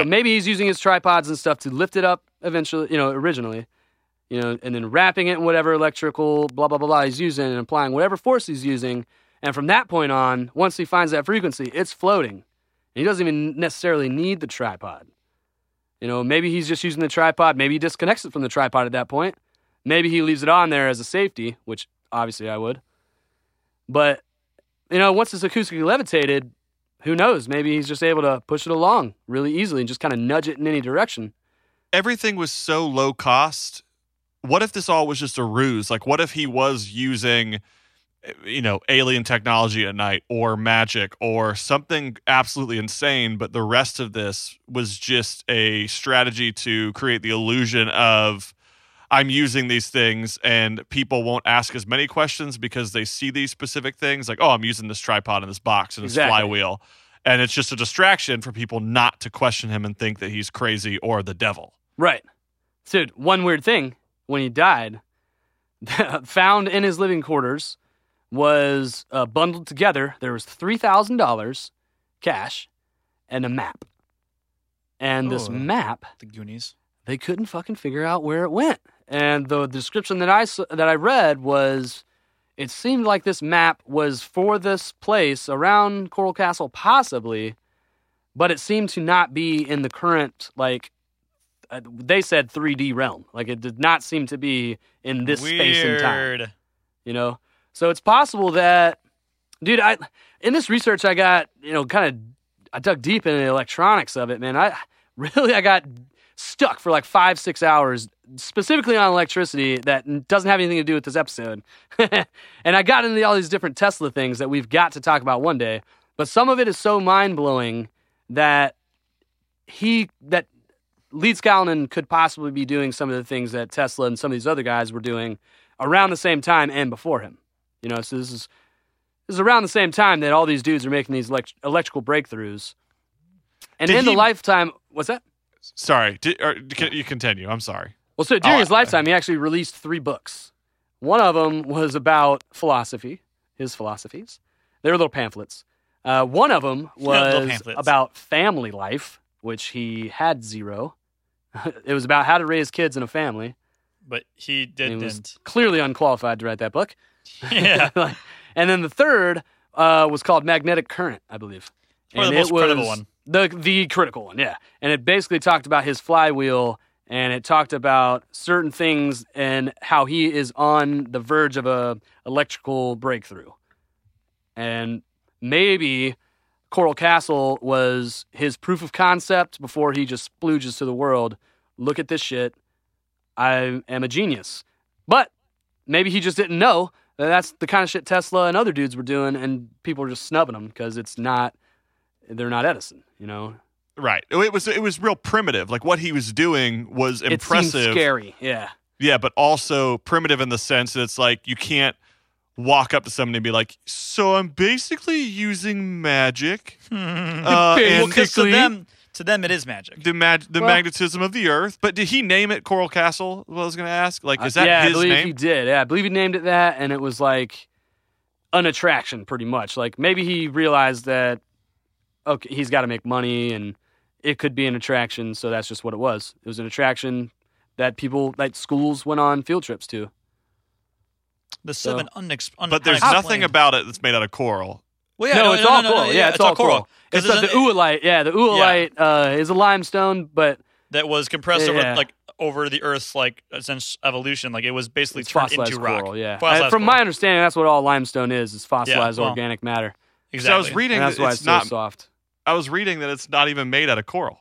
[0.00, 3.10] So maybe he's using his tripods and stuff to lift it up eventually, you know,
[3.10, 3.66] originally,
[4.30, 7.46] you know, and then wrapping it in whatever electrical blah blah blah blah he's using
[7.46, 9.06] and applying whatever force he's using.
[9.42, 12.44] And from that point on, once he finds that frequency, it's floating.
[12.94, 15.06] And he doesn't even necessarily need the tripod.
[16.00, 17.56] You know, maybe he's just using the tripod.
[17.56, 19.36] Maybe he disconnects it from the tripod at that point.
[19.84, 22.80] Maybe he leaves it on there as a safety, which obviously I would.
[23.88, 24.22] But,
[24.90, 26.50] you know, once it's acoustically levitated,
[27.02, 27.48] who knows?
[27.48, 30.48] Maybe he's just able to push it along really easily and just kind of nudge
[30.48, 31.32] it in any direction.
[31.92, 33.82] everything was so low cost.
[34.42, 35.90] What if this all was just a ruse?
[35.90, 37.60] Like, what if he was using,
[38.24, 43.62] eh, you know, alien technology at night or magic or something absolutely insane, but the
[43.62, 48.54] rest of this was just a strategy to create the illusion of
[49.10, 53.50] I'm using these things and people won't ask as many questions because they see these
[53.52, 56.30] specific things like, oh, I'm using this tripod and this box and this Exactly.
[56.30, 56.80] flywheel.
[57.24, 60.50] And it's just a distraction for people not to question him and think that he's
[60.50, 61.74] crazy or the devil.
[61.96, 62.24] Right.
[62.88, 63.96] Dude, one weird thing
[64.26, 65.00] when he died,
[66.24, 67.76] found in his living quarters
[68.32, 70.16] was uh, bundled together.
[70.20, 71.70] There was $3,000
[72.20, 72.68] cash
[73.28, 73.84] and a map.
[74.98, 75.52] And this Oh.
[75.52, 76.74] map the Goonies.
[77.04, 78.80] they couldn't fucking figure out where it went.
[79.06, 82.04] And the description that I that I read was,
[82.56, 87.54] it seemed like this map was for this place around Coral Castle, possibly,
[88.34, 90.90] but it seemed to not be in the current like.
[91.70, 93.24] Uh, they said 3D realm.
[93.32, 96.52] Like it did not seem to be in this space and time.
[97.04, 97.38] You know,
[97.72, 99.00] so it's possible that,
[99.62, 99.80] dude.
[99.80, 99.96] I
[100.40, 102.20] in this research I got you know kind of
[102.72, 104.56] I dug deep into the electronics of it, man.
[104.56, 104.76] I
[105.16, 105.84] really I got
[106.36, 110.94] stuck for like five six hours specifically on electricity that doesn't have anything to do
[110.94, 111.62] with this episode,
[111.98, 115.42] and I got into all these different Tesla things that we've got to talk about
[115.42, 115.82] one day.
[116.16, 117.88] But some of it is so mind blowing
[118.30, 118.74] that
[119.66, 120.46] he that
[121.16, 124.46] Leedskalnin could possibly be doing some of the things that Tesla and some of these
[124.46, 125.38] other guys were doing
[125.80, 127.38] around the same time and before him.
[127.82, 128.48] You know, so this is
[129.26, 132.02] this is around the same time that all these dudes are making these elect- electrical
[132.02, 132.74] breakthroughs.
[133.78, 135.22] And Did in the lifetime, what's that?
[135.60, 137.48] Sorry, Did, or, can you continue?
[137.48, 137.94] I'm sorry.
[138.16, 140.52] Well, so during Oh, his lifetime, he actually released three books.
[141.00, 143.20] One of them was about philosophy,
[143.54, 144.40] his philosophies.
[144.82, 145.64] They were little pamphlets.
[146.04, 150.94] Uh, one of them was about family life, which he had zero.
[151.84, 153.54] it was about how to raise kids in a family.
[154.06, 155.02] But he He didn't.
[155.02, 156.94] was clearly unqualified to write that book.
[157.50, 157.90] yeah.
[158.56, 159.42] and then the third
[159.74, 161.70] uh, was called Magnetic Current, I believe.
[162.12, 163.06] Probably and the most it was credible one.
[163.26, 164.56] The the critical one, yeah.
[164.80, 166.78] And it basically talked about his flywheel,
[167.08, 171.98] and it talked about certain things and how he is on the verge of a
[172.24, 173.50] electrical breakthrough.
[174.54, 175.02] And
[175.40, 176.14] maybe
[176.70, 181.36] Coral Castle was his proof of concept before he just splooges to the world.
[181.78, 182.54] Look at this shit.
[183.36, 184.64] I am a genius.
[185.06, 185.30] But
[185.86, 188.96] maybe he just didn't know that that's the kind of shit Tesla and other dudes
[188.96, 191.54] were doing, and people are just snubbing them because it's not,
[192.28, 193.54] they're not Edison, you know?
[193.98, 194.24] Right.
[194.30, 195.70] It was it was real primitive.
[195.70, 197.72] Like what he was doing was impressive.
[197.72, 198.68] seems scary, yeah.
[198.98, 201.96] Yeah, but also primitive in the sense that it's like you can't
[202.58, 208.12] walk up to somebody and be like, "So I'm basically using magic." uh, Well, and
[208.12, 208.86] 'cause to them,
[209.16, 210.02] To them, it is magic.
[210.02, 211.78] the mag- the Well- magnetism of the Earth.
[211.80, 213.44] But did he name it Coral Castle?
[213.46, 214.22] What I was going to ask.
[214.24, 215.26] Like, is Uh, that yeah, I his believe name?
[215.28, 215.68] he did.
[215.68, 217.68] Yeah, I believe he named it that, and it was like
[218.52, 219.76] an attraction, pretty much.
[219.76, 221.40] Like maybe he realized that
[222.26, 223.74] okay, he's got to make money, and
[224.22, 225.34] it could be an attraction.
[225.34, 226.34] So that's just what it was.
[226.42, 227.30] It was an attraction
[227.76, 230.10] that people, that schools, went on field trips to.
[231.64, 234.82] The seven unex- un- but there's unexplained- nothing about it that's made out of coral.
[235.18, 236.06] Well, yeah, no, no, it's no, all no, no, coral.
[236.08, 236.88] no, yeah, it's, all coral.
[237.10, 238.00] Because It's uh, the oolite.
[238.02, 240.60] Yeah, the oolite uh, is a limestone, but
[240.90, 244.52] that was compressed Yeah, over like over the Earth's like since evolution.
[244.52, 246.02] Like it was basically it's turned fossilized into rock.
[246.04, 246.16] coral.
[246.18, 246.94] Yeah, Fossilized Uh, from coral.
[246.94, 249.94] my understanding, that's what all limestone is: is fossilized well, organic matter.
[250.38, 250.74] So I was exactly.
[250.82, 251.62] reading And that's why it's it's not.
[251.62, 252.10] so soft.
[252.44, 254.38] I was reading that it's not even made out of coral.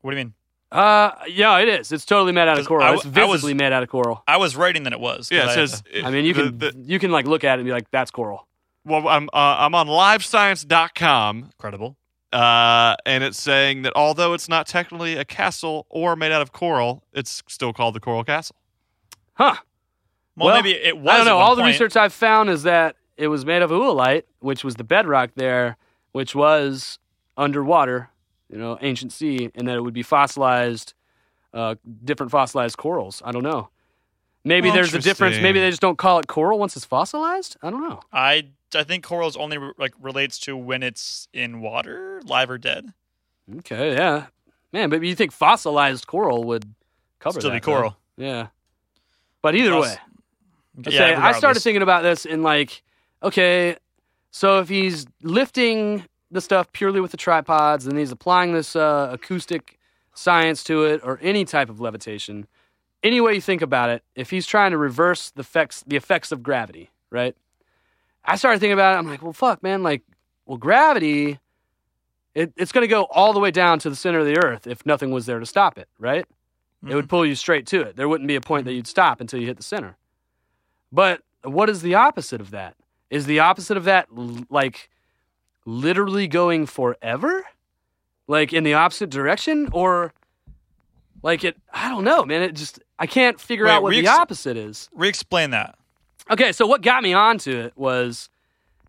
[0.00, 0.34] What do you mean?
[0.72, 1.92] Uh, yeah, it is.
[1.92, 2.84] It's totally made out of coral.
[2.84, 4.24] I it's w- I was- visibly made out of coral.
[4.26, 5.30] I was writing that it was.
[5.30, 5.82] Yeah, it I- says.
[6.04, 7.88] I mean, you the- can the- you can like look at it and be like,
[7.92, 8.47] "That's coral."
[8.88, 11.96] Well, I'm uh, I'm on LiveScience.com, credible.
[12.32, 16.52] uh, and it's saying that although it's not technically a castle or made out of
[16.52, 18.56] coral, it's still called the Coral Castle.
[19.34, 19.56] Huh?
[20.36, 21.12] Well, maybe it was.
[21.12, 21.36] I don't know.
[21.36, 24.76] one All the research I've found is that it was made of oolite, which was
[24.76, 25.76] the bedrock there,
[26.12, 26.98] which was
[27.36, 28.10] underwater,
[28.48, 30.94] you know, ancient sea, and that it would be fossilized,
[31.54, 31.74] uh,
[32.04, 33.20] different fossilized corals.
[33.24, 33.70] I don't know.
[34.44, 35.38] Maybe there's a difference.
[35.38, 37.56] Maybe they just don't call it coral once it's fossilized.
[37.62, 38.00] I don't know.
[38.12, 42.92] I I think corals only like relates to when it's in water, live or dead.
[43.58, 44.26] Okay, yeah,
[44.72, 44.90] man.
[44.90, 46.74] But you think fossilized coral would
[47.18, 47.56] cover Still that?
[47.56, 47.96] be coral.
[48.16, 48.24] though.
[48.24, 48.46] Yeah.
[49.40, 49.96] But either way,
[50.86, 52.82] I Yeah, say, I started thinking about this in like,
[53.22, 53.76] okay,
[54.30, 59.08] so if he's lifting the stuff purely with the tripods and he's applying this uh,
[59.12, 59.78] acoustic
[60.14, 62.46] science to it or any type of levitation,
[63.02, 66.32] any way you think about it, if he's trying to reverse the effects, the effects
[66.32, 67.34] of gravity, right?
[68.28, 68.98] I started thinking about it.
[68.98, 69.82] I'm like, well, fuck, man.
[69.82, 70.02] Like,
[70.44, 71.38] well, gravity,
[72.34, 74.66] it, it's going to go all the way down to the center of the earth
[74.66, 76.26] if nothing was there to stop it, right?
[76.86, 77.08] It would mm-hmm.
[77.08, 77.96] pull you straight to it.
[77.96, 78.76] There wouldn't be a point that mm-hmm.
[78.76, 79.96] you'd stop until you hit the center.
[80.92, 82.76] But what is the opposite of that?
[83.10, 84.90] Is the opposite of that l- like
[85.64, 87.44] literally going forever?
[88.26, 89.70] Like in the opposite direction?
[89.72, 90.12] Or
[91.22, 92.42] like it, I don't know, man.
[92.42, 94.88] It just, I can't figure Wait, out what the re-ex- opposite is.
[94.92, 95.77] Re-explain that.
[96.30, 98.28] Okay, so what got me onto it was,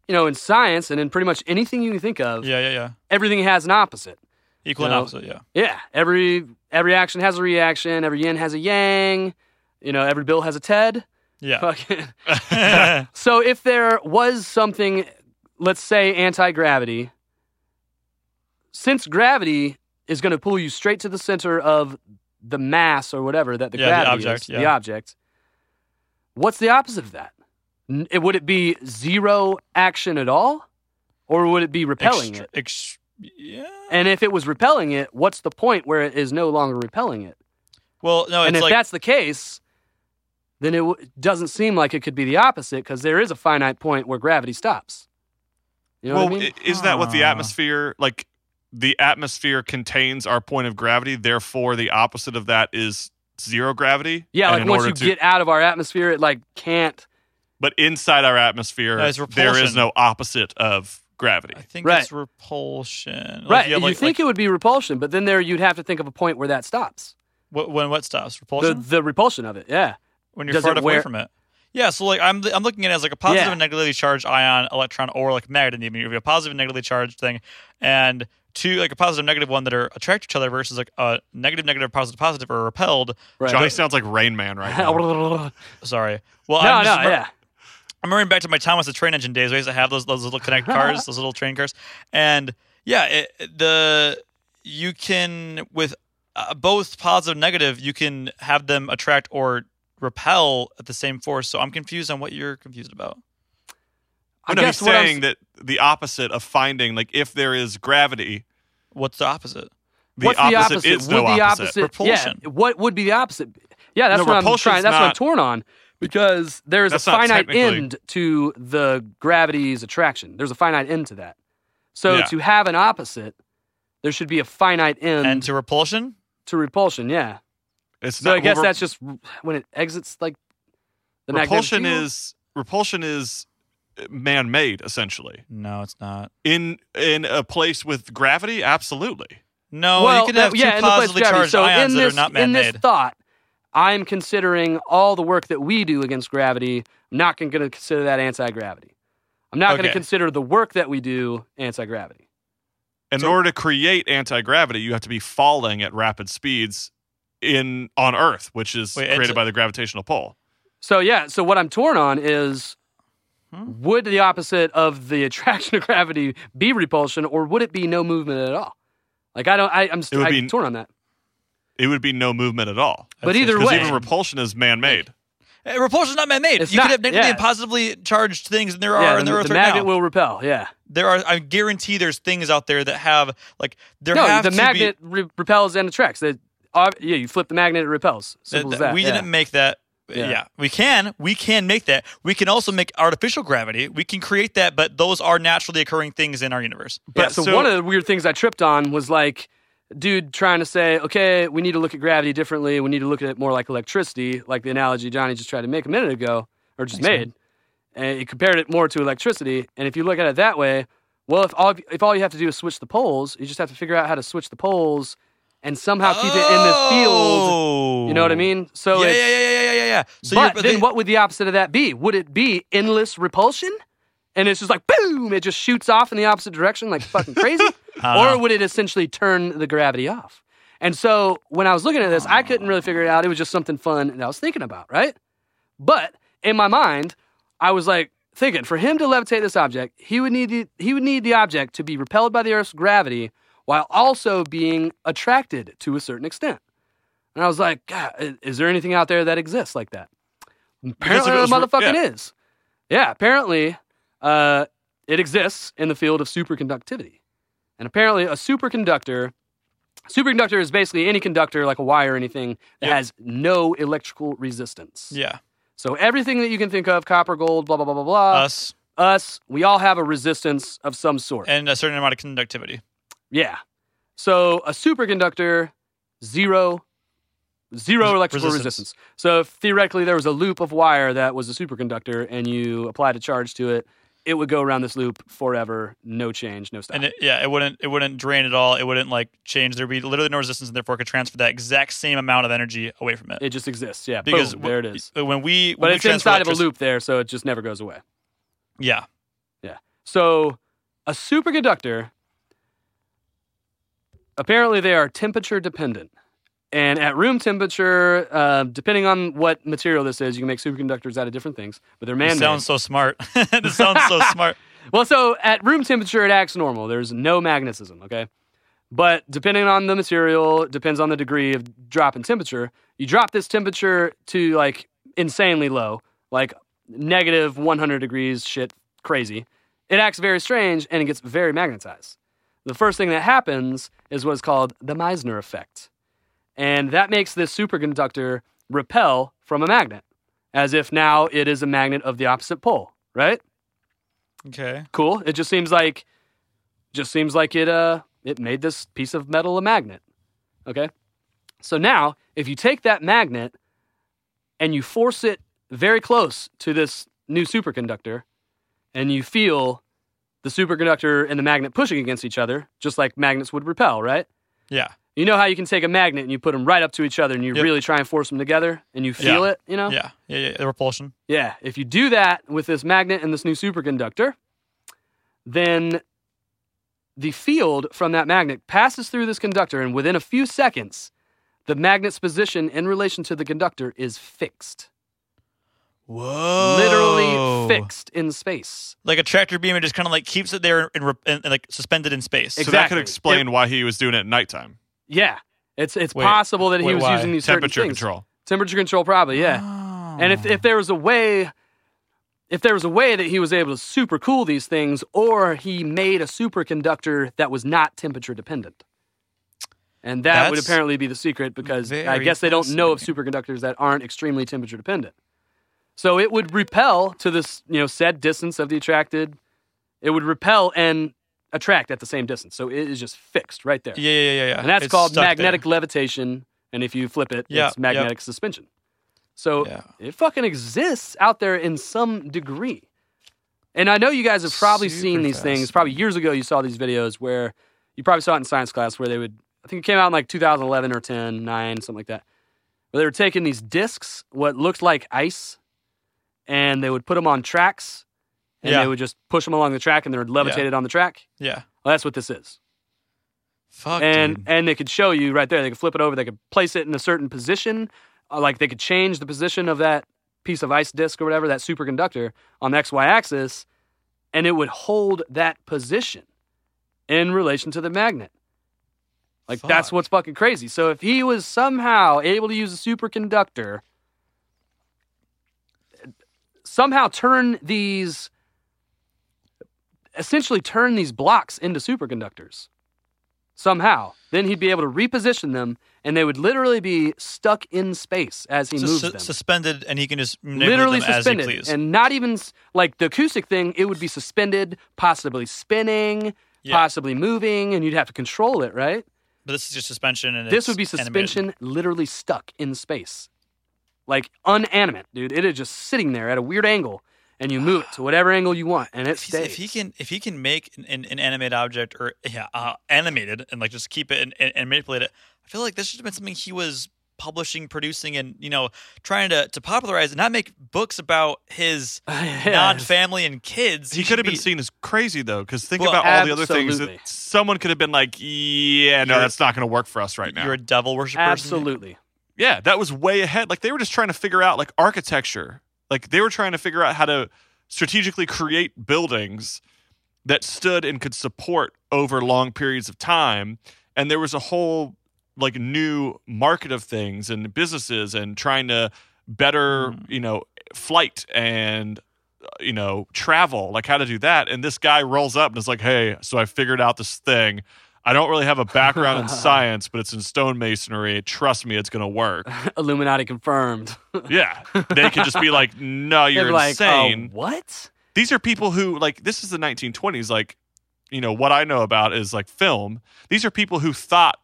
[0.08, 2.70] you know, in science and in pretty much anything you can think of, Yeah, yeah,
[2.72, 2.90] yeah.
[3.10, 4.20] everything has an opposite.
[4.66, 5.24] Equal and opposite.
[5.24, 5.40] Yeah.
[5.54, 8.04] Yeah, every every action has a reaction.
[8.04, 9.34] Every yin has a yang.
[9.82, 11.06] You know, every Bill has a Ted.
[11.40, 11.60] Yeah.
[12.28, 15.06] Fucking- so if there was something,
[15.60, 17.10] let's say anti gravity,
[18.72, 21.98] since gravity is going to pull you straight to the center of
[22.42, 24.76] the mass or whatever that the Yeah, the gravity object, is, the yeah.
[24.76, 25.16] object.
[26.40, 27.34] What's the opposite of that?
[27.90, 30.68] It- Would it be zero action at all,
[31.28, 32.50] or would it be repelling Extra- it?
[32.54, 33.66] ex- yeah.
[33.92, 37.24] And if it was repelling it, what's the point where it is no longer repelling
[37.24, 37.36] it?
[38.02, 39.60] Well, no, and if like that's the case,
[40.62, 43.36] then it w- doesn't seem like it could be the opposite because there is a
[43.36, 45.08] finite point where gravity stops.
[46.02, 46.54] You know well, what I mean?
[46.58, 47.32] i- is that what the Ah.
[47.32, 48.26] atmosphere like?
[48.72, 51.16] The atmosphere contains our point of gravity.
[51.16, 53.10] Therefore, the opposite of that is
[53.42, 54.26] zero gravity.
[54.34, 57.06] yeah, like once you to- get out of our atmosphere, it like can't.
[57.60, 58.98] but inside our atmosphere,
[59.36, 61.54] there is no opposite of gravity.
[61.58, 62.02] I think Right.
[62.02, 63.42] it's repulsion.
[63.44, 63.66] Like, right.
[63.66, 65.76] you You, have, like- think like- it would be repulsion, but then there you'd have
[65.76, 67.16] to think of a point where that stops.
[67.52, 68.36] Wh- when what stops?
[68.36, 68.84] The, Repulsion.
[68.88, 69.66] the repulsion of it.
[69.68, 69.96] Yeah.
[70.34, 71.30] when you're does far it enough away wear- from it.
[71.74, 73.52] Yeah, so like I'm I'm looking at it as like a positive Yeah.
[73.52, 75.84] and negatively charged ion, electron, or like magnet.
[75.84, 77.42] Even you have a positive and negatively charged thing,
[77.82, 80.92] and two like a positive negative one that are attract to each other versus like
[80.98, 83.16] a negative negative positive positive are repelled.
[83.40, 83.52] Right.
[83.52, 85.52] Johnny sounds like Rain Man right now.
[85.84, 86.20] Sorry.
[86.48, 87.28] Well, no, I'm just remem- yeah.
[88.02, 89.52] I'm remembering back to my Thomas the Train Engine days.
[89.52, 91.74] We used to have those those little connect cars, those little train cars,
[92.14, 92.54] and
[92.86, 94.22] yeah, it, the
[94.64, 95.94] you can with
[96.36, 99.64] uh, both positive and negative, you can have them attract or
[100.00, 101.50] repel at the same force.
[101.50, 103.18] So I'm confused on what you're confused about.
[104.50, 107.54] I no, he's guess what I'm saying that the opposite of finding, like if there
[107.54, 108.46] is gravity,
[108.94, 109.70] What's the opposite?
[110.18, 110.92] the What's opposite, the opposite?
[110.92, 111.64] is would no the opposite.
[111.64, 112.40] opposite Repulsion.
[112.44, 113.50] Yeah, what would be the opposite?
[113.96, 114.84] Yeah, that's No, what I'm trying.
[114.84, 115.64] That's what I'm torn on
[116.00, 120.38] because there is a finite end to the gravity's attraction.
[120.38, 121.38] There's a finite end to that.
[121.94, 122.24] So Yeah.
[122.26, 123.36] to have an opposite,
[124.02, 126.16] there should be a finite end And to repulsion?
[126.48, 127.10] to repulsion.
[127.10, 127.40] Yeah.
[128.02, 128.98] It's So not, I guess well, that's just
[129.44, 130.36] when it exits like
[131.28, 133.46] the magnetic repulsion is repulsion is
[134.10, 135.44] man-made essentially.
[135.50, 136.32] No, it's not.
[136.44, 139.28] In in a place with gravity, absolutely.
[139.72, 141.38] No, well, you can have that- two yeah, in the place of positively gravity.
[141.40, 143.18] charged so ions in that this, are not in this thought,
[143.74, 146.84] I'm considering all the work that we do against gravity.
[147.12, 148.96] I'm not going to consider that anti-gravity.
[149.52, 152.30] I'm not going to consider the work that we do anti-gravity.
[153.12, 156.92] in order to create anti gravity, you have to be falling at rapid speeds
[157.42, 160.36] in on Earth, which is Wait, created by the gravitational pull.
[160.82, 162.76] So yeah, so what I'm torn on is
[163.54, 163.82] Hmm?
[163.82, 168.04] would the opposite of the attraction of gravity be repulsion, or would it be no
[168.04, 168.76] movement at all?
[169.36, 170.90] Like I don't, I, I'm, It I'm be- torn on that.
[171.78, 173.08] It would be no movement at all.
[173.22, 175.14] But either Because way- even repulsion is man made.
[175.66, 176.62] Repulsion is not man-made.
[176.62, 177.32] It's you not, could have negatively yeah.
[177.32, 179.84] and positively charged things, and there yeah, are in the the, Earth the right magnet
[179.84, 179.90] now.
[179.90, 180.40] will repel.
[180.42, 181.22] Yeah, there are.
[181.28, 184.98] I guarantee there's things out there that have like there no, have the to magnet
[185.00, 185.08] be.
[185.08, 186.22] re- repels and attracts.
[186.22, 186.40] That
[186.74, 188.38] uh, yeah, you flip the magnet, it repels.
[188.42, 188.94] Simple that- as that.
[188.94, 189.12] we yeah.
[189.12, 189.80] didn't make that.
[190.10, 190.30] Yeah.
[190.30, 190.46] Yeah.
[190.58, 191.14] we can.
[191.18, 192.06] We can make that.
[192.24, 193.88] We can also make artificial gravity.
[193.88, 197.00] We can create that, but those are naturally occurring things in our universe.
[197.08, 199.50] But Yeah, so, so- one of the weird things I tripped on was like,
[199.98, 202.80] dude trying to say, okay, we need to look at gravity differently.
[202.80, 205.62] We need to look at it more like electricity, like the analogy Johnny just tried
[205.62, 207.34] to make a minute ago, or just made.
[207.96, 209.68] And he compared it more to electricity.
[209.76, 210.86] And if you look at it that way,
[211.28, 213.58] well, if all if all you have to do is switch the poles, you just
[213.60, 215.18] have to figure out how to switch the poles
[215.64, 218.08] and somehow keep it in the field.
[218.08, 218.38] You know what I oh.
[218.38, 218.70] mean?
[218.74, 219.02] So Oh.
[219.04, 220.04] yeah, it's- yeah, yeah, yeah, yeah, yeah, yeah.
[220.24, 221.94] So but then they- what would the opposite of that be?
[221.94, 223.72] Would it be endless repulsion?
[224.36, 227.36] And it's just like boom, it just shoots off in the opposite direction like fucking
[227.36, 227.64] crazy?
[228.02, 228.36] Uh-huh.
[228.36, 230.42] or would it essentially turn the gravity off?
[230.80, 233.26] And so when I was looking at this, I couldn't really figure it out.
[233.26, 235.18] It was just something fun that I was thinking about, right?
[235.78, 237.16] But in my mind,
[237.60, 240.94] I was like thinking for him to levitate this object, he would need the, he
[240.94, 243.32] would need the object to be repelled by the Earth's gravity
[243.70, 246.60] while also being attracted to a certain extent.
[247.36, 250.10] And I was like, God, is there anything out there that exists like that?
[250.84, 252.06] Apparently, the motherfucking yeah.
[252.06, 252.34] is.
[252.90, 253.78] Yeah, apparently,
[254.24, 254.66] uh,
[255.08, 257.20] it exists in the field of superconductivity.
[257.78, 259.34] And apparently, a superconductor,
[260.10, 262.96] superconductor is basically any conductor, like a wire or anything, that Yep.
[262.96, 265.12] has no electrical resistance.
[265.14, 265.38] yeah,
[265.76, 268.74] So everything that you can think of, copper, gold, blah, blah, blah, blah, blah, us
[268.98, 271.48] us, we all have a resistance of some sort.
[271.48, 272.82] and a certain amount of conductivity.
[273.32, 273.58] Yeah.
[274.18, 275.72] So a superconductor,
[276.24, 276.84] zero,
[277.76, 278.66] zero electrical resistance.
[278.80, 278.94] resistance.
[279.16, 282.88] So if theoretically there was a loop of wire that was a superconductor and you
[282.88, 283.88] applied a charge to it,
[284.26, 286.96] it would go around this loop forever, no change, no stop.
[286.96, 288.76] And it, yeah, it wouldn't it wouldn't drain at all.
[288.76, 289.76] It wouldn't like change.
[289.78, 292.92] There'd be literally no resistance, and therefore could transfer that exact same amount of energy
[293.00, 293.38] away from it.
[293.42, 294.08] it just exists.
[294.10, 294.22] Yeah.
[294.22, 295.12] because Boom, there it is.
[295.16, 297.28] When we when But we it's transfer inside of a electric- loop there, so it
[297.28, 298.00] just never goes away.
[298.78, 299.06] Yeah,
[299.64, 299.78] Yeah.
[300.04, 300.58] So
[301.08, 302.12] a superconductor,
[304.40, 306.12] apparently they are temperature dependent.
[306.72, 311.18] And at room temperature, uh, depending on what material this is, you can make superconductors
[311.18, 313.18] out of different things, but they're man sounds so smart.
[313.34, 314.56] this sounds so smart.
[314.94, 316.88] Well, so at room temperature, it acts normal.
[316.88, 318.28] There's no magnetism, okay?
[318.92, 322.72] But depending on the material, depends on the degree of drop in temperature.
[322.98, 324.88] You drop this temperature to like
[325.18, 326.02] insanely low,
[326.32, 326.54] like
[326.88, 329.46] negative 100 degrees, shit, crazy.
[329.90, 332.19] It acts very strange and it gets very magnetized.
[332.70, 335.90] The first thing that happens is what's called the Meissner effect.
[336.56, 340.04] And that makes this superconductor repel from a magnet,
[340.54, 343.42] as if now it is a magnet of the opposite pole, right?
[344.46, 344.84] Okay.
[344.92, 345.24] cool.
[345.26, 346.06] It just seems like
[346.94, 350.04] just seems like it uh it made this piece of metal a magnet.
[350.68, 350.90] Okay?
[351.64, 353.56] So now, if you take that magnet
[354.60, 355.42] and you force it
[355.72, 358.22] very close to this new superconductor
[358.94, 359.82] and you feel
[360.44, 364.26] the superconductor and the magnet pushing against each other, just like magnets would repel, right?
[364.70, 364.88] Yeah.
[365.16, 367.04] You know how you can take a magnet and you put them right up to
[367.04, 367.64] each other and you Yep.
[367.64, 369.52] really try and force them together and you feel Yeah.
[369.52, 369.90] it, you know?
[369.90, 370.12] Yeah.
[370.28, 370.38] Yeah.
[370.38, 370.58] Yeah.
[370.58, 371.14] The repulsion.
[371.28, 374.36] Yeah, if you do that with this magnet and this new superconductor,
[375.46, 376.02] then
[377.18, 381.12] the field from that magnet passes through this conductor, and within a few seconds,
[381.66, 384.90] the magnet's position in relation to the conductor is fixed.
[386.10, 386.76] Whoa.
[386.80, 388.96] Literally fixed in space.
[389.04, 391.68] Like a tractor beam, it just kind of like keeps it there and, and, like
[391.70, 392.56] suspended in space.
[392.56, 394.80] So that could explain why he was doing it at nighttime.
[395.08, 395.38] Yeah,
[395.78, 397.16] it's it's Wait, possible that he was why?
[397.16, 398.26] using these certain Temperature control.
[398.48, 399.60] Temperature control, probably, yeah.
[399.62, 400.18] Oh.
[400.20, 401.52] And if, if there was a way,
[402.50, 405.54] if there was a way that he was able to super cool these things, or
[405.54, 408.84] he made a superconductor that was not temperature dependent.
[410.04, 413.60] And that would apparently be the secret because I guess they don't know of superconductors
[413.60, 415.14] that aren't extremely temperature dependent.
[416.00, 419.36] So it would repel to this, you know, said distance of the attracted.
[420.02, 421.14] It would repel and
[421.52, 422.56] attract at the same distance.
[422.56, 423.96] So it is just fixed right there.
[423.98, 424.60] yeah, yeah, yeah, yeah.
[424.62, 425.28] And that's It's called stuck there.
[425.28, 426.46] magnetic levitation.
[426.72, 428.68] And if you flip it, Yeah, it's magnetic suspension.
[429.36, 429.82] So Yeah.
[430.00, 432.84] it fucking exists out there in some degree.
[433.76, 435.70] And I know you guys have probably seen Super these things.
[435.70, 437.54] Probably years ago, you saw these videos where
[437.98, 440.08] you probably saw it in science class where they would, I think it came out
[440.08, 442.24] in like 2011 or 10, 9, something like that,
[442.92, 445.58] where they were taking these discs, what looked like ice,
[446.50, 448.04] and they would put them on tracks
[448.64, 448.82] and Yeah.
[448.82, 450.64] they would just push them along the track and they would levitate Yeah.
[450.66, 451.28] it on the track.
[451.38, 451.62] Yeah.
[451.86, 452.60] Well, that's what this is.
[453.70, 454.46] Fuck, and dude.
[454.50, 455.62] and they could show you right there.
[455.62, 456.16] They could flip it over.
[456.16, 457.90] They could place it in a certain position.
[458.32, 460.06] Uh, like they could change the position of that
[460.44, 462.32] piece of ice disk or whatever that superconductor
[462.62, 463.66] on the XY axis,
[464.34, 466.24] and it would hold that position
[467.08, 468.32] in relation to the magnet.
[469.48, 470.68] Like that's what's fucking crazy.
[470.68, 473.80] So if he was somehow able to use a superconductor,
[476.80, 478.30] somehow turn these,
[480.18, 482.70] essentially turn these blocks into superconductors,
[483.56, 487.94] somehow, then he'd be able to reposition them, and they would literally be stuck in
[487.94, 491.46] space as he So moves su- them suspended, and he can just literally them suspended
[491.48, 491.70] as he please.
[491.70, 492.38] and not even
[492.74, 496.34] like the acoustic thing it would be suspended possibly spinning
[496.64, 496.76] Yeah.
[496.78, 499.06] possibly moving and you'd have to control it right
[499.46, 501.30] but this is just suspension, and this would be it's animated.
[501.30, 503.28] suspension literally stuck in space
[504.10, 507.02] like unanimate dude it is just sitting there at a weird angle
[507.40, 509.68] and you move it to whatever angle you want and it If, stays if he
[509.70, 513.62] can, if he can make an, an, an animated object or yeah, uh, animated and
[513.62, 515.12] like just keep it and, and, and manipulate it,
[515.46, 518.70] I feel like this should have been something he was publishing, producing, and you know,
[519.04, 523.94] trying to to popularize and not make books about his non-family and kids.
[523.94, 526.32] He should could have been seen as crazy though, because think Well, about all the
[526.32, 529.72] other things that someone could have been like, "Yeah, no, You're- that's not going to
[529.72, 531.22] work for us right now." You're a devil worshiper.
[531.22, 531.98] absolutely
[532.40, 533.50] Yeah, that was way ahead.
[533.50, 535.62] Like they were just trying to figure out like architecture.
[535.92, 537.30] Like they were trying to figure out how to
[537.68, 539.62] strategically create buildings
[540.26, 543.60] that stood and could support over long periods of time.
[543.96, 544.96] And there was a whole
[545.36, 548.90] like new market of things and businesses and trying to
[549.28, 550.44] better, you know,
[550.74, 552.00] flight and
[552.42, 554.48] uh, you know, travel, like how to do that.
[554.48, 557.64] And this guy rolls up and is like, "Hey, so I figured out this thing.
[558.06, 561.24] I don't really have a background in science, but it's in stonemasonry.
[561.26, 562.48] Trust me, it's going to work."
[562.78, 563.96] illuminati confirmed
[564.30, 564.64] Yeah,
[564.96, 568.72] they could just be like, "No, you're like, oh, insane." "Oh, what These are people
[568.72, 570.30] who like this is the 1920s.
[570.30, 570.56] Like,
[571.12, 573.02] you know, what I know about is like film.
[573.30, 574.40] These are people who thought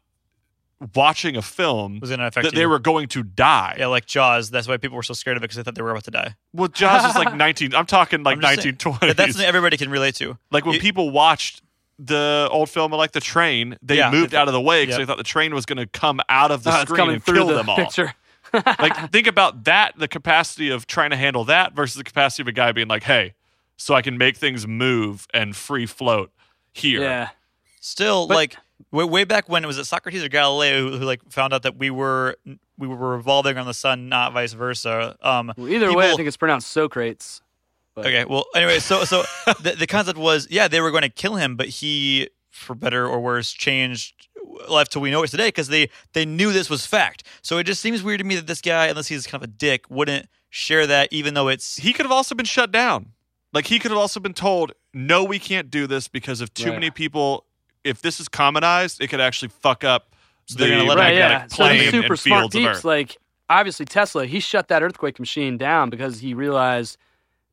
[0.93, 3.77] watching a film Was gonna affect that they were going to die.
[3.79, 4.49] Yeah, like Jaws.
[4.51, 6.11] That's why people were so scared of it because they thought they were about to
[6.11, 6.35] die.
[6.53, 7.73] Well, Jaws is like 19.
[7.73, 9.15] I'm talking like I'm just saying, 1920s.
[9.15, 10.37] That's something everybody can relate to.
[10.51, 11.61] like when You- people watched
[11.99, 14.97] the old film like the train, they Yeah, moved they- out of the way because
[14.97, 15.07] yep.
[15.07, 17.35] they thought the train was going to come out of the it's screen and through
[17.35, 17.77] kill the them all.
[17.77, 18.13] picture
[18.53, 22.47] like think about that the capacity of trying to handle that versus the capacity of
[22.47, 23.33] a guy being like hey
[23.75, 26.31] so i can make things move and free float
[26.71, 27.29] here yeah
[27.81, 28.57] Still, But- like
[28.91, 31.63] way, way back when it was it Socrates or Galileo who, who like found out
[31.63, 32.35] that we were
[32.77, 35.15] we were revolving on the sun, not vice versa.
[35.21, 37.41] Um, well, either way i think it's pronounced socrates
[37.95, 38.25] but- Okay.
[38.25, 39.23] Well, anyway, so so
[39.61, 43.07] the, the concept was, yeah, they were going to kill him, but he, for better
[43.07, 44.13] or worse, changed
[44.69, 47.23] life till we know it today because they they knew this was fact.
[47.41, 49.51] So it just seems weird to me that this guy, unless he's kind of a
[49.51, 53.11] dick, wouldn't share that, even though it's he could have also been shut down
[53.53, 56.65] like he could have also been told no we can't do this because if too
[56.69, 56.73] Right.
[56.75, 57.45] many people
[57.83, 60.13] if this is commonized it could actually fuck up
[60.45, 62.39] So the they're gonna let him- right magnetic yeah so plane the super and smart
[62.41, 63.17] fields of deeps earth like
[63.49, 66.97] obviously tesla he shut that earthquake machine down because he realized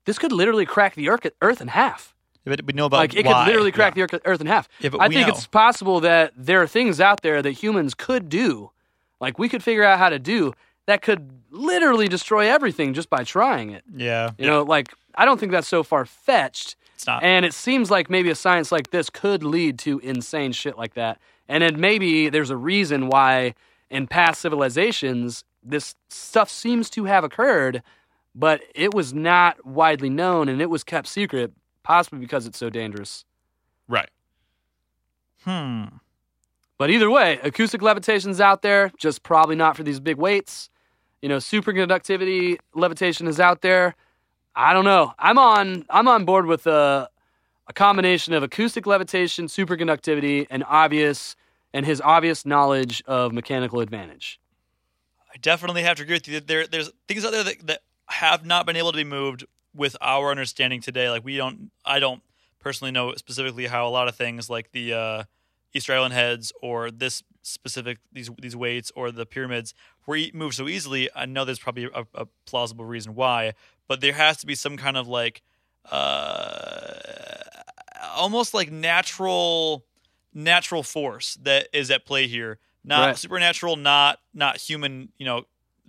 [0.04, 2.12] this could literally crack the earth, earth in half
[2.44, 3.32] but we know about like it why.
[3.44, 4.68] could literally crack the earth, earth in half.
[4.80, 5.32] Yeah, I think know.
[5.32, 8.70] it's possible that there are things out there that humans could do,
[9.20, 10.52] like we could figure out how to do
[10.86, 13.84] that could literally destroy everything just by trying it.
[13.94, 16.74] Yeah, You know, like I don't think that's so far fetched.
[16.94, 17.22] it's not.
[17.22, 20.94] And it seems like maybe a science like this could lead to insane shit like
[20.94, 21.18] that.
[21.48, 23.54] And then maybe there's a reason why
[23.90, 27.84] in past civilizations this stuff seems to have occurred,
[28.34, 31.52] but it was not widely known and it was kept secret,
[31.82, 33.24] possibly because it's so dangerous.
[33.88, 34.10] right
[35.44, 35.84] hmm.
[36.78, 40.68] But either way, acoustic levitation's out there, just probably not for these big weights.
[41.20, 43.94] You know, superconductivity levitation is out there.
[44.56, 45.14] I don't know.
[45.16, 47.08] I'm on I'm on board with a,
[47.68, 51.36] a combination of acoustic levitation, superconductivity, and obvious
[51.72, 54.40] and his obvious knowledge of mechanical advantage.
[55.32, 56.40] I definitely have to agree with you.
[56.40, 59.96] There, there's things out there that, that have not been able to be moved with
[60.00, 61.08] our understanding today.
[61.10, 62.22] Like we don't, I don't
[62.60, 65.24] personally know specifically how a lot of things like the uh,
[65.74, 69.74] Easter Island heads or this specific these these weights or the pyramids
[70.06, 71.08] were moved so easily.
[71.14, 73.54] I know there's probably a, a plausible reason why,
[73.88, 75.42] but there has to be some kind of like
[75.90, 76.94] uh,
[78.14, 79.84] almost like natural
[80.34, 83.18] natural force that is at play here not Right.
[83.18, 85.44] supernatural not not human you know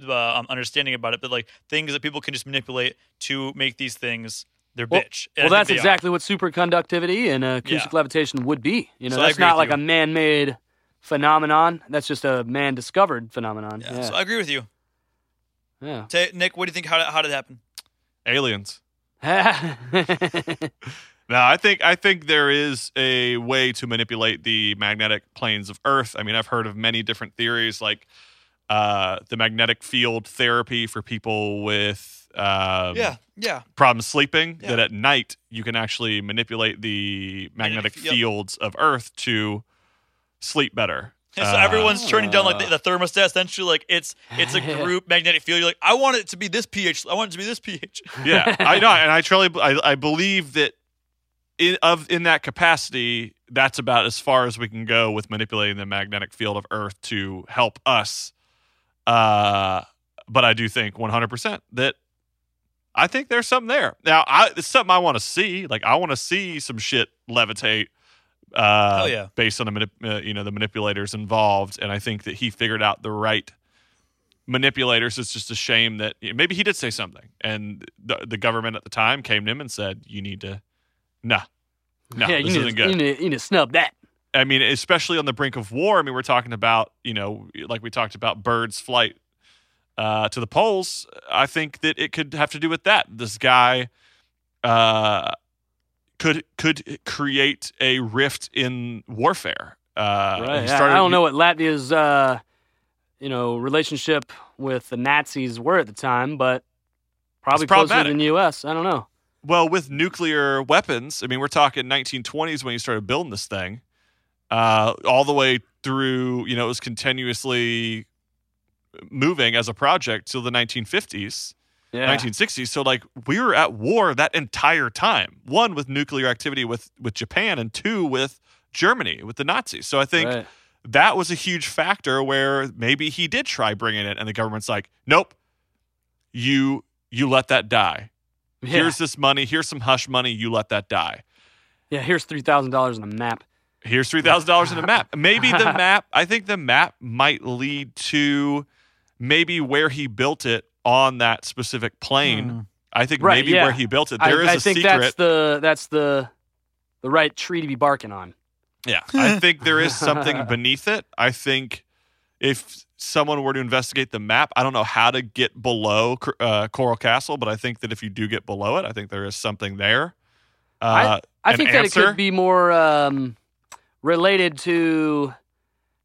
[0.08, 3.78] uh, um, understanding about it but like things that people can just manipulate to make
[3.78, 4.46] these things
[4.76, 5.78] their Well- bitch And Well, that's they are.
[5.78, 7.96] exactly what superconductivity and uh, acoustic Yeah.
[7.98, 8.90] levitation would be.
[8.98, 9.76] You know, So that's not like you.
[9.76, 10.58] a man-made
[11.00, 11.82] phenomenon.
[11.90, 13.82] That's just a man-discovered phenomenon.
[13.82, 14.68] yeah, Yeah, so i agree with you
[15.82, 16.06] yeah.
[16.08, 17.60] Ta nick what do you think how did, how did it happen
[18.26, 18.80] aliens
[21.30, 25.80] Now, I think I think there is a way to manipulate the magnetic planes of
[25.86, 26.16] Earth.
[26.20, 28.08] I mean, I've heard of many different theories, like
[28.70, 33.62] uh, the magnetic field therapy for people with um, Yeah, yeah.
[33.76, 34.60] problems sleeping.
[34.62, 34.70] Yeah.
[34.70, 38.14] That at night you can actually manipulate the magnetic Yep.
[38.14, 39.64] fields of Earth to
[40.40, 41.14] sleep better.
[41.36, 43.26] And Uh, so everyone's turning down like the, the thermostat.
[43.26, 45.60] Essentially, like it's it's a group magnetic field.
[45.60, 47.06] You're like, I want it to be this pH.
[47.10, 48.02] I want it to be this pH.
[48.26, 50.74] yeah, I know, and I truly, I, I believe that
[51.58, 55.78] in of in that capacity, that's about as far as we can go with manipulating
[55.78, 58.32] the magnetic field of Earth to help us.
[59.06, 59.82] Uh,
[60.28, 61.96] but I do think 100 percent that
[62.96, 63.96] I think there's something there.
[64.06, 65.68] Now, I, it's something I want to see.
[65.68, 67.88] Like, I want to see some shit levitate.
[68.54, 69.28] Uh, Hell yeah.
[69.36, 72.52] based on the manip- uh, you know the manipulators involved, and I think that he
[72.52, 73.52] figured out the right
[74.46, 75.18] manipulators.
[75.18, 78.84] It's just a shame that maybe he did say something, and the the government at
[78.84, 80.62] the time came to him and said, "You need to,
[81.24, 81.42] nah,
[82.16, 83.96] nah, yeah, this you isn't need, good." you, need, you need to snub that.
[84.34, 86.00] I mean, especially on the brink of war.
[86.00, 89.16] I mean, we're talking about, you know, like we talked about birds' flight
[89.98, 91.06] uh, to the poles.
[91.32, 93.06] I think that it could have to do with that.
[93.10, 93.90] This guy
[94.64, 95.32] uh,
[96.20, 99.78] could could create a rift in warfare.
[99.96, 100.68] Uh, Right.
[100.68, 102.40] started- I don't know what Latvia's uh,
[103.20, 106.64] you know relationship with the Nazis were at the time, but
[107.42, 108.66] probably closer than the U.S.
[108.66, 109.08] I don't know.
[109.46, 113.82] Well, with nuclear weapons, I mean, we're talking 1920s when you started building this thing,
[114.54, 116.46] uh, all the way through.
[116.48, 118.06] You know, it was continuously
[119.10, 121.54] moving as a project till the 1950s.
[121.92, 122.16] Yeah.
[122.16, 122.68] 1960s.
[122.70, 125.38] So like we were at war that entire time.
[125.46, 128.40] One with nuclear activity with with Japan, and two with
[128.72, 129.86] Germany with the Nazis.
[129.88, 130.48] So I think Right.
[130.88, 134.68] that was a huge factor where maybe he did try bringing it, and the government's
[134.70, 135.34] like, nope,
[136.32, 138.10] you you let that die.
[138.64, 138.70] Yeah.
[138.70, 139.46] Here's this money.
[139.46, 140.32] Here's some hush money.
[140.32, 141.22] You let that die.
[141.92, 143.44] Yeah, here's three thousand dollars on a map.
[143.84, 145.10] Here's three thousand dollars in a map.
[145.16, 146.06] Maybe the map.
[146.14, 148.66] I think the map might lead to
[149.20, 152.68] maybe where he built it on that specific plane.
[152.92, 153.64] I think Right, maybe yeah.
[153.64, 154.22] where he built it.
[154.24, 155.00] There is I, I a think secret.
[155.00, 156.30] that's the that's the
[157.02, 158.34] the right tree to be barking on.
[158.86, 161.06] Yeah, I think there is something beneath it.
[161.18, 161.86] I think
[162.40, 166.68] if someone were to investigate the map, I don't know how to get below uh,
[166.70, 169.26] Coral Castle, but I think that if you do get below it, I think there
[169.26, 170.16] is something there.
[170.82, 173.38] Uh, I an think that it could be more um,
[174.04, 175.34] related to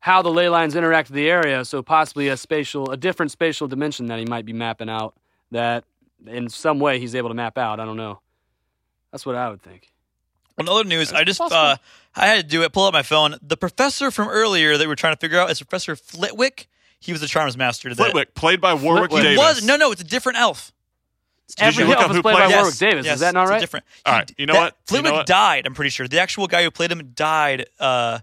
[0.01, 1.65] how the ley lines interact with the area.
[1.66, 5.15] So possibly a spatial, a different spatial dimension that he might be mapping out.
[5.51, 5.85] That
[6.27, 7.81] in some way he's able to map out.
[7.81, 8.20] I don't know.
[9.12, 9.91] That's what I would think.
[10.59, 11.77] On other news, I just uh,
[12.16, 12.73] I had to do it.
[12.73, 13.37] Pull up my phone.
[13.43, 16.69] The professor from earlier that we were trying to figure out is Professor Flitwick.
[17.01, 17.89] He was the Charms Master.
[17.89, 18.03] Today.
[18.03, 19.39] Flitwick, played by Warwick He Davis.
[19.39, 19.93] was no, no.
[19.93, 20.73] It's a different elf.
[21.59, 23.07] Every you look up is who played by plays- Warwick Yes, Davis.
[23.07, 23.61] yes, is that not it's right?
[23.61, 23.87] Different.
[24.07, 24.75] All right, you know that- what?
[24.91, 25.27] You know Flitwick what?
[25.27, 25.66] died.
[25.66, 28.19] I'm pretty sure the actual guy who played him died uh,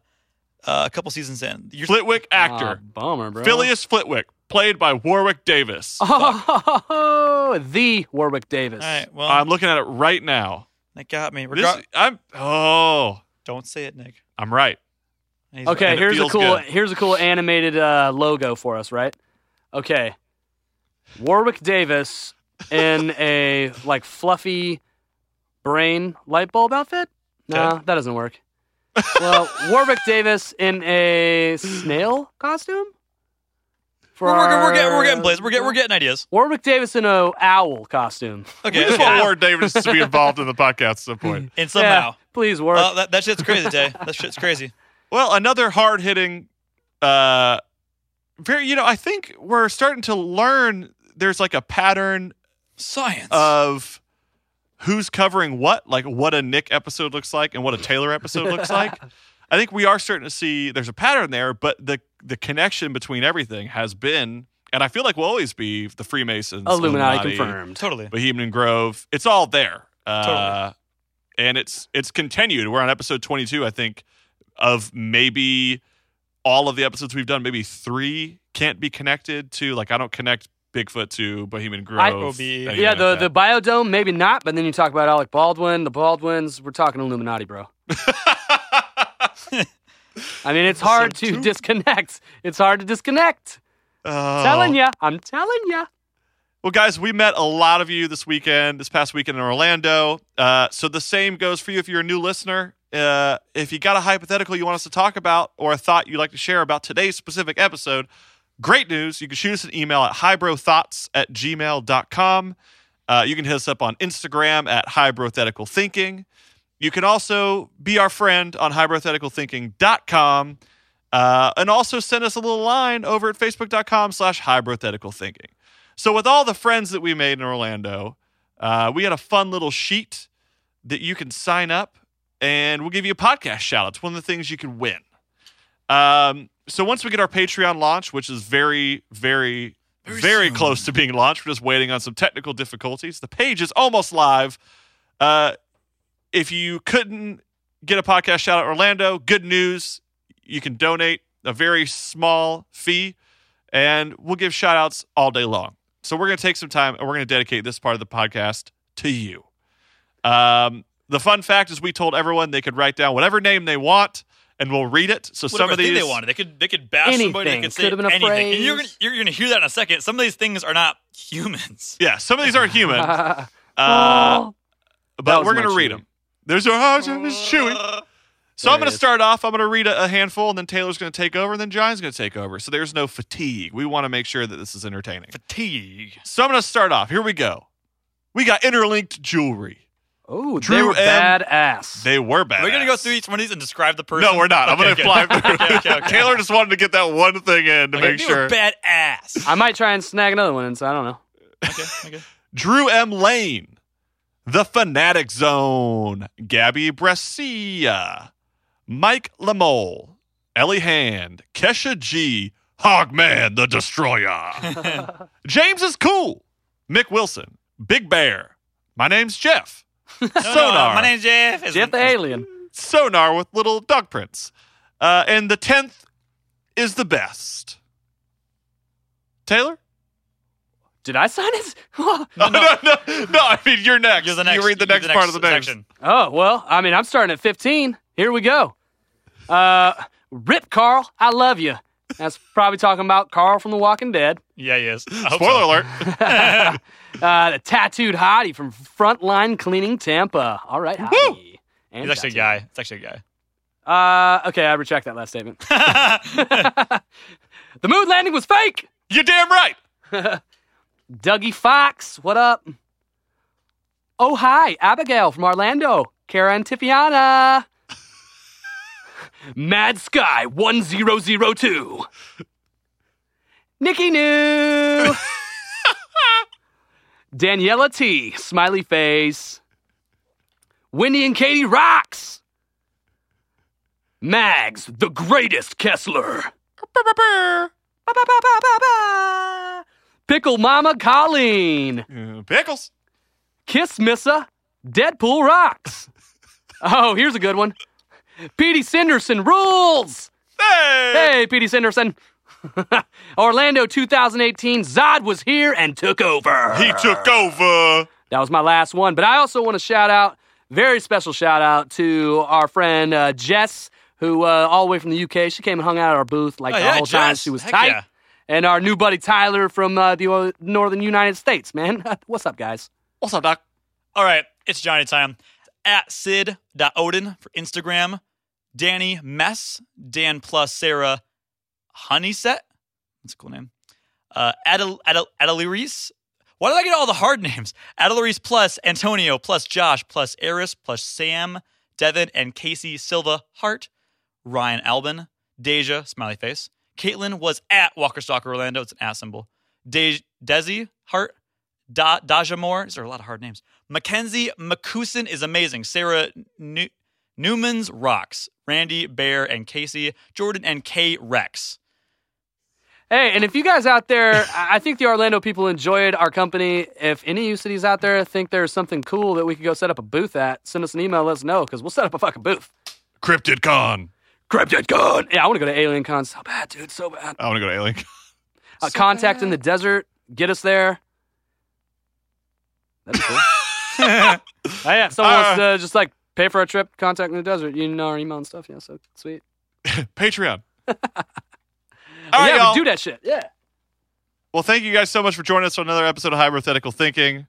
[0.66, 1.70] uh, a couple seasons in.
[1.72, 2.80] You're- Flitwick Ah, actor.
[2.84, 3.44] bummer, bro.
[3.44, 6.00] Filius Flitwick, played by Warwick Davis.
[7.48, 8.84] Oh, the Warwick Davis.
[8.84, 9.14] All right.
[9.14, 10.68] Well, I'm looking at it right now.
[10.96, 11.46] that got me.
[11.46, 14.16] This, Regar- I'm oh, Don't say it, Nick.
[14.38, 14.78] I'm right.
[15.52, 16.64] He's Okay, And it here's a cool good.
[16.66, 19.16] here's a cool animated uh, logo for us, right?
[19.74, 20.16] Okay.
[21.20, 22.34] Warwick Davis
[22.72, 24.82] in a like fluffy
[25.64, 27.10] brain light bulb outfit?
[27.48, 27.84] No, Okay.
[27.86, 28.42] that doesn't work.
[29.20, 32.86] Well, Warwick Davis in a snail costume?
[34.14, 35.42] For We're, we're, we're, getting, we're getting plays.
[35.42, 36.26] We're getting, we're getting ideas.
[36.32, 38.46] Warwick Davis in a owl costume.
[38.64, 38.80] Okay.
[38.80, 41.52] We just want Warwick Davis to be involved in the podcast at some point.
[41.58, 41.90] And somehow.
[42.12, 42.78] Yeah, please work.
[42.80, 43.92] Oh, that, that shit's crazy, Tay.
[44.06, 44.72] That shit's crazy.
[45.12, 46.48] Well, another hard hitting,
[47.02, 47.60] uh,
[48.40, 52.34] very, you know, I think we're starting to learn there's like a pattern
[52.78, 53.28] Science.
[53.32, 54.02] of
[54.82, 58.48] who's covering what, like what a Nick episode looks like and what a Taylor episode
[58.50, 58.94] looks like.
[59.50, 62.94] I think we are starting to see there's a pattern there, but the the connection
[62.94, 67.76] between everything has been, and I feel like we'll always be the Freemasons, Illuminati confirmed.
[67.78, 68.08] totally.
[68.08, 69.08] Bohemian Grove.
[69.12, 69.84] It's all there.
[70.06, 70.74] Uh, Totally.
[71.38, 72.68] And it's it's continued.
[72.70, 74.04] We're on episode 22, I think,
[74.58, 75.82] of maybe
[76.44, 77.44] all of the episodes we've done.
[77.44, 79.76] Maybe three can't be connected to.
[79.76, 82.00] Like I don't connect Bigfoot to Bohemian Grove.
[82.02, 83.20] I- yeah, like the, that.
[83.20, 87.00] the biodome, maybe not, but then you talk about Alec Baldwin, the Baldwins, we're talking
[87.00, 87.70] Illuminati, bro.
[90.44, 92.20] I mean, it's hard to disconnect.
[92.44, 93.60] It's hard to disconnect.
[94.04, 94.44] Oh.
[94.44, 95.86] Telling you, I'm telling ya.
[96.64, 100.20] Well, guys, we met a lot of you this weekend, this past weekend in Orlando.
[100.38, 102.76] Uh, so the same goes for you if you're a new listener.
[102.92, 106.08] Uh, if you got a hypothetical you want us to talk about or a thought
[106.08, 108.08] you'd like to share about today's specific episode,
[108.62, 109.22] great news.
[109.22, 112.56] You can shoot us an email at highbrothoughts at gmail.com.
[113.08, 116.26] Uh, you can hit us up on Instagram at highbrothetical thinking.
[116.80, 120.58] You can also be our friend on hypotheticalthinking.com
[121.14, 125.52] uh, and also send us a little line over at facebook.com slash hypotheticalthinking.
[125.96, 128.18] So with all the friends that we made in Orlando,
[128.60, 130.28] uh, we had a fun little sheet
[130.84, 131.98] that you can sign up
[132.42, 133.90] and we'll give you a podcast shout out.
[133.96, 134.98] It's one of the things you can win.
[135.88, 139.76] Um, so once we get our Patreon launch, which is very, very,
[140.06, 143.20] very, close to being launched, we're just waiting on some technical difficulties.
[143.20, 144.58] The page is almost live.
[145.20, 145.54] Uh,
[146.32, 147.42] if you couldn't
[147.86, 150.02] get a podcast shout out Orlando, good news.
[150.44, 153.16] You can donate a very small fee
[153.72, 155.76] and we'll give shout outs all day long.
[156.04, 158.00] So we're going to take some time and we're going to dedicate this part of
[158.00, 159.44] the podcast to you.
[160.24, 163.78] Um, the fun fact is we told everyone they could write down whatever name they
[163.78, 164.24] want
[164.60, 165.30] and we'll read it.
[165.34, 167.50] So some Whatever of thing these they wanted, they could they could bash somebody.
[167.52, 168.54] They could say Could've been a anything.
[168.54, 170.02] And you're gonna, you're gonna hear that in a second.
[170.02, 171.98] Some of these things are not humans.
[172.02, 173.00] Yeah, some of these aren't human.
[173.00, 173.46] Uh,
[173.78, 174.56] Oh.
[175.22, 176.06] But we're going to read them.
[176.46, 178.02] There's a oh, it's Chewy.
[178.58, 179.44] So I'm going to start off.
[179.44, 181.60] I'm going to read a, a handful, and then Taylor's going to take over, and
[181.60, 182.58] then John's going to take over.
[182.60, 183.74] So there's no fatigue.
[183.74, 185.30] We want to make sure that this is entertaining.
[185.32, 186.14] Fatigue.
[186.24, 187.10] So I'm going to start off.
[187.10, 187.68] Here we go.
[188.34, 189.85] We got interlinked jewelry.
[190.28, 191.42] Oh, they Drew were M.
[191.42, 192.02] badass.
[192.04, 192.62] They were bad.
[192.62, 194.32] Are we gonna go through each one of these and describe the person?
[194.32, 194.70] No, we're not.
[194.70, 195.38] I'm Okay, going to fly through.
[195.54, 196.08] Okay, okay, okay.
[196.08, 198.44] Taylor just wanted to get that one thing in to Okay, make they sure.
[198.44, 199.44] were badass.
[199.48, 201.18] I might try and snag another one, in, so I don't know.
[201.64, 202.20] okay, okay.
[202.56, 203.12] Drew M.
[203.12, 203.78] Lane,
[204.48, 208.34] The Fanatic Zone, Gabby Brescia,
[208.88, 210.16] Mike Lamole,
[210.56, 214.52] Ellie Hand, Kesha G, Hogman the Destroyer.
[215.48, 216.44] James is cool.
[216.90, 218.58] Mick Wilson, Big Bear.
[218.96, 219.85] My name's Jeff.
[220.22, 220.96] No, no, Sonar.
[220.96, 221.60] my name's Jeff.
[221.62, 222.48] It's- Jeff the alien.
[222.72, 224.52] Sonar with little dog prints.
[225.02, 226.04] Uh, and the 10th
[226.76, 227.78] is the best.
[229.46, 229.78] Taylor?
[231.04, 231.76] Did I sign it?
[231.98, 232.50] No, no,
[232.84, 234.26] no, no, I mean, you're next.
[234.28, 234.62] You're the next.
[234.62, 235.66] You read the you're next, part of the names.
[235.66, 235.86] section.
[236.02, 237.98] oh, well, I mean, I'm starting at 15.
[238.18, 238.76] Here we go.
[239.48, 239.94] Uh,
[240.32, 241.76] Rip Carl, I love you.
[242.18, 244.40] That's probably talking about Carl from The Walking Dead.
[244.56, 245.04] Yeah, he is.
[245.04, 245.66] Spoiler so.
[246.20, 246.82] alert.
[247.22, 250.62] Uh, the tattooed hottie from Frontline Cleaning Tampa.
[250.68, 251.60] All right, hottie.
[251.92, 252.56] And He's actually a guy.
[252.70, 253.24] It's actually a guy.
[253.86, 255.60] Uh, okay, I retract that last statement.
[255.70, 257.02] the
[257.88, 258.88] moon landing was fake.
[259.10, 259.76] You're damn right.
[261.12, 262.68] Dougie Fox, what up?
[264.18, 266.12] Oh, hi, Abigail from Orlando.
[266.28, 267.66] Kara and Tifiana.
[269.56, 272.06] Mad Sky 1002.
[273.80, 275.14] Nikki New.
[277.36, 278.32] Daniela T.
[278.38, 279.60] Smiley face.
[280.92, 282.42] Wendy and Katie Rocks.
[284.22, 286.44] Mags, the greatest Kessler.
[290.28, 292.00] Pickle Mama Colleen.
[292.00, 292.92] Uh, Pickles.
[293.66, 294.48] Kiss Missa.
[294.88, 296.10] Deadpool rocks.
[296.82, 297.74] oh, here's a good one.
[298.58, 300.32] Petey Sanderson rules.
[300.60, 301.14] Hey.
[301.16, 302.16] Hey, Petey Cinderson.
[303.38, 306.76] Orlando 2018, Zod was here and took over.
[306.76, 308.08] He took over.
[308.30, 309.16] That was my last one.
[309.16, 310.38] But I also want to shout out,
[310.72, 315.12] very special shout out to our friend uh, Jess, who uh, all the way from
[315.12, 315.52] the UK.
[315.52, 317.36] She came and hung out at our booth like Oh, the yeah, whole time.
[317.36, 317.88] She was Heck tight.
[317.88, 318.04] yeah.
[318.48, 322.04] And our new buddy Tyler from uh, the uh, northern United States, man.
[322.28, 322.90] What's up, guys?
[323.20, 323.62] What's up, Doc?
[324.16, 325.38] All right, it's Johnny time.
[325.84, 328.20] At Sid.Odin for Instagram.
[328.76, 329.82] Danny Mess.
[330.10, 331.22] Dan plus Sarah
[331.96, 332.62] Honeyset.
[333.24, 333.72] That's a cool name.
[334.36, 336.12] Uh, Adel, Adel, Adelirice.
[336.58, 337.74] Why did I get all the hard names?
[338.00, 341.60] Adelirice plus Antonio plus Josh plus Eris plus Sam,
[341.98, 343.90] Devin, and Casey Silva Hart.
[344.44, 345.28] Ryan Albin.
[345.60, 346.70] Deja, smiley face.
[346.98, 348.82] Caitlin was at Walker Stalker Orlando.
[348.82, 349.48] It's an at symbol.
[349.88, 351.36] De- Desi Hart.
[351.92, 352.84] Da- Daja Moore.
[352.86, 353.62] These are a lot of hard names.
[353.90, 355.84] Mackenzie McCusin is amazing.
[355.86, 356.90] Sarah New-
[357.38, 358.50] Newman's rocks.
[358.68, 361.80] Randy Bear and Casey Jordan and K Rex.
[363.10, 366.88] Hey, and if you guys out there, I think the Orlando people enjoyed our company.
[367.00, 369.76] If any of you cities out there think there's something cool that we could go
[369.76, 372.06] set up a booth at, send us an email, let us know, because we'll set
[372.06, 372.72] up a fucking booth.
[373.22, 374.10] Cryptid Con.
[374.50, 375.28] Cryptid Con!
[375.32, 377.36] Yeah, I want to go to Alien Con so bad, dude, so bad.
[377.38, 377.96] I want to go to Alien.
[378.82, 380.06] Uh, contact in the desert,
[380.36, 381.00] get us there.
[383.06, 383.38] That'd be cool.
[384.00, 384.40] oh,
[384.86, 387.74] yeah, someone wants Uh, to just like pay for a trip, contact in the desert.
[387.74, 388.68] You know our email and stuff.
[388.68, 389.44] Yeah, so sweet.
[389.86, 390.62] Patreon.
[392.34, 392.74] All yeah, right, y'all.
[392.74, 393.20] we do that shit.
[393.24, 393.42] Yeah.
[394.54, 397.48] Well, thank you guys so much for joining us on another episode of Hypothetical Thinking.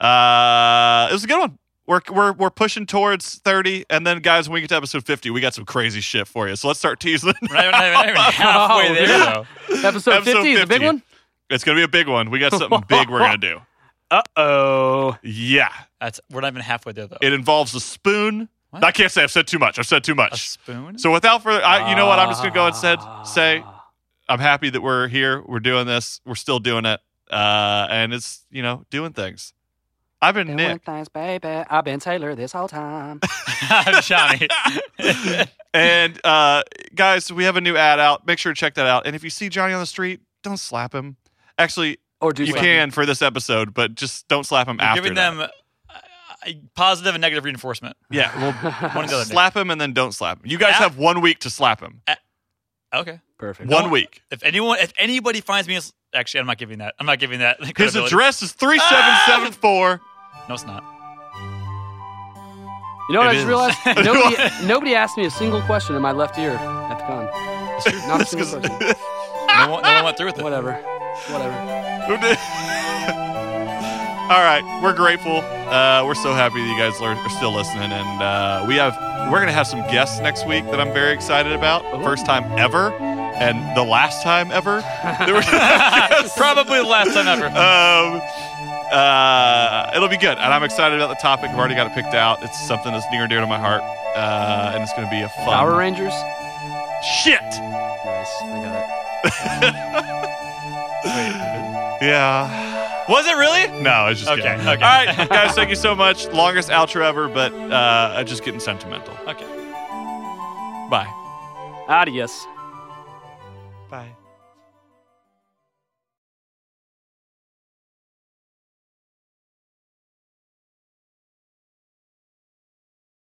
[0.00, 1.58] Uh, it was a good one.
[1.86, 5.30] We're, we're, we're pushing towards 30, and then, guys, when we get to episode 50,
[5.30, 6.56] we got some crazy shit for you.
[6.56, 7.32] So let's start teasing.
[7.48, 9.46] We're not, not even- halfway Oh, there, though.
[9.88, 11.02] Episode, Episode 50 is a big one.
[11.48, 12.30] It's going to be a big one.
[12.30, 13.60] We got something big we're going to do.
[14.10, 15.16] Uh oh.
[15.22, 15.68] Yeah.
[16.00, 17.16] That's we're not even halfway there though.
[17.20, 18.48] It involves a spoon.
[18.70, 18.84] What?
[18.84, 19.80] I can't say I've said too much.
[19.80, 20.48] I've said too a much.
[20.50, 20.96] spoon.
[20.96, 22.20] So without further, I, you know what?
[22.20, 23.64] I'm just gonna go and said say
[24.28, 25.42] I'm happy that we're here.
[25.46, 26.20] We're doing this.
[26.26, 27.00] We're still doing it,
[27.30, 29.52] uh, and it's you know doing things.
[30.22, 31.46] I've been Doing Nick, things, baby.
[31.46, 33.20] I've been Taylor this whole time.
[33.68, 34.48] I'm Johnny.
[35.74, 36.62] and uh,
[36.94, 38.26] guys, we have a new ad out.
[38.26, 39.06] Make sure to check that out.
[39.06, 41.16] And if you see Johnny on the street, don't slap him.
[41.58, 44.86] Actually, Or do you slap can for this episode, but just don't slap him You're
[44.88, 45.02] after.
[45.02, 45.30] giving that.
[45.36, 45.48] them
[45.90, 47.96] uh, positive and negative reinforcement.
[48.10, 48.52] yeah, well,
[48.94, 49.24] One the other.
[49.24, 50.50] slap him and then don't slap him.
[50.50, 52.00] You guys have one week to slap him.
[52.94, 53.20] Okay.
[53.38, 53.70] Perfect.
[53.70, 54.22] One week.
[54.30, 55.78] If anyone, if anybody finds me,
[56.14, 56.94] actually, I'm not giving that.
[56.98, 57.62] I'm not giving that.
[57.76, 60.00] His address is three seven seven four.
[60.48, 60.82] No, it's not.
[63.08, 63.46] You know what It I just is.
[63.46, 63.78] realized?
[64.04, 67.24] Nobody, nobody asked me a single question in my left ear at the con.
[68.08, 68.78] Not a single question.
[68.80, 70.42] No one, no one went through with it.
[70.42, 70.72] Whatever.
[71.30, 71.52] Whatever.
[72.06, 72.36] Who did?
[74.28, 75.36] All right, we're grateful.
[75.70, 78.96] Uh, we're so happy that you guys are, are still listening, and uh, we have
[79.30, 81.82] we're gonna have some guests next week that I'm very excited about.
[82.02, 82.90] First time ever,
[83.40, 84.80] and the last time ever.
[84.80, 86.36] that we're gonna have guests.
[86.38, 87.46] Probably the last time ever.
[87.46, 88.20] Um,
[88.92, 91.50] uh, it'll be good, and I'm excited about the topic.
[91.50, 92.42] I've already got it picked out.
[92.42, 93.82] It's something that's near and dear to my heart,
[94.16, 95.46] uh, and it's gonna be a fun.
[95.46, 96.14] Power Rangers?
[97.02, 97.40] Shit.
[97.42, 98.32] Nice.
[98.42, 100.16] I got it.
[102.02, 103.06] Yeah.
[103.08, 103.82] Was it really?
[103.82, 104.60] No, I was just Okay, kidding.
[104.68, 104.84] okay.
[104.84, 106.26] All right, guys, thank you so much.
[106.28, 109.16] Longest outro ever, but uh, I'm just getting sentimental.
[109.26, 109.46] Okay.
[110.90, 111.06] Bye.
[111.88, 112.46] Adios.
[113.90, 114.16] Bye.